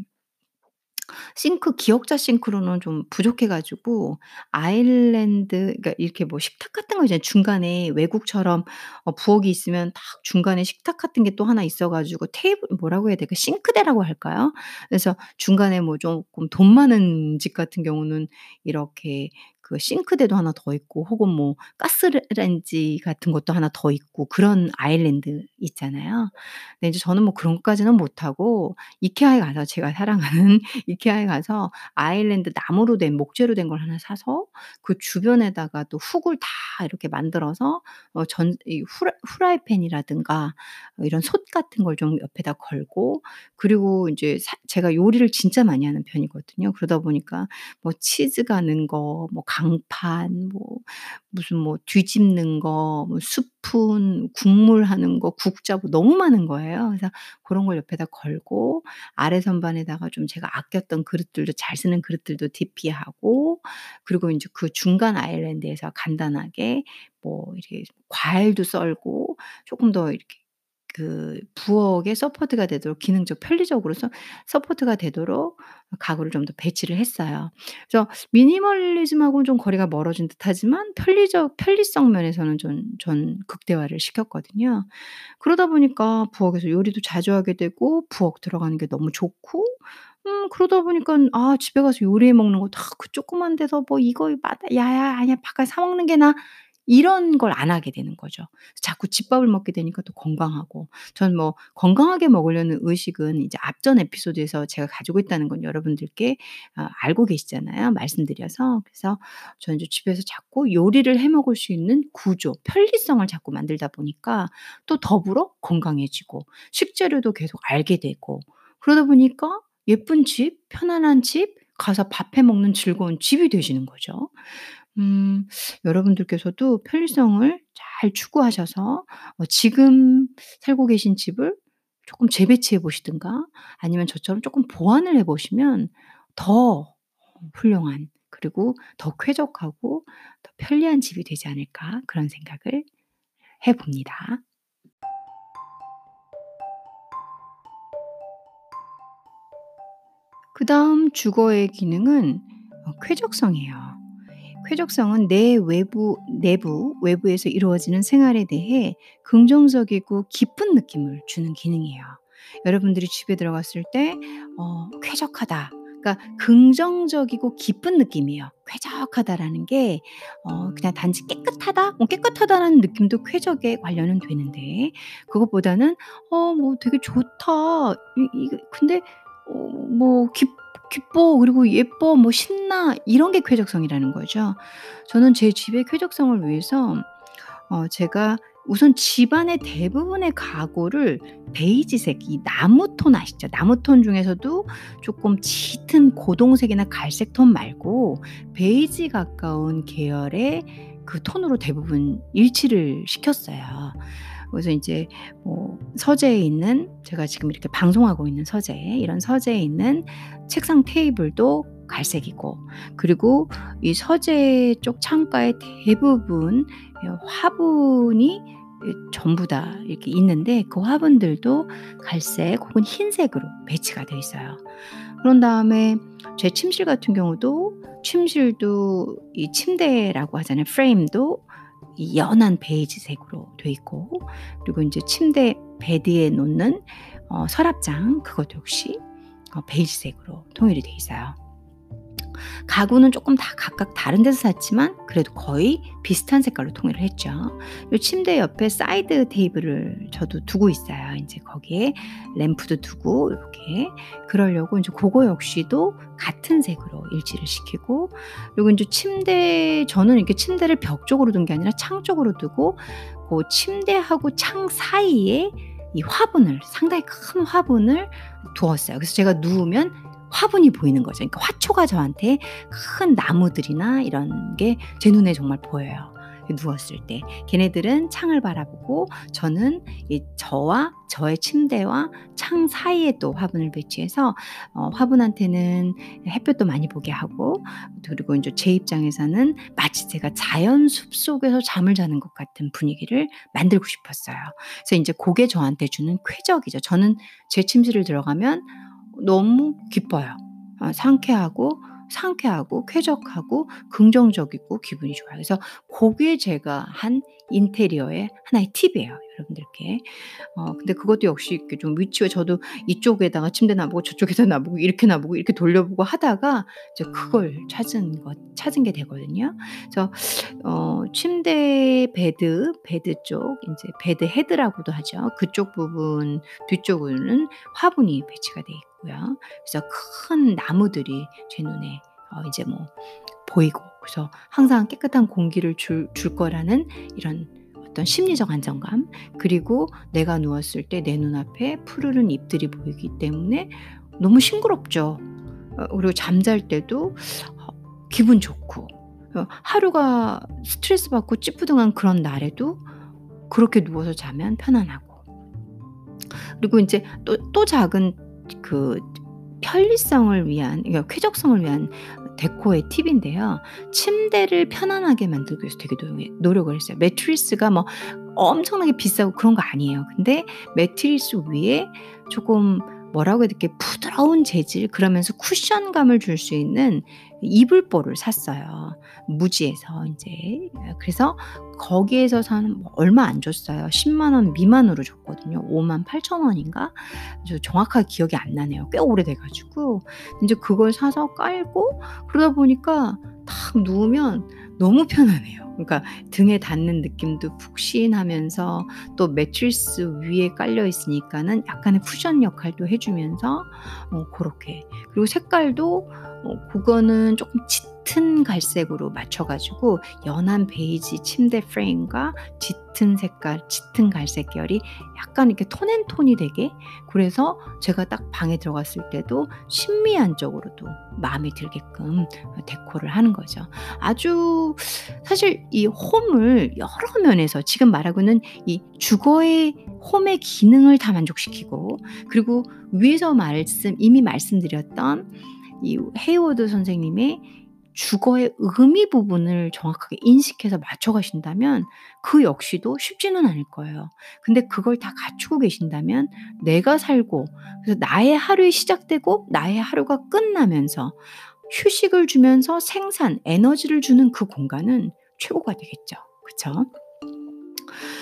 싱크 1.35 1.75
기역자 1.75 2.17
싱크로는 2.17 2.79
좀 2.81 3.03
부족해 3.09 3.47
가지고 3.47 4.19
아일랜드 4.51 5.57
그러니까 5.81 5.93
이렇게 5.97 6.25
뭐 6.25 6.39
식탁 6.39 6.71
같은 6.73 6.97
거 6.97 7.05
있잖아요. 7.05 7.21
중간에 7.21 7.89
외국처럼 7.95 8.63
어 9.05 9.13
부엌이 9.15 9.49
있으면 9.49 9.91
딱 9.93 10.01
중간에 10.23 10.63
식탁 10.63 10.97
같은 10.97 11.23
게 11.23 11.31
또 11.37 11.45
하나 11.45 11.61
있어 11.63 11.89
가지고 11.89 12.25
테이블 12.27 12.61
뭐라고 12.79 13.09
해야 13.09 13.15
될까? 13.15 13.35
싱크대라고 13.35 14.01
할까요? 14.03 14.53
그래서 14.89 15.15
중간에 15.37 15.81
뭐 15.81 15.97
쪼끔 15.97 16.47
돈 16.49 16.73
많은 16.73 17.37
집 17.39 17.53
같은 17.53 17.83
경우는 17.83 18.27
이렇게 18.63 19.29
그 19.67 19.77
싱크대도 19.79 20.35
하나 20.35 20.53
더 20.55 20.73
있고 20.73 21.05
혹은 21.09 21.29
뭐 21.29 21.55
가스 21.77 22.09
렌지 22.35 22.99
같은 23.03 23.31
것도 23.33 23.53
하나 23.53 23.69
더 23.73 23.91
있고 23.91 24.25
그런 24.27 24.69
아일랜드 24.77 25.43
있잖아요. 25.59 26.29
근데 26.79 26.89
이제 26.89 26.99
저는 26.99 27.23
뭐 27.23 27.33
그런 27.33 27.55
것까지는 27.55 27.95
못하고 27.95 28.75
이케아에 29.01 29.39
가서 29.39 29.65
제가 29.65 29.91
사랑하는 29.93 30.59
이케아에 30.87 31.25
가서 31.25 31.71
아일랜드 31.95 32.51
나무로 32.55 32.97
된 32.97 33.15
목재로 33.17 33.53
된 33.55 33.67
걸 33.67 33.81
하나 33.81 33.97
사서 33.99 34.45
그 34.81 34.95
주변에다가 34.97 35.83
또 35.85 35.97
훅을 35.97 36.37
다 36.39 36.85
이렇게 36.85 37.09
만들어서 37.09 37.81
어 38.13 38.23
전 38.25 38.53
이 38.65 38.81
후라 38.87 39.11
후라이팬이라든가 39.27 40.53
어 40.99 41.03
이런 41.03 41.21
솥 41.21 41.43
같은 41.51 41.83
걸 41.83 41.97
좀 41.97 42.17
옆에다 42.21 42.53
걸고 42.53 43.23
그리고 43.55 44.07
인제 44.09 44.37
사 44.39 44.55
제가 44.67 44.93
요리를 44.93 45.29
진짜 45.31 45.63
많이 45.63 45.85
하는 45.85 46.03
편이거든요. 46.03 46.71
그러다 46.73 46.99
보니까 46.99 47.47
뭐 47.81 47.91
치즈 47.99 48.43
가 48.43 48.61
는 48.61 48.87
거 48.87 49.27
뭐 49.33 49.43
강판 49.57 50.49
뭐 50.53 50.77
무슨 51.29 51.57
뭐 51.57 51.77
뒤집는 51.85 52.59
거 52.59 53.05
뭐 53.07 53.19
스푼 53.21 54.29
국물 54.33 54.83
하는 54.85 55.19
거 55.19 55.31
국자 55.31 55.77
뭐 55.77 55.89
너무 55.91 56.15
많은 56.17 56.45
거예요. 56.45 56.87
그래서 56.89 57.09
고런 57.43 57.65
걸 57.65 57.77
옆에다 57.77 58.05
걸고 58.11 58.83
아래 59.15 59.41
선반에다가 59.41 60.09
좀 60.11 60.27
제가 60.27 60.49
아꼈던 60.57 61.03
그릇들도 61.05 61.53
잘 61.57 61.77
쓰는 61.77 62.01
그릇들도 62.01 62.47
DP하고 62.53 63.61
그리고 64.03 64.31
인제 64.31 64.49
그 64.53 64.69
중간 64.71 65.17
아일랜드에서 65.17 65.91
간단하게 65.95 66.83
뭐 67.21 67.53
이렇게 67.55 67.83
과일도 68.09 68.63
썰고 68.63 69.37
쪼끔 69.65 69.91
더 69.91 70.09
이렇게 70.11 70.37
그 70.97 71.39
부엌에 71.55 72.15
support가 72.15 72.65
되도록 72.65 72.99
기능적 72.99 73.39
편리적으로 73.41 73.93
서 73.93 74.09
support가 74.47 74.95
되도록 74.95 75.59
가구를 75.99 76.31
좀 76.31 76.45
더 76.45 76.53
배치를 76.57 76.97
했어요. 76.97 77.51
그래서 77.89 78.07
미니멀리즘하고는 78.31 79.45
좀 79.45 79.57
거리가 79.57 79.87
멀어진 79.87 80.27
듯하지만 80.27 80.93
편리적 80.95 81.55
편리성 81.57 82.11
면에서는 82.11 82.57
전전 82.59 83.39
극대화를 83.47 83.99
시켰거든요. 83.99 84.85
그러다 85.39 85.67
보니까 85.67 86.25
부엌에서 86.33 86.69
요리도 86.69 87.01
자주 87.03 87.33
하게 87.33 87.53
되고 87.53 88.05
부엌 88.09 88.41
들어가는 88.41 88.77
게 88.77 88.87
너무 88.87 89.11
좋고 89.11 89.65
음 90.27 90.49
그러다 90.49 90.81
보니깐 90.81 91.29
'아 91.33 91.55
집에 91.59 91.81
가서 91.81 91.99
요리해 92.01 92.33
먹는 92.33 92.59
것도 92.59 92.71
아그 92.79 93.09
조그만 93.11 93.55
데서 93.55 93.83
뭐 93.87 93.99
이거 93.99 94.35
맛 94.41 94.59
야야 94.73 95.17
아니야 95.19 95.37
바카스 95.41 95.71
사 95.75 95.81
먹는 95.81 96.05
게 96.05 96.17
나아.' 96.17 96.33
이런 96.87 97.37
걸 97.37 97.51
안 97.57 97.71
하게 97.71 97.91
되는 97.91 98.15
거죠. 98.17 98.45
자꾸 98.81 99.07
집밥을 99.07 99.47
먹게 99.47 99.71
되니까 99.71 100.01
또 100.03 100.13
건강하고 100.13 100.89
저는 101.15 101.35
뭐 101.37 101.55
건강하게 101.75 102.27
먹으려는 102.29 102.79
의식은 102.81 103.41
이제 103.41 103.57
앞전 103.61 103.99
에피소드에서 103.99 104.65
제가 104.67 104.87
가지고 104.91 105.19
있다는 105.19 105.47
건 105.49 105.63
여러분들께 105.63 106.37
어 106.77 106.87
알고 107.01 107.25
계시잖아요 107.25 107.91
말씀드려서. 107.91 108.81
그래서 108.85 109.19
저는 109.59 109.79
집에서 109.89 110.21
자꾸 110.25 110.71
요리를 110.73 111.19
해 111.19 111.27
먹을 111.29 111.55
수 111.55 111.73
있는 111.73 112.03
구조, 112.13 112.53
편리성을 112.63 113.25
자꾸 113.27 113.51
만들다 113.51 113.87
보니까 113.89 114.47
또 114.85 114.99
더불어 114.99 115.51
건강해지고 115.61 116.41
식재료도 116.71 117.33
계속 117.33 117.59
알게 117.69 117.97
되고 117.97 118.39
그러다 118.79 119.05
보니까 119.05 119.59
예쁜 119.87 120.25
집, 120.25 120.59
편안한 120.69 121.21
집, 121.21 121.55
가서 121.77 122.07
밥해 122.09 122.41
먹는 122.43 122.73
즐거운 122.73 123.19
집이 123.19 123.49
되시는 123.49 123.85
거죠. 123.85 124.29
음 124.97 125.45
여러분들께서도 125.85 126.83
편리성을 126.83 127.59
잘 127.75 128.11
추구하셔서 128.13 129.05
어 129.37 129.45
지금 129.47 130.27
살고 130.61 130.87
계신 130.87 131.15
집을 131.15 131.55
쪼끔 132.07 132.29
재배치해 132.29 132.79
보시든가 132.79 133.45
아니면 133.77 134.07
저처럼 134.07 134.41
쪼끔 134.41 134.63
보완을 134.67 135.17
해 135.17 135.23
보시면 135.23 135.89
더 136.35 136.93
훌륭한 137.53 138.09
그리고 138.29 138.75
더 138.97 139.15
쾌적하고 139.17 140.05
더 140.43 140.51
편리한 140.57 141.01
집이 141.01 141.23
되지 141.23 141.47
않을까 141.47 142.01
그런 142.07 142.27
생각을 142.29 142.83
해 143.67 143.73
봅니다. 143.73 144.41
그 150.53 150.65
다음 150.65 151.11
주거의 151.11 151.67
기능은 151.67 152.41
어 152.85 152.99
쾌적성이에요. 153.01 153.96
쾌적성은 154.67 155.27
내 155.27 155.57
외부 155.63 156.17
내부 156.41 156.93
외부에서 157.03 157.49
이루어지는 157.49 158.01
생활에 158.01 158.45
대해 158.45 158.95
긍정적이고 159.23 160.25
기쁜 160.29 160.73
느낌을 160.75 161.21
주는 161.27 161.53
기능이에요. 161.53 162.03
여러분들이 162.65 163.07
집에 163.07 163.35
들어갔을 163.35 163.83
때 163.93 164.13
어 164.57 164.89
'쾌적하다.' 165.01 165.71
그러니까 166.01 166.17
긍정적이고 166.39 167.55
기쁜 167.55 167.97
느낌이에요. 167.97 168.49
'쾌적하다.'라는 168.67 169.65
게 169.65 169.99
어 170.43 170.71
그냥 170.73 170.93
단지 170.93 171.25
'깨끗하다.' 171.27 171.93
뭐 171.97 172.07
'깨끗하다.'라는 172.07 172.81
느낌도 172.81 173.23
쾌적에 173.23 173.77
관련은 173.81 174.19
되는데 174.27 174.91
그것보다는 175.31 175.95
'어 176.31 176.53
뭐 176.55 176.75
되게 176.79 176.97
좋다. 177.01 177.93
이 178.17 178.27
이게 178.45 178.57
근데 178.71 179.01
어뭐기 179.47 180.45
기뻐. 180.89 181.37
그리고 181.37 181.67
예뻐. 181.69 182.15
뭐 182.15 182.31
신나.' 182.31 182.95
이런 183.05 183.31
게 183.31 183.41
쾌적성이라는 183.45 184.13
거죠. 184.13 184.55
저는 185.07 185.33
제 185.33 185.51
집의 185.51 185.85
쾌적성을 185.85 186.47
위해서 186.47 186.95
어 187.69 187.87
제가 187.87 188.37
우선 188.69 188.95
집안의 188.95 189.59
대부분의 189.59 190.33
가구를 190.35 191.19
베이지색 191.53 192.19
이 192.29 192.39
나무톤 192.43 193.15
아시죠? 193.15 193.47
나무톤 193.51 194.03
중에서도 194.03 194.67
쪼끔 195.01 195.39
짙은 195.39 196.15
고동색이나 196.15 196.85
갈색 196.89 197.31
톤 197.33 197.53
말고 197.53 198.23
베이지 198.53 199.07
가까운 199.09 199.85
계열의 199.85 200.63
그 201.05 201.23
톤으로 201.23 201.57
대부분 201.57 202.21
일치를 202.33 203.05
시켰어요. 203.07 203.93
그래서 204.51 204.69
인제 204.69 205.07
뭐 205.43 205.77
서재에 205.95 206.39
있는 206.39 206.89
제가 207.03 207.25
지금 207.27 207.51
이렇게 207.51 207.69
방송하고 207.71 208.27
있는 208.27 208.45
서재 208.45 208.75
이런 208.75 209.19
서재에 209.19 209.59
있는 209.59 210.03
책상 210.47 210.83
테이블도 210.83 211.65
갈색이고 211.87 212.57
그리고 212.95 213.49
이 213.81 213.93
서재 213.93 214.75
쪽 214.81 215.01
창가의 215.01 215.55
대부분 215.85 216.65
화분이 217.25 218.41
전부 219.11 219.47
다 219.47 219.73
이렇게 219.85 220.11
있는데 220.11 220.63
그 220.69 220.81
화분들도 220.81 221.69
갈색 222.03 222.61
혹은 222.61 222.83
흰색으로 222.83 223.43
배치가 223.65 224.05
되어 224.05 224.17
있어요. 224.17 224.57
그런 225.19 225.39
다음에 225.39 225.95
제 226.37 226.49
침실 226.49 226.85
같은 226.85 227.13
경우도 227.13 227.81
침실도 228.03 229.17
이 229.33 229.51
침대라고 229.51 230.37
하잖아요. 230.37 230.65
프레임도 230.65 231.39
이 231.97 232.17
연한 232.17 232.57
베이지색으로 232.57 233.49
돼 233.57 233.71
있고 233.71 234.09
그리고 234.63 234.81
이제 234.81 234.99
침대 235.05 235.55
bed에 235.79 236.29
놓는 236.29 236.81
어, 237.29 237.47
서랍장 237.47 238.23
그것도 238.23 238.59
역시 238.59 238.99
어, 239.55 239.61
베이지색으로 239.65 240.45
통일이 240.53 240.81
돼 240.81 240.91
있어요. 240.91 241.35
가구는 242.67 243.11
조금 243.11 243.35
다 243.35 243.53
각각 243.57 243.93
다른 243.93 244.23
데서 244.23 244.41
샀지만 244.41 244.95
그래도 245.07 245.33
거의 245.33 245.81
비슷한 246.03 246.41
색깔로 246.41 246.73
통일을 246.73 247.01
했죠. 247.01 247.31
이 247.91 247.99
침대 247.99 248.39
옆에 248.39 248.69
side 248.69 249.29
table을 249.29 250.09
저도 250.11 250.45
두고 250.45 250.69
있어요. 250.69 251.15
이제 251.15 251.39
거기에 251.39 251.93
램프도 252.35 252.77
두고 252.81 253.31
이렇게 253.31 253.89
그러려고 254.27 254.77
이제 254.77 254.91
그거 254.95 255.25
역시도 255.25 255.95
같은 256.17 256.61
색으로 256.61 257.05
일치를 257.13 257.47
시키고 257.47 258.09
그리고 258.55 258.69
이제 258.69 258.85
침대 258.89 259.85
저는 259.87 260.17
이렇게 260.17 260.33
침대를 260.33 260.77
벽 260.77 261.07
쪽으로 261.07 261.31
둔 261.31 261.45
게 261.45 261.53
아니라 261.53 261.71
창 261.71 262.03
쪽으로 262.03 262.33
두고 262.37 262.77
그 263.29 263.43
침대하고 263.49 264.35
창 264.35 264.67
사이에 264.67 265.51
이 265.93 266.01
화분을 266.01 266.59
상당히 266.63 267.03
큰 267.05 267.45
화분을 267.45 268.09
두었어요. 268.53 268.97
그래서 268.97 269.13
제가 269.15 269.33
누우면 269.33 269.93
화분이 270.31 270.71
보이는 270.71 271.03
거죠. 271.03 271.17
그러니까 271.17 271.41
화초가 271.41 271.85
저한테 271.85 272.37
큰 272.69 273.15
나무들이나 273.15 274.01
이런 274.01 274.55
게 274.57 274.77
제 274.99 275.11
눈에 275.11 275.33
정말 275.33 275.59
보여요. 275.61 276.13
누웠을 276.49 277.05
때 277.07 277.19
걔네들은 277.47 278.09
창을 278.09 278.39
바라보고 278.39 279.07
저는 279.33 279.83
이 280.09 280.23
저와 280.37 280.93
저의 281.09 281.37
침대와 281.37 282.09
창 282.35 282.67
사이에 282.69 283.17
또 283.19 283.33
화분을 283.33 283.71
배치해서 283.71 284.33
어, 284.73 284.89
화분한테는 284.93 285.93
햇볕도 286.27 286.63
많이 286.65 286.87
보게 286.87 287.11
하고 287.11 287.65
그리고 288.07 288.35
이제 288.35 288.51
제 288.55 288.71
입장에서는 288.71 289.55
마치 289.75 290.07
제가 290.07 290.29
자연 290.35 290.87
숲 290.87 291.13
속에서 291.13 291.59
잠을 291.61 291.93
자는 291.95 292.19
것 292.21 292.33
같은 292.33 292.71
분위기를 292.71 293.27
만들고 293.53 293.83
싶었어요. 293.85 294.37
그래서 294.87 295.01
이제 295.01 295.13
그게 295.17 295.47
저한테 295.47 295.87
주는 295.87 296.17
쾌적이죠. 296.25 296.79
저는 296.79 297.17
제 297.49 297.63
침실을 297.63 298.05
들어가면 298.05 298.61
너무 299.23 299.75
기뻐요. 299.91 300.35
아, 300.79 300.93
상쾌하고 300.93 301.81
상쾌하고 302.09 302.85
쾌적하고 302.85 303.69
긍정적이고 303.89 304.79
기분이 304.79 305.13
좋아요. 305.13 305.33
그래서 305.33 305.59
그게 305.93 306.37
제가 306.37 306.85
한 306.89 307.21
인테리어의 307.49 308.29
하나의 308.45 308.71
팁이에요. 308.73 309.17
여러분들께. 309.37 309.99
어, 310.55 310.73
근데 310.73 310.93
그것도 310.93 311.21
역시 311.23 311.55
이렇게 311.55 311.77
좀 311.77 311.95
위치에 311.97 312.27
저도 312.27 312.61
이쪽에다가 312.87 313.49
침대 313.49 313.73
놔보고 313.73 314.03
저쪽에다 314.03 314.45
놔보고 314.45 314.79
이렇게 314.79 315.07
놔보고 315.07 315.35
이렇게 315.35 315.53
돌려보고 315.53 316.03
하다가 316.03 316.65
이제 316.93 317.09
그걸 317.11 317.57
찾은 317.69 318.23
것, 318.23 318.37
찾은 318.55 318.83
게 318.83 318.91
되거든요. 318.91 319.55
그래서, 319.91 320.11
어, 320.63 321.03
침대 321.13 322.07
bed, 322.13 322.73
bed 322.83 323.15
쪽, 323.25 323.59
이제 323.63 323.89
bed 323.99 324.25
head라고도 324.25 324.91
하죠. 324.91 325.29
그쪽 325.37 325.73
부분, 325.73 326.41
뒤쪽은 326.67 327.47
화분이 327.75 328.23
배치가 328.27 328.61
돼 328.61 328.73
있고요. 328.73 329.37
그래서 329.65 329.87
큰 330.27 330.55
나무들이 330.55 331.25
제 331.49 331.63
눈에 331.63 332.01
어, 332.31 332.41
이제 332.47 332.63
뭐 332.65 332.87
보이고 333.47 333.81
그래서 334.01 334.29
항상 334.49 334.87
깨끗한 334.87 335.27
공기를 335.27 335.75
줄, 335.75 336.09
줄 336.13 336.35
거라는 336.35 336.87
이런 337.15 337.47
어떤 337.89 338.05
심리적 338.05 338.51
안정감 338.51 339.07
그리고 339.37 339.87
내가 340.11 340.37
누웠을 340.37 340.83
때 340.83 341.01
내 341.01 341.15
눈앞에 341.15 341.77
푸르른 341.85 342.31
잎들이 342.31 342.69
보이기 342.69 343.11
때문에 343.19 343.69
너무 344.19 344.39
싱그럽죠. 344.39 345.19
어, 345.77 345.87
그리고 345.95 346.11
잠잘 346.11 346.67
때도 346.67 347.15
어, 347.57 347.67
기분 348.09 348.39
좋고 348.39 348.87
어, 349.35 349.47
하루가 349.63 350.39
스트레스 350.65 351.09
받고 351.09 351.37
찌뿌둥한 351.37 351.93
그런 351.93 352.21
날에도 352.21 352.79
그렇게 353.49 353.83
누워서 353.83 354.13
자면 354.13 354.57
편안하고 354.57 355.07
그리고 356.59 356.79
이제 356.79 357.03
또, 357.23 357.37
또 357.51 357.63
작은 357.65 358.15
그 358.61 358.99
편리성을 359.61 360.47
위한 360.47 360.83
그러니까 360.83 361.07
쾌적성을 361.07 361.61
위한 361.61 361.89
데코의 362.37 362.83
팁인데요. 362.89 363.59
침대를 363.91 364.69
편안하게 364.69 365.27
만들기 365.27 365.63
위해서 365.63 365.77
되게 365.77 365.95
노력을 366.39 366.73
했어요. 366.73 366.97
매트리스가 366.99 367.69
뭐 367.69 367.85
엄청나게 368.35 368.93
비싸고 368.93 369.33
그런 369.33 369.55
거 369.55 369.61
아니에요. 369.61 370.05
근데 370.15 370.45
매트리스 370.75 371.41
위에 371.49 371.87
조금 372.29 372.79
뭐라고 373.13 373.43
해야 373.43 373.47
될게 373.47 373.69
부드러운 373.79 374.43
재질 374.43 374.87
그러면서 374.89 375.33
쿠션감을 375.33 376.19
줄 376.19 376.37
수 376.37 376.53
있는 376.53 377.01
이불보를 377.41 378.15
샀어요. 378.15 378.95
무지에서 379.27 380.05
이제 380.07 380.69
그래서 380.99 381.37
거기에서 381.77 382.41
사는 382.41 382.81
뭐 382.81 382.91
얼마 382.95 383.23
안 383.23 383.41
줬어요. 383.41 383.87
10만 383.87 384.33
원 384.33 384.53
미만으로 384.53 385.03
줬거든요. 385.03 385.67
5만 385.69 386.05
8천 386.05 386.41
원인가? 386.41 386.91
저 387.47 387.57
정확하게 387.59 388.07
기억이 388.09 388.35
안 388.35 388.53
나네요. 388.53 388.89
꽤 388.89 388.99
오래돼가지고 388.99 390.01
이제 390.43 390.55
그걸 390.55 390.93
사서 390.93 391.33
깔고 391.33 392.01
그러다 392.29 392.53
보니까 392.53 393.17
딱 393.45 393.81
누우면 393.81 394.66
너무 394.79 395.07
편하네요. 395.07 395.67
그러니까 395.73 396.03
등에 396.31 396.57
닿는 396.59 397.01
느낌도 397.01 397.57
푹신하면서 397.57 398.87
또 399.15 399.27
매트리스 399.27 400.21
위에 400.21 400.49
깔려 400.55 400.85
있으니까는 400.85 401.63
약간의 401.67 402.01
쿠션 402.01 402.43
역할도 402.43 402.87
해주면서 402.87 403.63
어, 404.11 404.29
그렇게 404.31 404.83
그리고 405.11 405.25
색깔도 405.25 406.09
어, 406.43 406.67
그거는 406.69 407.37
조금 407.37 407.61
짙 407.67 407.96
은 408.15 408.43
갈색으로 408.43 409.09
맞춰가지고 409.09 409.99
연한 410.25 410.67
베이지 410.67 411.19
침대 411.23 411.61
프레임과 411.61 412.33
짙은 412.59 413.17
색깔, 413.17 413.67
짙은 413.67 414.09
갈색 414.09 414.49
결이 414.51 414.79
약간 415.17 415.49
이렇게 415.49 415.65
톤앤톤이 415.67 416.37
되게 416.37 416.71
그래서 417.09 417.59
제가 417.81 418.05
딱 418.05 418.31
방에 418.31 418.57
들어갔을 418.57 419.09
때도 419.09 419.47
신미한 419.67 420.37
쪽으로도 420.37 420.85
마음에 421.17 421.49
들게끔 421.55 422.25
데코를 422.65 423.09
하는 423.09 423.33
거죠. 423.33 423.67
아주 423.99 424.75
사실 425.25 425.65
이 425.71 425.85
홈을 425.85 426.77
여러 426.77 427.21
면에서 427.21 427.61
지금 427.61 427.91
말하고는 427.91 428.41
이 428.65 428.81
주거의 428.99 429.75
홈의 430.11 430.37
기능을 430.39 430.97
다 430.97 431.11
만족시키고 431.11 431.97
그리고 432.29 432.63
위에서 432.91 433.33
말씀 433.33 433.95
이미 433.99 434.21
말씀드렸던 434.21 435.31
이 435.83 435.99
헤이워드 436.17 436.67
선생님의 436.67 437.66
주거의 437.97 438.53
의미 438.59 439.09
부분을 439.09 439.71
정확하게 439.73 440.17
인식해서 440.21 440.77
맞춰가신다면 440.77 441.83
그 442.21 442.43
역시도 442.43 442.97
쉽지는 442.99 443.47
않을 443.47 443.63
거예요. 443.71 444.09
근데 444.43 444.67
그걸 444.67 444.97
다 444.97 445.13
갖추고 445.17 445.57
계신다면 445.59 446.27
내가 446.63 446.99
살고 446.99 447.45
그래서 447.83 447.97
나의 447.99 448.37
하루에 448.37 448.69
시작되고 448.69 449.47
나의 449.49 449.81
하루가 449.81 450.19
끝나면서 450.29 451.11
휴식을 451.71 452.27
주면서 452.27 452.79
생산, 452.79 453.39
에너지를 453.45 454.01
주는 454.01 454.31
그 454.31 454.45
공간은 454.45 455.09
최고가 455.39 455.73
되겠죠. 455.73 456.17
그쵸? 456.45 456.85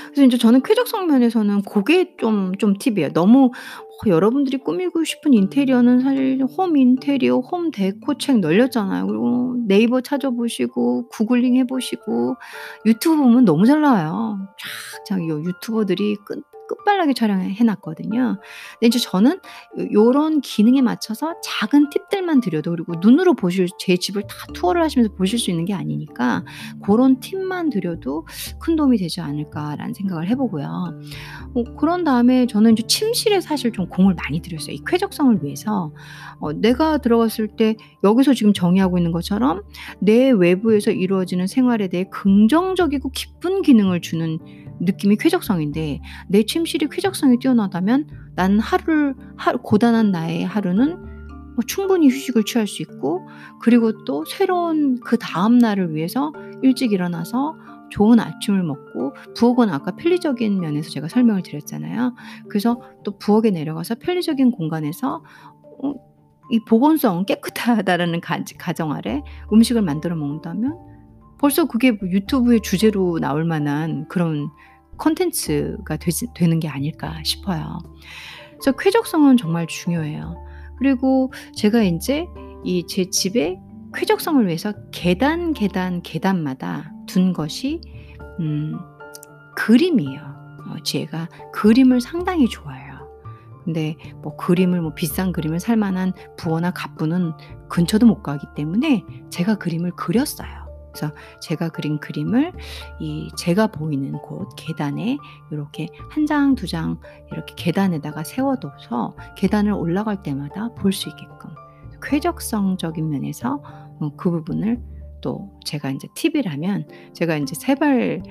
그래서 0.05 0.23
이제 0.23 0.37
저는 0.37 0.63
쾌적성 0.63 1.07
면에서는 1.07 1.63
그게 1.63 2.15
좀, 2.15 2.55
좀 2.57 2.77
팁이에요. 2.77 3.11
너무 3.11 3.47
어, 3.47 3.51
여러분들이 4.07 4.57
꾸미고 4.57 5.03
싶은 5.03 5.33
인테리어는 5.33 6.01
사실 6.01 6.43
홈 6.57 6.77
인테리어, 6.77 7.39
홈 7.39 7.71
데코 7.71 8.17
책 8.17 8.39
널렸잖아요. 8.39 9.07
그리고 9.07 9.55
네이버 9.67 10.01
찾아보시고 10.01 11.09
구글링 11.09 11.55
해보시고 11.57 12.35
유튜브 12.85 13.17
보면 13.17 13.45
너무 13.45 13.65
잘 13.65 13.81
나와요. 13.81 14.37
쫙 14.57 15.05
자기 15.05 15.27
유튜버들이 15.27 16.17
끝 16.25 16.43
끝발나게 16.67 17.13
촬영해 17.13 17.63
놨거든요. 17.63 18.39
근데 18.73 18.87
이제 18.87 18.99
저는 18.99 19.39
요런 19.93 20.41
기능에 20.41 20.81
맞춰서 20.81 21.35
작은 21.43 21.89
팁들만 21.89 22.41
드려도 22.41 22.71
그리고 22.71 22.93
눈으로 23.01 23.33
보실 23.33 23.67
제 23.79 23.97
집을 23.97 24.23
다 24.23 24.35
투어를 24.53 24.81
하시면서 24.81 25.13
보실 25.15 25.39
수 25.39 25.51
있는 25.51 25.65
게 25.65 25.73
아니니까 25.73 26.43
고런 26.81 27.19
팁만 27.19 27.69
드려도 27.69 28.25
큰 28.59 28.75
도움이 28.75 28.97
되지 28.97 29.21
않을까라는 29.21 29.93
생각을 29.93 30.27
해 30.27 30.35
보고요. 30.35 30.99
어 31.53 31.63
그런 31.75 32.03
다음에 32.03 32.45
저는 32.47 32.73
이제 32.73 32.83
침실에 32.87 33.41
사실 33.41 33.71
좀 33.71 33.87
공을 33.87 34.15
많이 34.15 34.41
들였어요. 34.41 34.75
이 34.75 34.81
쾌적성을 34.85 35.43
위해서. 35.43 35.91
어 36.39 36.51
내가 36.53 36.97
들어갔을 36.97 37.47
때 37.47 37.75
여기서 38.03 38.33
지금 38.33 38.53
정의하고 38.53 38.97
있는 38.97 39.11
것처럼 39.11 39.63
내 39.99 40.31
외부에서 40.31 40.91
이루어지는 40.91 41.47
생활에 41.47 41.87
대해 41.87 42.05
긍정적이고 42.11 43.11
기쁜 43.11 43.61
기능을 43.61 44.01
주는 44.01 44.39
느낌이 44.79 45.17
쾌적성인데 45.17 46.01
내 46.27 46.43
침실이 46.43 46.87
쾌적성이 46.89 47.39
뛰어나다면 47.39 48.07
난 48.35 48.59
하루를 48.59 49.15
하, 49.37 49.53
고단한 49.53 50.11
나의 50.11 50.45
하루는 50.45 51.15
뭐 51.55 51.63
충분히 51.65 52.09
휴식을 52.09 52.43
취할 52.43 52.67
수 52.67 52.81
있고 52.81 53.27
그리고 53.61 54.03
또 54.03 54.25
새로운 54.25 54.99
그 54.99 55.17
다음 55.17 55.57
날을 55.57 55.95
위해서 55.95 56.33
일찍 56.61 56.91
일어나서 56.91 57.55
좋은 57.89 58.19
아침을 58.19 58.63
먹고 58.63 59.13
부엌은 59.35 59.69
아까 59.69 59.95
편리적인 59.95 60.59
면에서 60.59 60.89
제가 60.89 61.07
설명을 61.07 61.43
드렸잖아요. 61.43 62.13
그래서 62.49 62.81
또 63.03 63.17
부엌에 63.17 63.51
내려가서 63.51 63.95
편리적인 63.95 64.51
공간에서 64.51 65.23
어이 65.79 66.59
보건성 66.67 67.25
깨끗하다라는 67.25 68.21
가 68.21 68.43
가정 68.57 68.91
아래 68.91 69.21
음식을 69.53 69.81
만들어 69.81 70.15
먹는다면 70.15 70.77
벌써 71.45 71.65
그게 71.65 71.91
뭐 71.91 72.09
유튜브의 72.09 72.61
주제로 72.61 73.19
나올 73.19 73.45
만한 73.45 74.07
그런 74.07 74.49
콘텐츠가 74.97 75.95
되지 75.97 76.25
되는 76.33 76.59
게 76.59 76.67
아닐까 76.67 77.21
싶어요. 77.23 77.77
그래서 78.53 78.71
쾌적성은 78.71 79.37
정말 79.37 79.67
중요해요. 79.67 80.43
그리고 80.79 81.31
제가 81.55 81.83
인제 81.83 82.25
이 82.63 82.87
제 82.87 83.11
집에 83.11 83.59
쾌적성을 83.93 84.43
위해서 84.47 84.73
계단, 84.91 85.53
계단, 85.53 86.01
계단마다 86.01 86.91
둔 87.05 87.31
것이 87.31 87.79
음 88.39 88.79
그림이에요. 89.55 90.21
어 90.67 90.81
제가 90.83 91.29
그림을 91.53 92.01
상당히 92.01 92.49
좋아해요. 92.49 93.07
근데 93.63 93.97
뭐 94.23 94.35
그림을 94.35 94.81
뭐 94.81 94.95
비싼 94.95 95.31
그림을 95.31 95.59
살 95.59 95.77
만한 95.77 96.11
부어나 96.37 96.71
갑부는 96.71 97.33
근처도 97.69 98.07
못 98.07 98.23
가기 98.23 98.47
때문에 98.55 99.03
제가 99.29 99.59
그림을 99.59 99.91
그렸어요. 99.91 100.64
그래서 100.95 101.13
제가 101.41 101.69
그린 101.69 101.99
그림을 101.99 102.53
이 102.99 103.29
제가 103.37 103.67
보이는 103.67 104.13
곳 104.13 104.47
계단에 104.55 105.17
요렇게 105.51 105.89
한 106.09 106.25
장, 106.25 106.55
두 106.55 106.65
장 106.67 106.99
이렇게 107.31 107.53
계단에다가 107.57 108.23
세워 108.23 108.55
둬서 108.57 109.15
계단을 109.37 109.73
올라갈 109.73 110.23
때마다 110.23 110.69
볼 110.75 110.91
수 110.93 111.09
있게끔 111.09 111.49
쾌적성적인 112.01 113.09
면에서 113.09 113.61
어그 113.99 114.31
부분을 114.31 114.79
또 115.21 115.51
제가 115.65 115.89
인제 115.89 116.07
팁이라면 116.15 116.87
제가 117.13 117.35
인제 117.37 117.55
3발개 117.55 118.23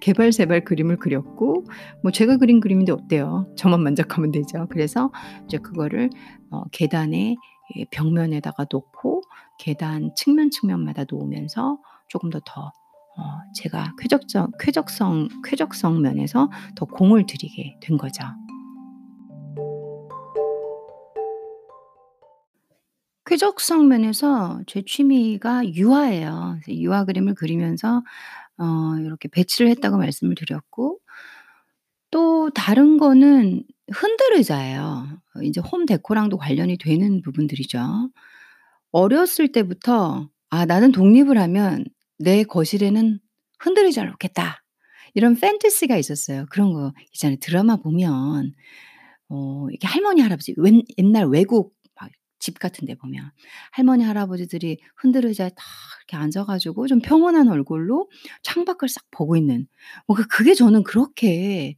개발 0.00 0.28
3발 0.30 0.64
그림을 0.64 0.96
그렸고 0.98 1.64
뭐 2.02 2.12
제가 2.12 2.36
그린 2.36 2.60
그림인데 2.60 2.92
어때요? 2.92 3.46
저만 3.56 3.82
만족하면 3.82 4.30
되죠. 4.30 4.66
그래서 4.70 5.10
이제 5.46 5.58
그거를 5.58 6.10
어 6.50 6.64
계단에 6.72 7.36
이 7.74 7.86
벽면에다가 7.90 8.66
놓고 8.70 9.13
계단 9.58 10.10
측면, 10.16 10.50
측면마다 10.50 11.04
놓으면서 11.10 11.78
조금 12.08 12.30
더더 12.30 12.72
어 13.16 13.22
제가 13.54 13.92
쾌적적 14.00 14.52
쾌적성 14.58 15.28
쾌적성 15.44 16.00
면에서 16.02 16.50
더 16.74 16.84
공을 16.86 17.26
들이게 17.26 17.76
된 17.80 17.96
거죠. 17.96 18.24
쾌적성 23.26 23.88
면에서 23.88 24.60
제 24.66 24.82
취미가 24.86 25.72
유화예요. 25.74 26.58
유화 26.68 27.04
그림을 27.04 27.34
그리면서 27.34 28.02
어 28.58 28.96
이렇게 29.00 29.28
배치를 29.28 29.70
했다고 29.70 29.96
말씀을 29.98 30.34
드렸고 30.34 30.98
또 32.10 32.50
다른 32.50 32.98
거는 32.98 33.64
흔들의자예요. 33.92 35.06
어 35.36 35.42
인제 35.42 35.60
홈 35.60 35.86
데코랑도 35.86 36.36
관련이 36.38 36.76
되는 36.78 37.22
부분들이죠. 37.22 38.10
어렸을 38.94 39.52
때부터 39.52 40.30
'아 40.50 40.66
나는 40.66 40.92
독립을 40.92 41.38
하면 41.38 41.84
내 42.18 42.44
거실에는 42.44 43.20
흔들의자를 43.60 44.10
놓겠다.' 44.12 44.62
이런 45.14 45.36
판타지가 45.38 45.96
있었어요. 45.98 46.46
그런 46.50 46.72
거 46.74 46.92
있잖아요. 47.14 47.38
드라마 47.40 47.76
보면 47.76 48.52
어 49.28 49.66
이렇게 49.70 49.86
할머니, 49.88 50.20
할아버지 50.22 50.54
웬 50.58 50.82
옛날 50.98 51.26
외국 51.28 51.74
막 52.00 52.10
집 52.40 52.58
같은 52.58 52.84
데 52.86 52.94
보면 52.94 53.30
할머니, 53.72 54.04
할아버지들이 54.04 54.78
흔들 54.96 55.24
의자에 55.26 55.48
딱 55.50 55.64
이렇게 56.00 56.16
앉아 56.22 56.44
가지고 56.44 56.86
좀 56.86 57.00
평온한 57.00 57.48
얼굴로 57.48 58.10
창밖을 58.42 58.88
싹 58.90 59.04
보고 59.10 59.36
있는 59.36 59.66
뭔가 60.06 60.26
그게 60.30 60.52
저는 60.54 60.82
그렇게 60.84 61.76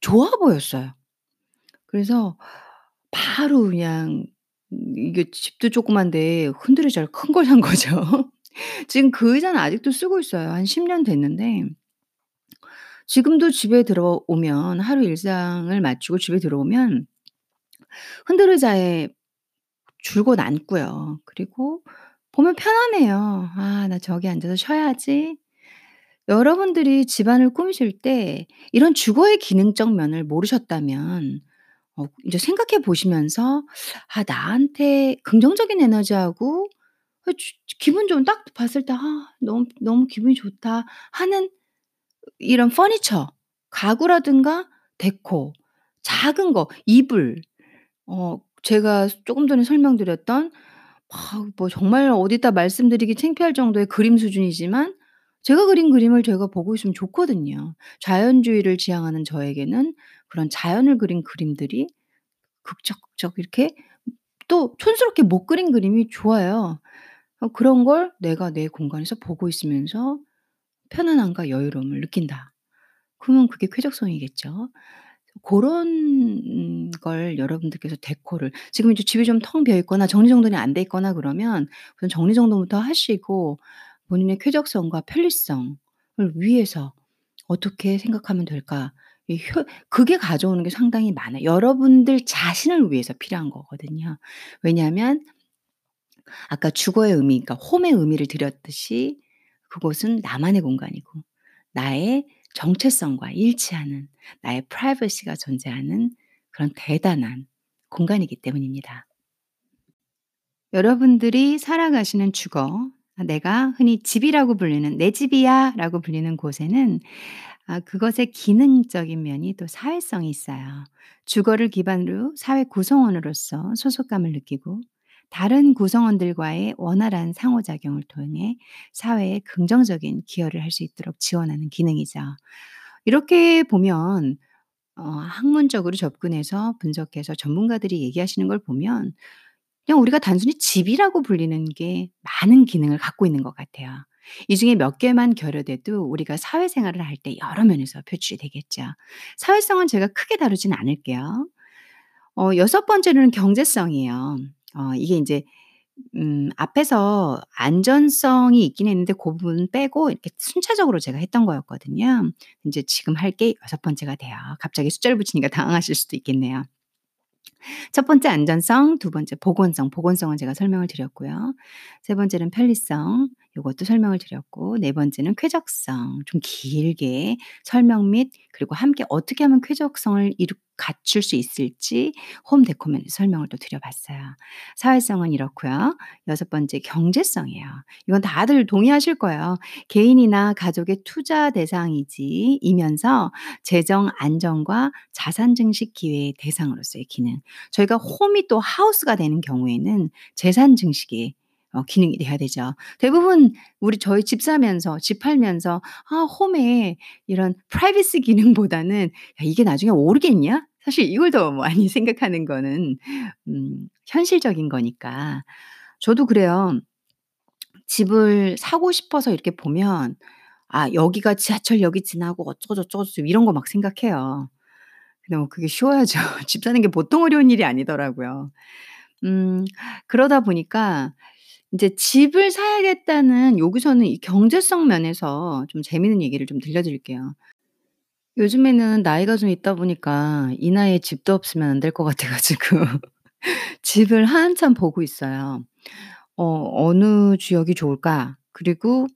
좋아 0.00 0.30
보였어요. 0.32 0.94
그래서 1.86 2.36
바로 3.10 3.62
그냥 3.64 4.08
음 4.20 4.26
이게 4.70 5.30
집도 5.30 5.70
조그만데 5.70 6.46
흔들의자를 6.60 7.08
큰걸 7.12 7.44
산 7.46 7.60
거죠. 7.60 8.30
지금 8.88 9.10
그 9.10 9.34
의자는 9.34 9.58
아직도 9.60 9.90
쓰고 9.92 10.20
있어요. 10.20 10.50
한 10.50 10.64
10 10.66 10.82
년 10.84 11.04
됐는데 11.04 11.64
지금도 13.06 13.50
집에 13.50 13.82
들어오면 13.82 14.80
하루 14.80 15.02
일상을 15.04 15.80
마치고 15.80 16.18
집에 16.18 16.38
들어오면 16.38 17.06
흔들 18.26 18.50
의자에 18.50 19.08
줄곧 19.98 20.40
앉고요. 20.40 21.20
그리고 21.24 21.82
보면 22.32 22.56
편안해요. 22.56 23.50
'아 23.56 23.88
나 23.88 23.98
저기 23.98 24.28
앉아서 24.28 24.56
쉬어야지.' 24.56 25.36
여러분들이 26.28 27.06
집안을 27.06 27.52
꾸미실 27.54 28.00
때 28.02 28.46
이런 28.72 28.94
주거의 28.94 29.38
기능적 29.38 29.94
면을 29.94 30.24
모르셨다면 30.24 31.40
어 31.98 32.06
인제 32.24 32.38
생각해 32.38 32.82
보시면서 32.84 33.64
'아 34.14 34.24
나한테 34.26 35.16
긍정적인 35.24 35.80
에너지하고 35.82 36.68
어주 37.28 37.52
기분 37.80 38.08
좋은 38.08 38.24
딱 38.24 38.44
봤을 38.54 38.84
때 38.86 38.92
'아 38.94 39.28
너무 39.40 39.66
너무 39.82 40.06
기분이 40.08 40.34
좋다.' 40.36 40.86
하는 41.12 41.50
이런 42.40 42.70
퍼니처, 42.70 43.28
가구라든가 43.70 44.68
데코, 44.98 45.52
작은 46.02 46.52
거 46.54 46.68
이불 46.86 47.42
어 48.06 48.40
제가 48.64 49.08
쪼금 49.26 49.48
전에 49.48 49.64
설명드렸던 49.64 50.52
막뭐 51.10 51.68
정말 51.70 52.10
어디다 52.12 52.52
말씀드리기 52.52 53.14
창피할 53.16 53.54
정도의 53.54 53.86
그림 53.86 54.18
수준이지만 54.18 54.94
제가 55.42 55.66
그린 55.66 55.90
그림을 55.90 56.22
제가 56.22 56.48
보고 56.48 56.74
있으면 56.74 56.94
좋거든요. 56.94 57.74
자연주의를 58.00 58.76
지향하는 58.78 59.24
저에게는 59.24 59.94
그런 60.28 60.50
자연을 60.50 60.98
그린 60.98 61.22
그림들이 61.22 61.86
극적극적 62.62 63.34
이렇게 63.38 63.70
또 64.48 64.74
촌스럽게 64.78 65.22
못 65.24 65.46
그린 65.46 65.72
그림이 65.72 66.08
좋아요. 66.10 66.80
어 67.40 67.48
그런 67.48 67.84
걸 67.84 68.12
내가 68.20 68.50
내 68.50 68.68
공간에서 68.68 69.16
보고 69.16 69.48
있으면서 69.48 70.18
편안함과 70.90 71.50
여유로움을 71.50 72.00
느낀다. 72.00 72.52
그러면 73.18 73.48
그게 73.48 73.68
쾌적성이겠죠. 73.72 74.70
고런 75.42 75.86
음걸 76.46 77.38
여러분들께서 77.38 77.96
데코를 78.00 78.52
지금 78.72 78.92
이제 78.92 79.02
집이 79.04 79.24
좀 79.24 79.38
텅 79.40 79.64
비어 79.64 79.76
있거나 79.78 80.06
정리정돈이 80.06 80.56
안 80.56 80.74
돼 80.74 80.82
있거나 80.82 81.12
그러면 81.14 81.68
우선 81.96 82.08
정리정돈부터 82.08 82.78
하시고 82.78 83.58
본인의 84.08 84.38
쾌적성과 84.38 85.02
편리성을 85.02 85.76
위해서 86.34 86.94
어떻게 87.46 87.98
생각하면 87.98 88.44
될까? 88.44 88.92
그게 89.90 90.16
가져오는 90.16 90.62
게 90.62 90.70
상당히 90.70 91.12
많아요. 91.12 91.44
여러분들 91.44 92.24
자신을 92.24 92.90
위해서 92.90 93.12
필요한 93.18 93.50
거거든요. 93.50 94.18
왜냐하면 94.62 95.24
아까 96.48 96.70
주거의 96.70 97.12
의미 97.12 97.40
그러니까 97.40 97.54
홈의 97.54 97.92
의미를 97.92 98.26
드렸듯이 98.26 99.20
그곳은 99.70 100.20
나만의 100.22 100.62
공간이고 100.62 101.22
나의 101.72 102.26
정체성과 102.54 103.32
일치하는 103.32 104.08
나의 104.40 104.62
프라이버시가 104.68 105.36
존재하는 105.36 106.10
그런 106.50 106.72
대단한 106.74 107.46
공간이기 107.90 108.36
때문입니다. 108.36 109.06
여러분들이 110.72 111.58
살아가시는 111.58 112.32
주거 112.32 112.66
아 112.66 112.97
내가 113.24 113.72
흔히 113.76 114.00
집이라고 114.02 114.56
불리는 114.56 114.96
"내 114.98 115.10
집이야."라고 115.10 116.00
불리는 116.00 116.36
곳에는 116.36 117.00
아 117.66 117.80
그것의 117.80 118.30
기능적인 118.32 119.22
면이 119.22 119.54
또 119.58 119.66
사회성이 119.66 120.30
있어요. 120.30 120.84
주거를 121.26 121.68
기반으로 121.68 122.34
사회 122.36 122.64
구성원으로서 122.64 123.74
소속감을 123.76 124.32
느끼고 124.32 124.80
다른 125.30 125.74
구성원들과의 125.74 126.74
원활한 126.78 127.32
상호작용을 127.34 128.02
통해 128.08 128.56
사회에 128.94 129.40
긍정적인 129.44 130.22
기여를 130.26 130.62
할 130.62 130.70
수 130.72 130.84
있도록 130.84 131.20
지원하는 131.20 131.68
기능이죠. 131.70 132.20
이렇게 133.04 133.62
보면 133.64 134.36
어 134.96 135.02
학문적으로 135.04 135.96
접근해서 135.96 136.76
분석해서 136.80 137.34
전문가들이 137.36 138.02
얘기하시는 138.04 138.48
걸 138.48 138.58
보면 138.60 139.12
그냥 139.88 140.02
우리가 140.02 140.20
단순히 140.20 140.54
집이라고 140.58 141.22
불리는 141.22 141.66
게 141.76 142.10
많은 142.22 142.66
기능을 142.66 142.98
갖고 142.98 143.26
있는 143.26 143.42
것 143.44 143.56
같아요. 143.56 143.90
이 144.48 144.56
중에 144.58 144.76
몇 144.76 144.98
개만 144.98 145.34
결여돼도 145.34 146.04
우리가 146.04 146.38
사회생활을 146.38 147.02
할 147.06 147.16
때 147.24 147.36
여러 147.42 147.64
면에서 147.64 148.02
표출이 148.06 148.38
되겠죠. 148.38 148.84
사회성은 149.38 149.88
제가 149.88 150.08
크게 150.08 150.38
다루지는 150.38 150.76
않을게요. 150.78 151.48
어 152.36 152.50
여섯 152.56 152.86
번째로는 152.86 153.30
경제성이에요. 153.32 154.38
어 154.76 154.92
이게 154.96 155.16
인제 155.16 155.44
음 156.16 156.50
앞에서 156.56 157.40
안전성이 157.56 158.66
있긴 158.66 158.88
했는데 158.88 159.12
고 159.14 159.36
부분 159.36 159.68
빼고 159.70 160.10
이렇게 160.10 160.30
순차적으로 160.38 161.00
제가 161.00 161.18
했던 161.18 161.46
거였거든요. 161.46 162.32
인제 162.64 162.82
지금 162.88 163.16
할 163.16 163.32
게 163.32 163.54
여섯 163.64 163.82
번째가 163.82 164.16
돼요. 164.16 164.36
갑자기 164.60 164.90
숫자를 164.90 165.18
붙이니까 165.18 165.48
당황하실 165.48 165.94
수도 165.96 166.16
있겠네요. 166.16 166.64
첫 167.92 168.06
번째 168.06 168.28
안전성, 168.28 168.98
두 168.98 169.10
번째 169.10 169.36
보건성, 169.36 169.90
보건성은 169.90 170.36
제가 170.36 170.54
설명을 170.54 170.86
드렸고요. 170.88 171.54
세 172.02 172.14
번째는 172.14 172.50
편리성, 172.50 173.28
요것도 173.56 173.84
설명을 173.84 174.18
드렸고 174.18 174.78
네 174.78 174.92
번째는 174.92 175.34
쾌적성, 175.36 176.20
좀 176.26 176.40
길게 176.42 177.36
설명 177.64 178.10
및 178.10 178.30
그리고 178.52 178.74
함께 178.74 179.04
어떻게 179.08 179.44
하면 179.44 179.60
쾌적성을 179.62 180.32
이루 180.38 180.54
갖출 180.78 181.20
수 181.20 181.36
있을지 181.36 182.14
홈 182.50 182.62
데코 182.62 182.88
면에서 182.88 183.08
설명을 183.10 183.48
또 183.48 183.58
드려 183.58 183.78
봤어요. 183.78 184.18
사회성은 184.76 185.32
이렇고요. 185.32 185.98
여섯 186.28 186.48
번째 186.48 186.78
경제성이에요. 186.78 187.66
이건 188.06 188.22
다들 188.22 188.66
동의하실 188.66 189.16
거예요. 189.16 189.56
개인이나 189.88 190.54
가족의 190.54 191.02
투자 191.04 191.50
대상이지 191.50 192.60
이면서 192.62 193.32
재정 193.62 194.08
안정과 194.18 194.92
자산 195.12 195.54
증식 195.54 195.92
기회의 195.92 196.32
대상으로서의 196.38 197.04
기능. 197.06 197.40
저희가 197.72 197.96
홈이 197.96 198.46
또 198.48 198.58
하우스가 198.60 199.16
되는 199.16 199.40
경우에는 199.42 200.08
재산 200.34 200.76
증식이 200.76 201.34
어 201.74 201.82
기능이 201.84 202.16
돼야 202.18 202.36
되죠. 202.38 202.74
대부분 202.98 203.52
우리 203.80 203.98
저희 203.98 204.22
집 204.24 204.42
사면서 204.42 204.98
집 205.00 205.18
팔면서 205.20 205.82
아 206.10 206.16
홈에 206.24 206.96
이런 207.26 207.54
프라이버시 207.70 208.20
기능보다는 208.56 209.04
'야 209.06 209.10
이게 209.42 209.64
나중에 209.64 209.90
오르겠냐?' 209.92 210.66
사실 210.84 211.04
이걸 211.04 211.30
더 211.30 211.50
많이 211.52 211.88
생각하는 211.90 212.44
거는 212.46 212.96
음 213.48 213.88
현실적인 214.06 214.68
거니까. 214.70 215.42
저도 216.00 216.26
그래요. 216.26 216.80
집을 217.86 218.56
사고 218.58 218.92
싶어서 218.92 219.32
이렇게 219.32 219.50
보면 219.52 220.16
'아 220.68 220.92
여기가 220.92 221.34
지하철역이 221.34 222.02
지나고 222.04 222.48
어쩌고 222.50 222.74
저쩌고 222.76 223.04
이런 223.26 223.44
거 223.46 223.52
막 223.52 223.66
생각해요. 223.68 224.50
근데 225.24 225.38
뭐 225.38 225.48
그게 225.48 225.68
쉬워야죠. 225.68 226.18
집 226.48 226.64
사는 226.64 226.80
게 226.82 226.88
보통 226.88 227.24
어려운 227.24 227.50
일이 227.50 227.64
아니더라고요. 227.64 228.52
음 229.24 229.64
그러다 230.08 230.40
보니까 230.42 231.14
인제 231.72 231.94
집을 231.96 232.50
사야겠다는 232.50 233.58
여기서는 233.58 234.06
이 234.06 234.18
경제성 234.18 234.86
면에서 234.86 235.66
좀 235.68 235.82
재미있는 235.82 236.22
얘기를 236.22 236.46
좀 236.46 236.60
들려드릴게요. 236.60 237.34
요즘에는 238.36 239.02
나이가 239.02 239.36
좀 239.36 239.48
있다 239.48 239.74
보니까 239.74 240.50
이 240.58 240.70
나이에 240.70 240.98
집도 241.00 241.34
없으면 241.34 241.68
안 241.70 241.80
될 241.80 241.90
것 241.92 242.04
같아 242.04 242.28
가지고 242.28 242.76
집을 243.82 244.24
한참 244.26 244.74
보고 244.74 245.02
있어요. 245.02 245.64
어 246.36 246.44
'어느 246.86 247.36
지역이 247.38 247.74
좋을까?' 247.76 248.36
그리고 248.52 249.06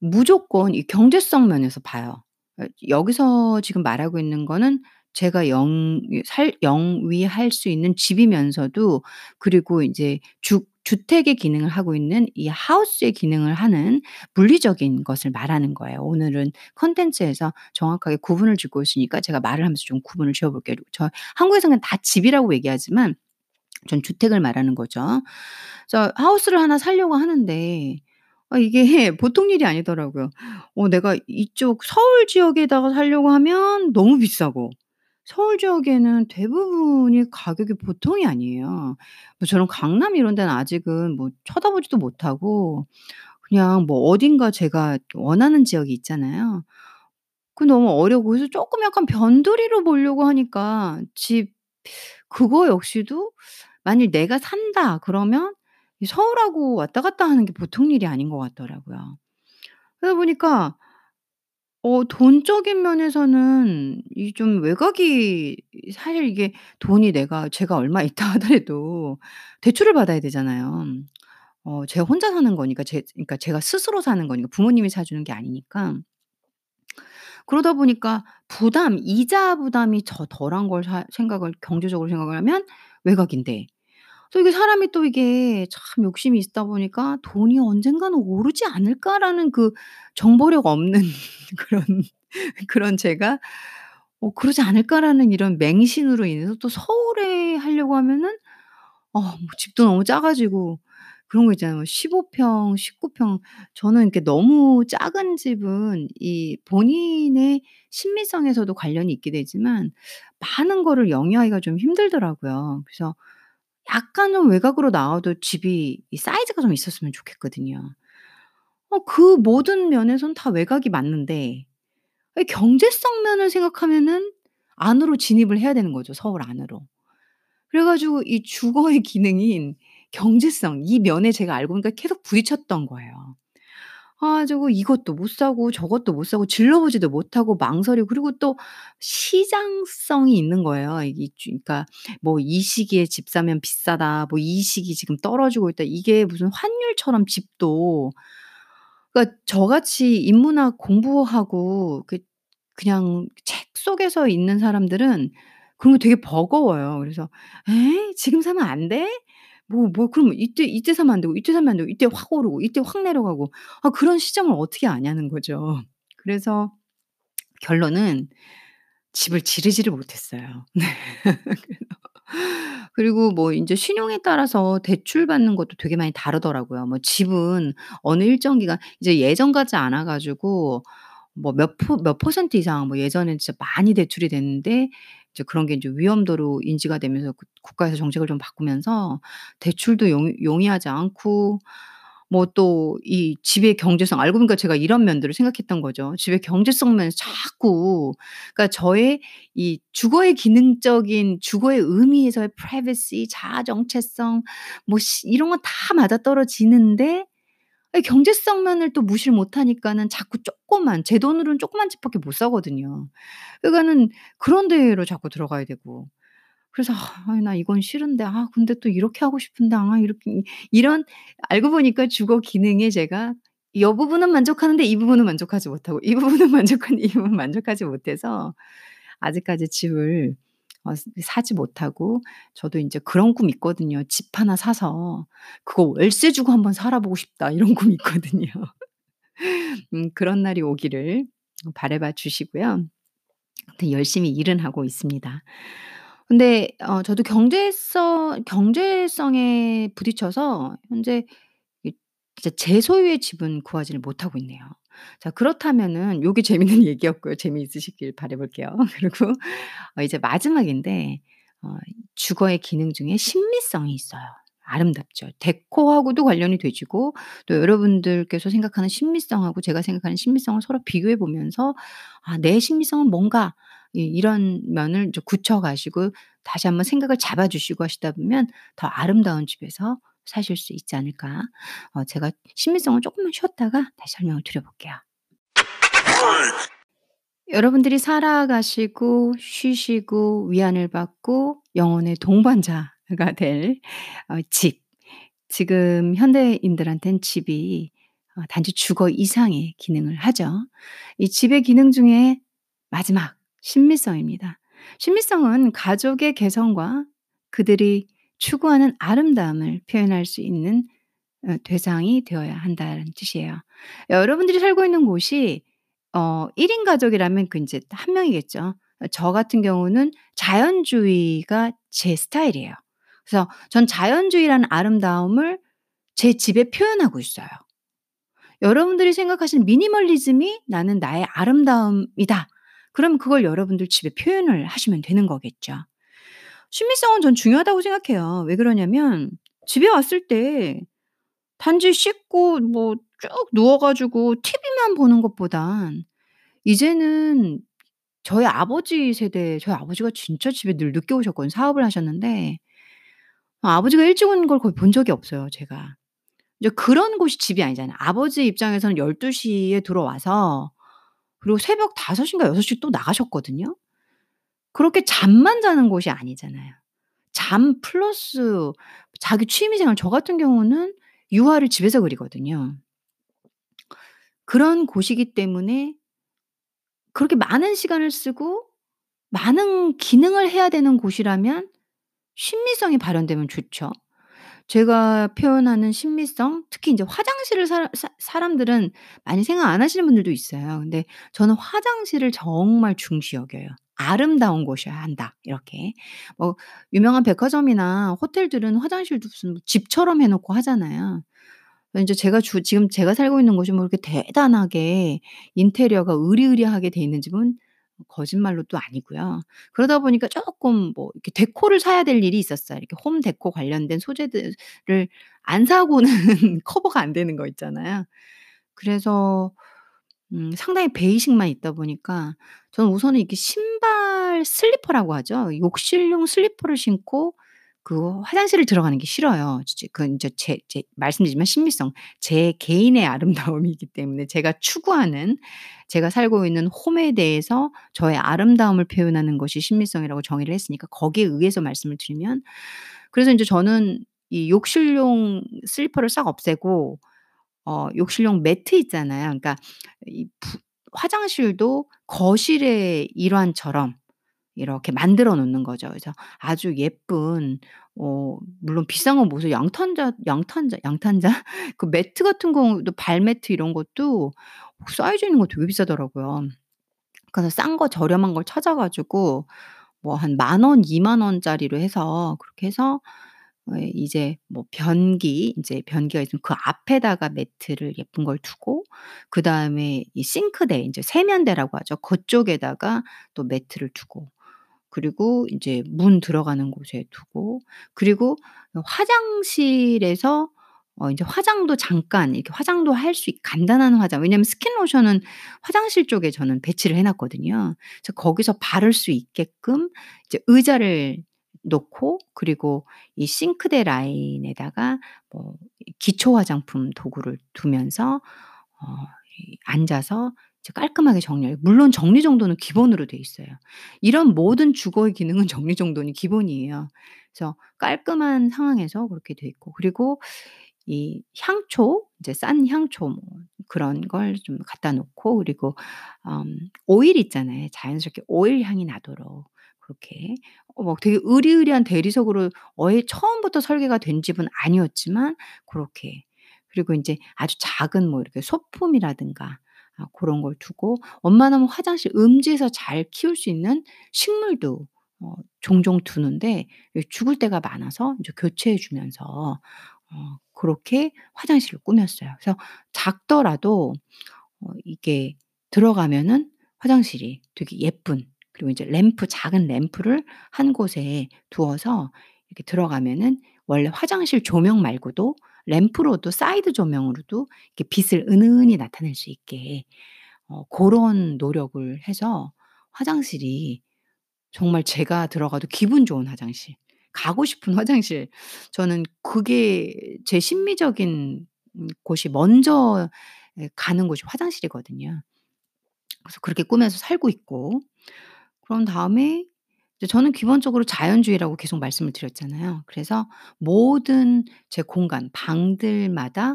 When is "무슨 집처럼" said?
399.28-400.22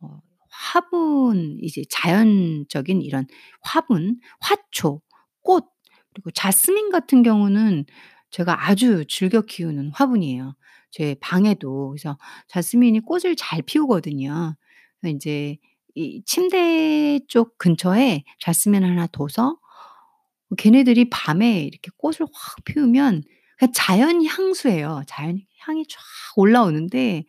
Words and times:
어 0.00 0.20
화분 0.48 1.58
이제 1.60 1.82
자연적인 1.90 3.02
이런 3.02 3.26
화분, 3.62 4.20
화초, 4.40 5.02
꽃 5.42 5.66
그리고 6.14 6.30
자스민 6.30 6.90
같은 6.90 7.24
경우는 7.24 7.84
제가 8.30 8.68
아주 8.68 9.04
즐겨 9.08 9.40
키우는 9.40 9.90
화분이에요. 9.92 10.54
제 10.92 11.16
방에도 11.20 11.90
그래서 11.90 12.16
자스민이 12.46 13.00
꽃을 13.00 13.34
잘 13.36 13.62
피우거든요. 13.62 14.54
인제 15.04 15.58
이 15.96 16.22
침대 16.24 17.18
쪽 17.26 17.58
근처에 17.58 18.22
자스민을 18.38 18.88
하나 18.88 19.08
둬서 19.08 19.58
걔네들이 20.56 21.10
밤에 21.10 21.62
이렇게 21.62 21.90
꽃을 21.98 22.20
확 22.32 22.64
피우면 22.64 23.22
그냥 23.58 23.72
자연 23.74 24.24
향수예요. 24.24 25.02
자연 25.06 25.40
향이 25.60 25.84
쫙 25.88 25.98
올라오는데 26.36 27.24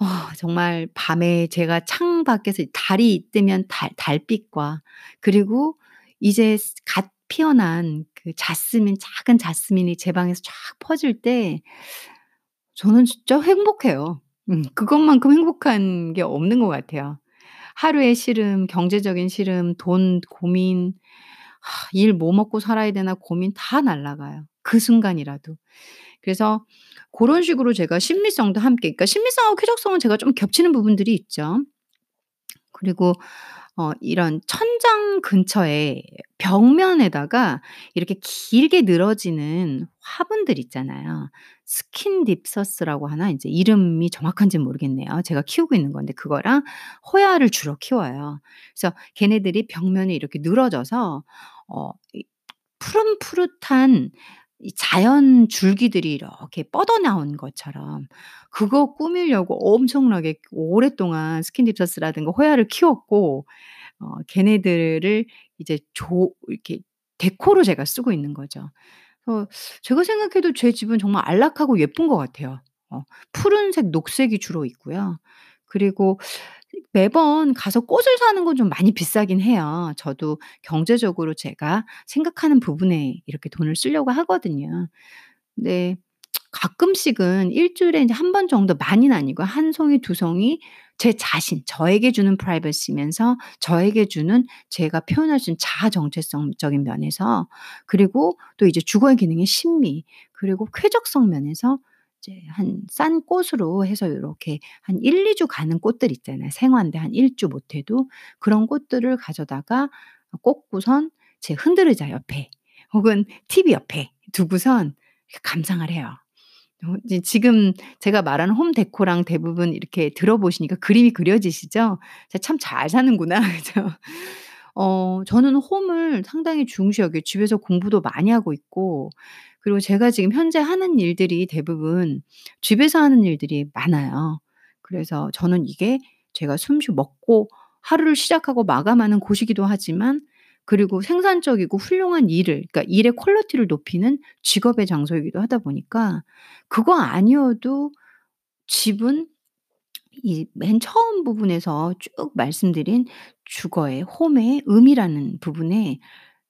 아 0.00 0.32
정말 0.36 0.88
밤에 0.94 1.48
제가 1.48 1.80
창 1.84 2.22
밖에서 2.24 2.62
달이 2.72 3.30
뜨면 3.32 3.64
달 3.68 3.90
달빛과 3.96 4.80
그리고 5.20 5.76
이제 6.20 6.56
스갓 6.56 7.10
피어난 7.28 8.04
그 8.14 8.32
자스민 8.36 8.96
작은 8.98 9.38
자스민이 9.38 9.96
제 9.96 10.12
방에서 10.12 10.40
쫙 10.44 10.52
퍼질 10.78 11.20
때 11.20 11.60
저는 12.74 13.04
진짜 13.04 13.40
행복해요. 13.40 14.20
음 14.50 14.62
그것만큼 14.74 15.32
행복한 15.32 16.12
게 16.14 16.22
없는 16.22 16.60
것 16.60 16.68
같아요. 16.68 17.18
하루의 17.76 18.14
시름, 18.14 18.66
경제적인 18.66 19.28
시름, 19.28 19.74
돈 19.76 20.20
고민,' 20.30 20.94
일 21.92 22.12
뭐 22.14 22.32
먹고 22.32 22.60
살아야 22.60 22.90
되나.' 22.92 23.14
고민 23.14 23.52
다 23.54 23.80
날아가요 23.80 24.44
그 24.62 24.78
순간이라도. 24.80 25.56
그래서 26.22 26.64
고런 27.12 27.42
식으로 27.42 27.72
제가 27.74 27.98
심미성도 27.98 28.60
함께 28.60 28.88
그러니까 28.90 29.06
심미성하고 29.06 29.56
쾌적성은 29.56 30.00
제가 30.00 30.16
좀 30.18 30.34
겹치는 30.34 30.72
부분들이 30.72 31.14
있죠. 31.14 31.60
그리고 32.72 33.14
어 33.76 33.92
이런 34.00 34.40
천장 34.46 35.20
근처에 35.22 36.02
벽면에다가 36.38 37.62
이렇게 37.94 38.16
길게 38.22 38.82
늘어지는 38.82 39.86
화분들 40.00 40.58
있잖아요. 40.60 41.30
스킨답서스라고 41.68 43.08
하나 43.08 43.28
인제 43.30 43.48
이름이 43.50 44.10
정확한지는 44.10 44.64
모르겠네요. 44.64 45.20
제가 45.24 45.42
키우고 45.46 45.74
있는 45.74 45.92
건데 45.92 46.14
그거랑 46.14 46.64
호야를 47.12 47.50
주로 47.50 47.76
키워요. 47.78 48.40
그래서 48.74 48.94
걔네들이 49.14 49.66
벽면에 49.68 50.14
이렇게 50.14 50.38
늘어져서 50.42 51.24
어 51.68 52.04
이 52.04 52.22
푸릇푸릇한 52.80 54.10
이 54.60 54.72
자연 54.76 55.48
줄기들이 55.48 56.14
이렇게 56.14 56.64
뻗어나온 56.64 57.36
것처럼 57.36 58.06
그거 58.50 58.94
꾸미려고 58.94 59.56
엄청나게 59.74 60.36
오랫동안 60.52 61.42
스킨딥서스라든가 61.42 62.32
호야를 62.32 62.68
키웠고 62.68 63.46
어 64.00 64.06
걔네들을 64.28 65.26
이제 65.58 65.78
조 65.94 66.32
이렇게 66.48 66.80
데코로 67.18 67.64
제가 67.64 67.84
쓰고 67.86 68.12
있는 68.12 68.34
거죠. 68.34 68.70
어 69.28 69.46
제가 69.82 70.04
생각해도 70.04 70.52
제 70.54 70.72
집은 70.72 70.98
정말 70.98 71.22
안락하고 71.26 71.78
예쁜 71.80 72.08
것 72.08 72.16
같아요. 72.16 72.60
어 72.90 73.02
푸른색, 73.32 73.90
녹색이 73.90 74.38
주로 74.40 74.64
있고요. 74.66 75.18
그리고 75.66 76.18
매번 76.92 77.54
가서 77.54 77.80
꽃을 77.82 78.18
사는 78.20 78.44
건 78.44 78.56
좀 78.56 78.68
많이 78.70 78.92
비싸긴 78.92 79.40
해요. 79.40 79.92
저도 79.98 80.40
경제적으로 80.62 81.34
제가 81.34 81.84
생각하는 82.06 82.60
부분에 82.60 83.20
이렇게 83.26 83.48
돈을 83.50 83.76
쓰려고 83.76 84.10
하거든요. 84.12 84.88
근데 85.56 85.96
가끔씩은 86.52 87.52
1 87.52 87.74
주일에 87.74 88.02
인제 88.02 88.14
1 88.14 88.32
번 88.32 88.48
정도 88.48 88.74
많이는 88.76 89.16
아니고 89.16 89.44
1 89.44 89.72
송이, 89.72 90.00
2 90.02 90.14
송이 90.14 90.60
제 90.98 91.12
자신 91.14 91.62
저에게 91.66 92.12
주는 92.12 92.36
프라이버시면서 92.36 93.36
저에게 93.60 94.06
주는 94.06 94.44
제가 94.68 95.00
표현할 95.00 95.38
수 95.40 95.50
있는 95.50 95.58
자아 95.60 95.90
정체성적인 95.90 96.82
면에서 96.84 97.48
그리고 97.86 98.38
또 98.56 98.66
이제 98.66 98.80
주거의 98.80 99.16
기능의 99.16 99.46
심미 99.46 100.04
그리고 100.32 100.66
쾌적성 100.74 101.28
면에서 101.30 101.78
이제 102.20 102.42
한 102.50 102.86
싼 102.90 103.22
꽃으로 103.22 103.86
해서 103.86 104.08
요렇게 104.08 104.58
한 104.82 104.98
1-2주 105.00 105.46
가는 105.48 105.78
꽃들 105.80 106.10
있잖아요. 106.12 106.50
생화인데 106.52 106.98
한 106.98 107.12
1주 107.12 107.48
못해도 107.48 108.08
그런 108.40 108.66
꽃들을 108.66 109.16
가져다가 109.18 109.84
어 110.32 110.36
꽂고선 110.38 111.10
제 111.40 111.54
흔들의자 111.54 112.10
옆에 112.10 112.50
혹은 112.92 113.24
TV 113.48 113.72
옆에 113.72 114.10
두고선 114.32 114.94
이렇게 115.28 115.40
감상을 115.42 115.88
해요. 115.90 116.14
어 116.84 116.94
지금 117.24 117.72
제가 118.00 118.22
말하는 118.22 118.54
홈 118.54 118.72
데코랑 118.72 119.24
대부분 119.24 119.72
이렇게 119.74 120.10
들어보시니까 120.10 120.76
그림이 120.76 121.10
그려지시죠? 121.12 121.98
참 122.40 122.58
잘 122.60 122.88
사는구나.' 122.88 123.40
그죠? 123.62 123.90
어 124.74 125.22
저는 125.26 125.56
홈을 125.56 126.22
상당히 126.24 126.66
중시 126.66 127.02
여겨요. 127.02 127.22
집에서 127.22 127.56
공부도 127.58 128.00
많이 128.02 128.30
하고 128.30 128.52
있고 128.52 129.10
그리고 129.60 129.80
제가 129.80 130.10
지금 130.12 130.32
현재 130.32 130.58
하는 130.60 130.98
일들이 131.00 131.46
대부분 131.46 132.22
집에서 132.62 133.00
하는 133.00 133.24
일들이 133.24 133.66
많아요. 133.74 134.40
그래서 134.82 135.30
저는 135.34 135.66
이게 135.66 135.98
제가 136.32 136.56
숨쉬 136.56 136.92
먹고 136.92 137.48
하루를 137.82 138.16
시작하고 138.16 138.64
마감하는 138.64 139.20
곳이기도 139.20 139.64
하지만 139.66 140.22
그리고 140.68 141.00
생산적이고 141.02 141.78
훌륭한 141.78 142.30
일을 142.30 142.64
그러니까 142.72 142.84
일의 142.88 143.12
퀄리티를 143.16 143.68
높이는 143.68 144.18
작업의 144.42 144.86
장소이기도 144.86 145.40
하다 145.40 145.58
보니까 145.60 146.22
그거 146.68 146.94
아니어도 146.94 147.92
집은 148.68 149.28
이 150.24 150.46
맨 150.54 150.80
처음 150.80 151.24
부분에서 151.24 151.94
쭉 152.00 152.32
말씀드린 152.34 153.06
주거의 153.44 154.02
홈의 154.02 154.62
의미라는 154.66 155.38
부분에 155.40 156.00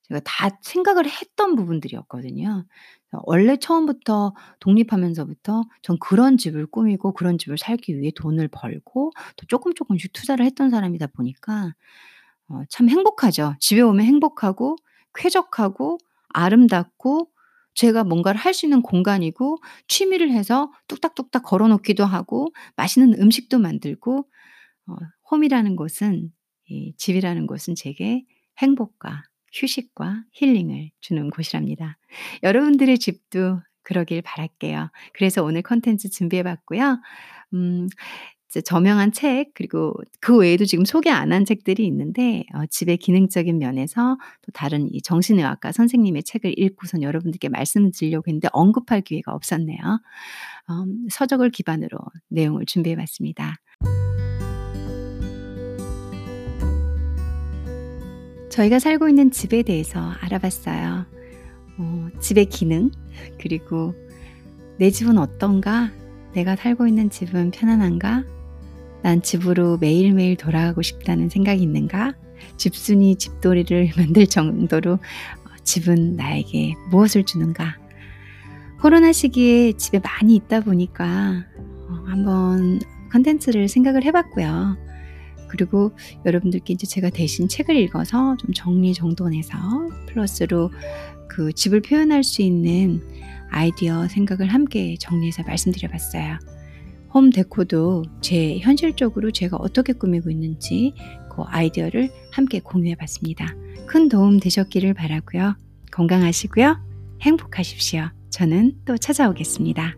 제가 0.09 0.21
다 0.25 0.51
생각을 0.63 1.07
했던 1.09 1.57
부분들이었거든요. 1.57 2.67
어 3.13 3.19
원래 3.25 3.57
처음부터 3.59 4.35
독립하면서부터 4.61 5.65
전 5.83 5.99
그런 6.01 6.39
집을 6.39 6.67
꾸미고 6.67 7.13
그런 7.15 7.39
집을 7.39 7.59
살기 7.59 7.99
위해 8.01 8.13
돈을 8.17 8.49
벌고 8.49 9.13
또 9.37 9.47
쪼끔 9.49 9.75
쪼끔씩 9.75 10.13
투자를 10.15 10.47
했던 10.47 10.71
사람이다 10.71 11.09
보니까 11.09 11.75
어 12.51 12.63
참 12.71 12.89
행복하죠. 12.89 13.55
집에 13.61 13.81
오면 13.83 14.05
행복하고 14.07 14.77
쾌적하고 15.15 15.99
아름답고 16.31 17.29
제가 17.75 18.05
뭔가를 18.05 18.41
할 18.41 18.55
수 18.55 18.67
있는 18.67 18.83
공간이고 18.83 19.59
취미를 19.89 20.31
해서 20.33 20.73
뚝딱뚝딱 20.89 21.43
걸어 21.45 21.69
놓기도 21.69 22.05
하고 22.05 22.49
맛있는 22.77 23.21
음식도 23.21 23.59
만들고 23.59 24.27
어 24.89 24.97
홈이라는 25.31 25.77
곳은 25.77 26.33
이 26.69 26.95
집이라는 26.97 27.47
곳은 27.47 27.75
제게 27.77 28.25
행복과 28.59 29.25
휴식과 29.53 30.25
힐링을 30.33 30.91
주는 31.01 31.31
곳이랍니다. 31.31 31.99
여러분들의 32.43 32.99
집도 32.99 33.61
그러길 33.83 34.23
바랄게요. 34.23 34.91
그래서 35.15 35.43
오늘 35.45 35.63
컨텐츠 35.63 36.11
준비해 36.11 36.43
봤고요. 36.43 37.01
음 37.55 37.89
저명한 38.65 39.13
책 39.13 39.53
그리고 39.55 39.95
그 40.21 40.37
외에도 40.37 40.65
지금 40.65 40.85
소개 40.85 41.11
안 41.11 41.33
한 41.33 41.45
책들이 41.45 41.87
있는데 41.87 42.45
어 42.55 42.65
집의 42.71 42.97
기능적인 42.97 43.59
면에서 43.59 44.17
또 44.43 44.53
다른 44.53 44.89
이 44.93 45.03
정신의학과 45.03 45.73
선생님의 45.73 46.23
책을 46.23 46.55
읽고선 46.59 47.03
여러분들께 47.03 47.51
말씀드리려고 47.51 48.25
했는데 48.29 48.49
언급할 48.53 49.03
기회가 49.03 49.33
없었네요. 49.35 49.79
음 50.71 51.07
서적을 51.11 51.51
기반으로 51.51 51.99
내용을 52.29 52.65
준비해 52.67 52.97
봤습니다. 52.97 53.57
저희가 58.51 58.79
살고 58.79 59.09
있는 59.09 59.31
집에 59.31 59.63
대해서 59.63 60.01
알아봤어요. 60.21 61.07
어 61.79 62.09
집의 62.21 62.47
기능 62.47 62.91
그리고 63.41 63.95
'내 64.79 64.91
집은 64.91 65.19
어떤가? 65.19 65.91
내가 66.35 66.57
살고 66.57 66.87
있는 66.87 67.11
집은 67.11 67.51
편안한가? 67.51 68.25
난 69.03 69.23
집으로 69.23 69.79
매일매일 69.79 70.37
돌아가고 70.37 70.83
싶다는 70.83 71.29
생각이 71.29 71.63
있는가? 71.63 72.15
집순이 72.57 73.17
집돌이를 73.17 73.93
만들 73.97 74.27
정도로 74.27 74.95
어 74.95 74.99
집은 75.65 76.17
나에게 76.17 76.75
무엇을 76.91 77.25
주는가? 77.25 77.77
코로나 78.81 79.13
시기에 79.13 79.73
집에 79.73 79.99
많이 79.99 80.37
있다 80.37 80.61
보니까 80.61 81.45
어 81.89 81.93
한번 82.07 82.81
컨텐츠를 83.11 83.69
생각을 83.69 84.05
해 84.05 84.13
봤고요. 84.13 84.77
그리고 85.49 85.93
여러분들께 86.27 86.75
이제 86.75 86.87
제가 86.87 87.11
대신 87.11 87.49
책을 87.49 87.75
읽어서 87.77 88.37
좀 88.37 88.53
정리정돈해서 88.53 89.57
플러스로 90.07 90.71
그 91.29 91.53
집을 91.53 91.81
표현할 91.81 92.23
수 92.23 92.43
있는 92.43 93.03
아이디어 93.51 94.09
생각을 94.09 94.53
함께 94.53 94.97
정리해서 94.99 95.43
말씀드려 95.43 95.89
봤어요. 95.89 96.39
홈 97.13 97.31
데코도 97.31 98.05
제 98.21 98.59
현실적으로 98.59 99.31
제가 99.31 99.57
어떻게 99.57 99.93
꾸미고 99.93 100.31
있는지 100.31 100.95
그 101.31 101.43
아이디어를 101.43 102.11
함께 102.33 102.61
공유해 102.61 102.95
봤습니다. 102.95 103.55
큰 103.87 104.09
도움 104.09 104.39
되셨기를 104.39 104.95
바라고요. 104.95 105.57
건강하시고요. 105.91 106.79
행복하십시오. 107.23 108.11
저는 108.31 108.75
또 108.85 108.97
찾아오겠습니다. 108.97 109.97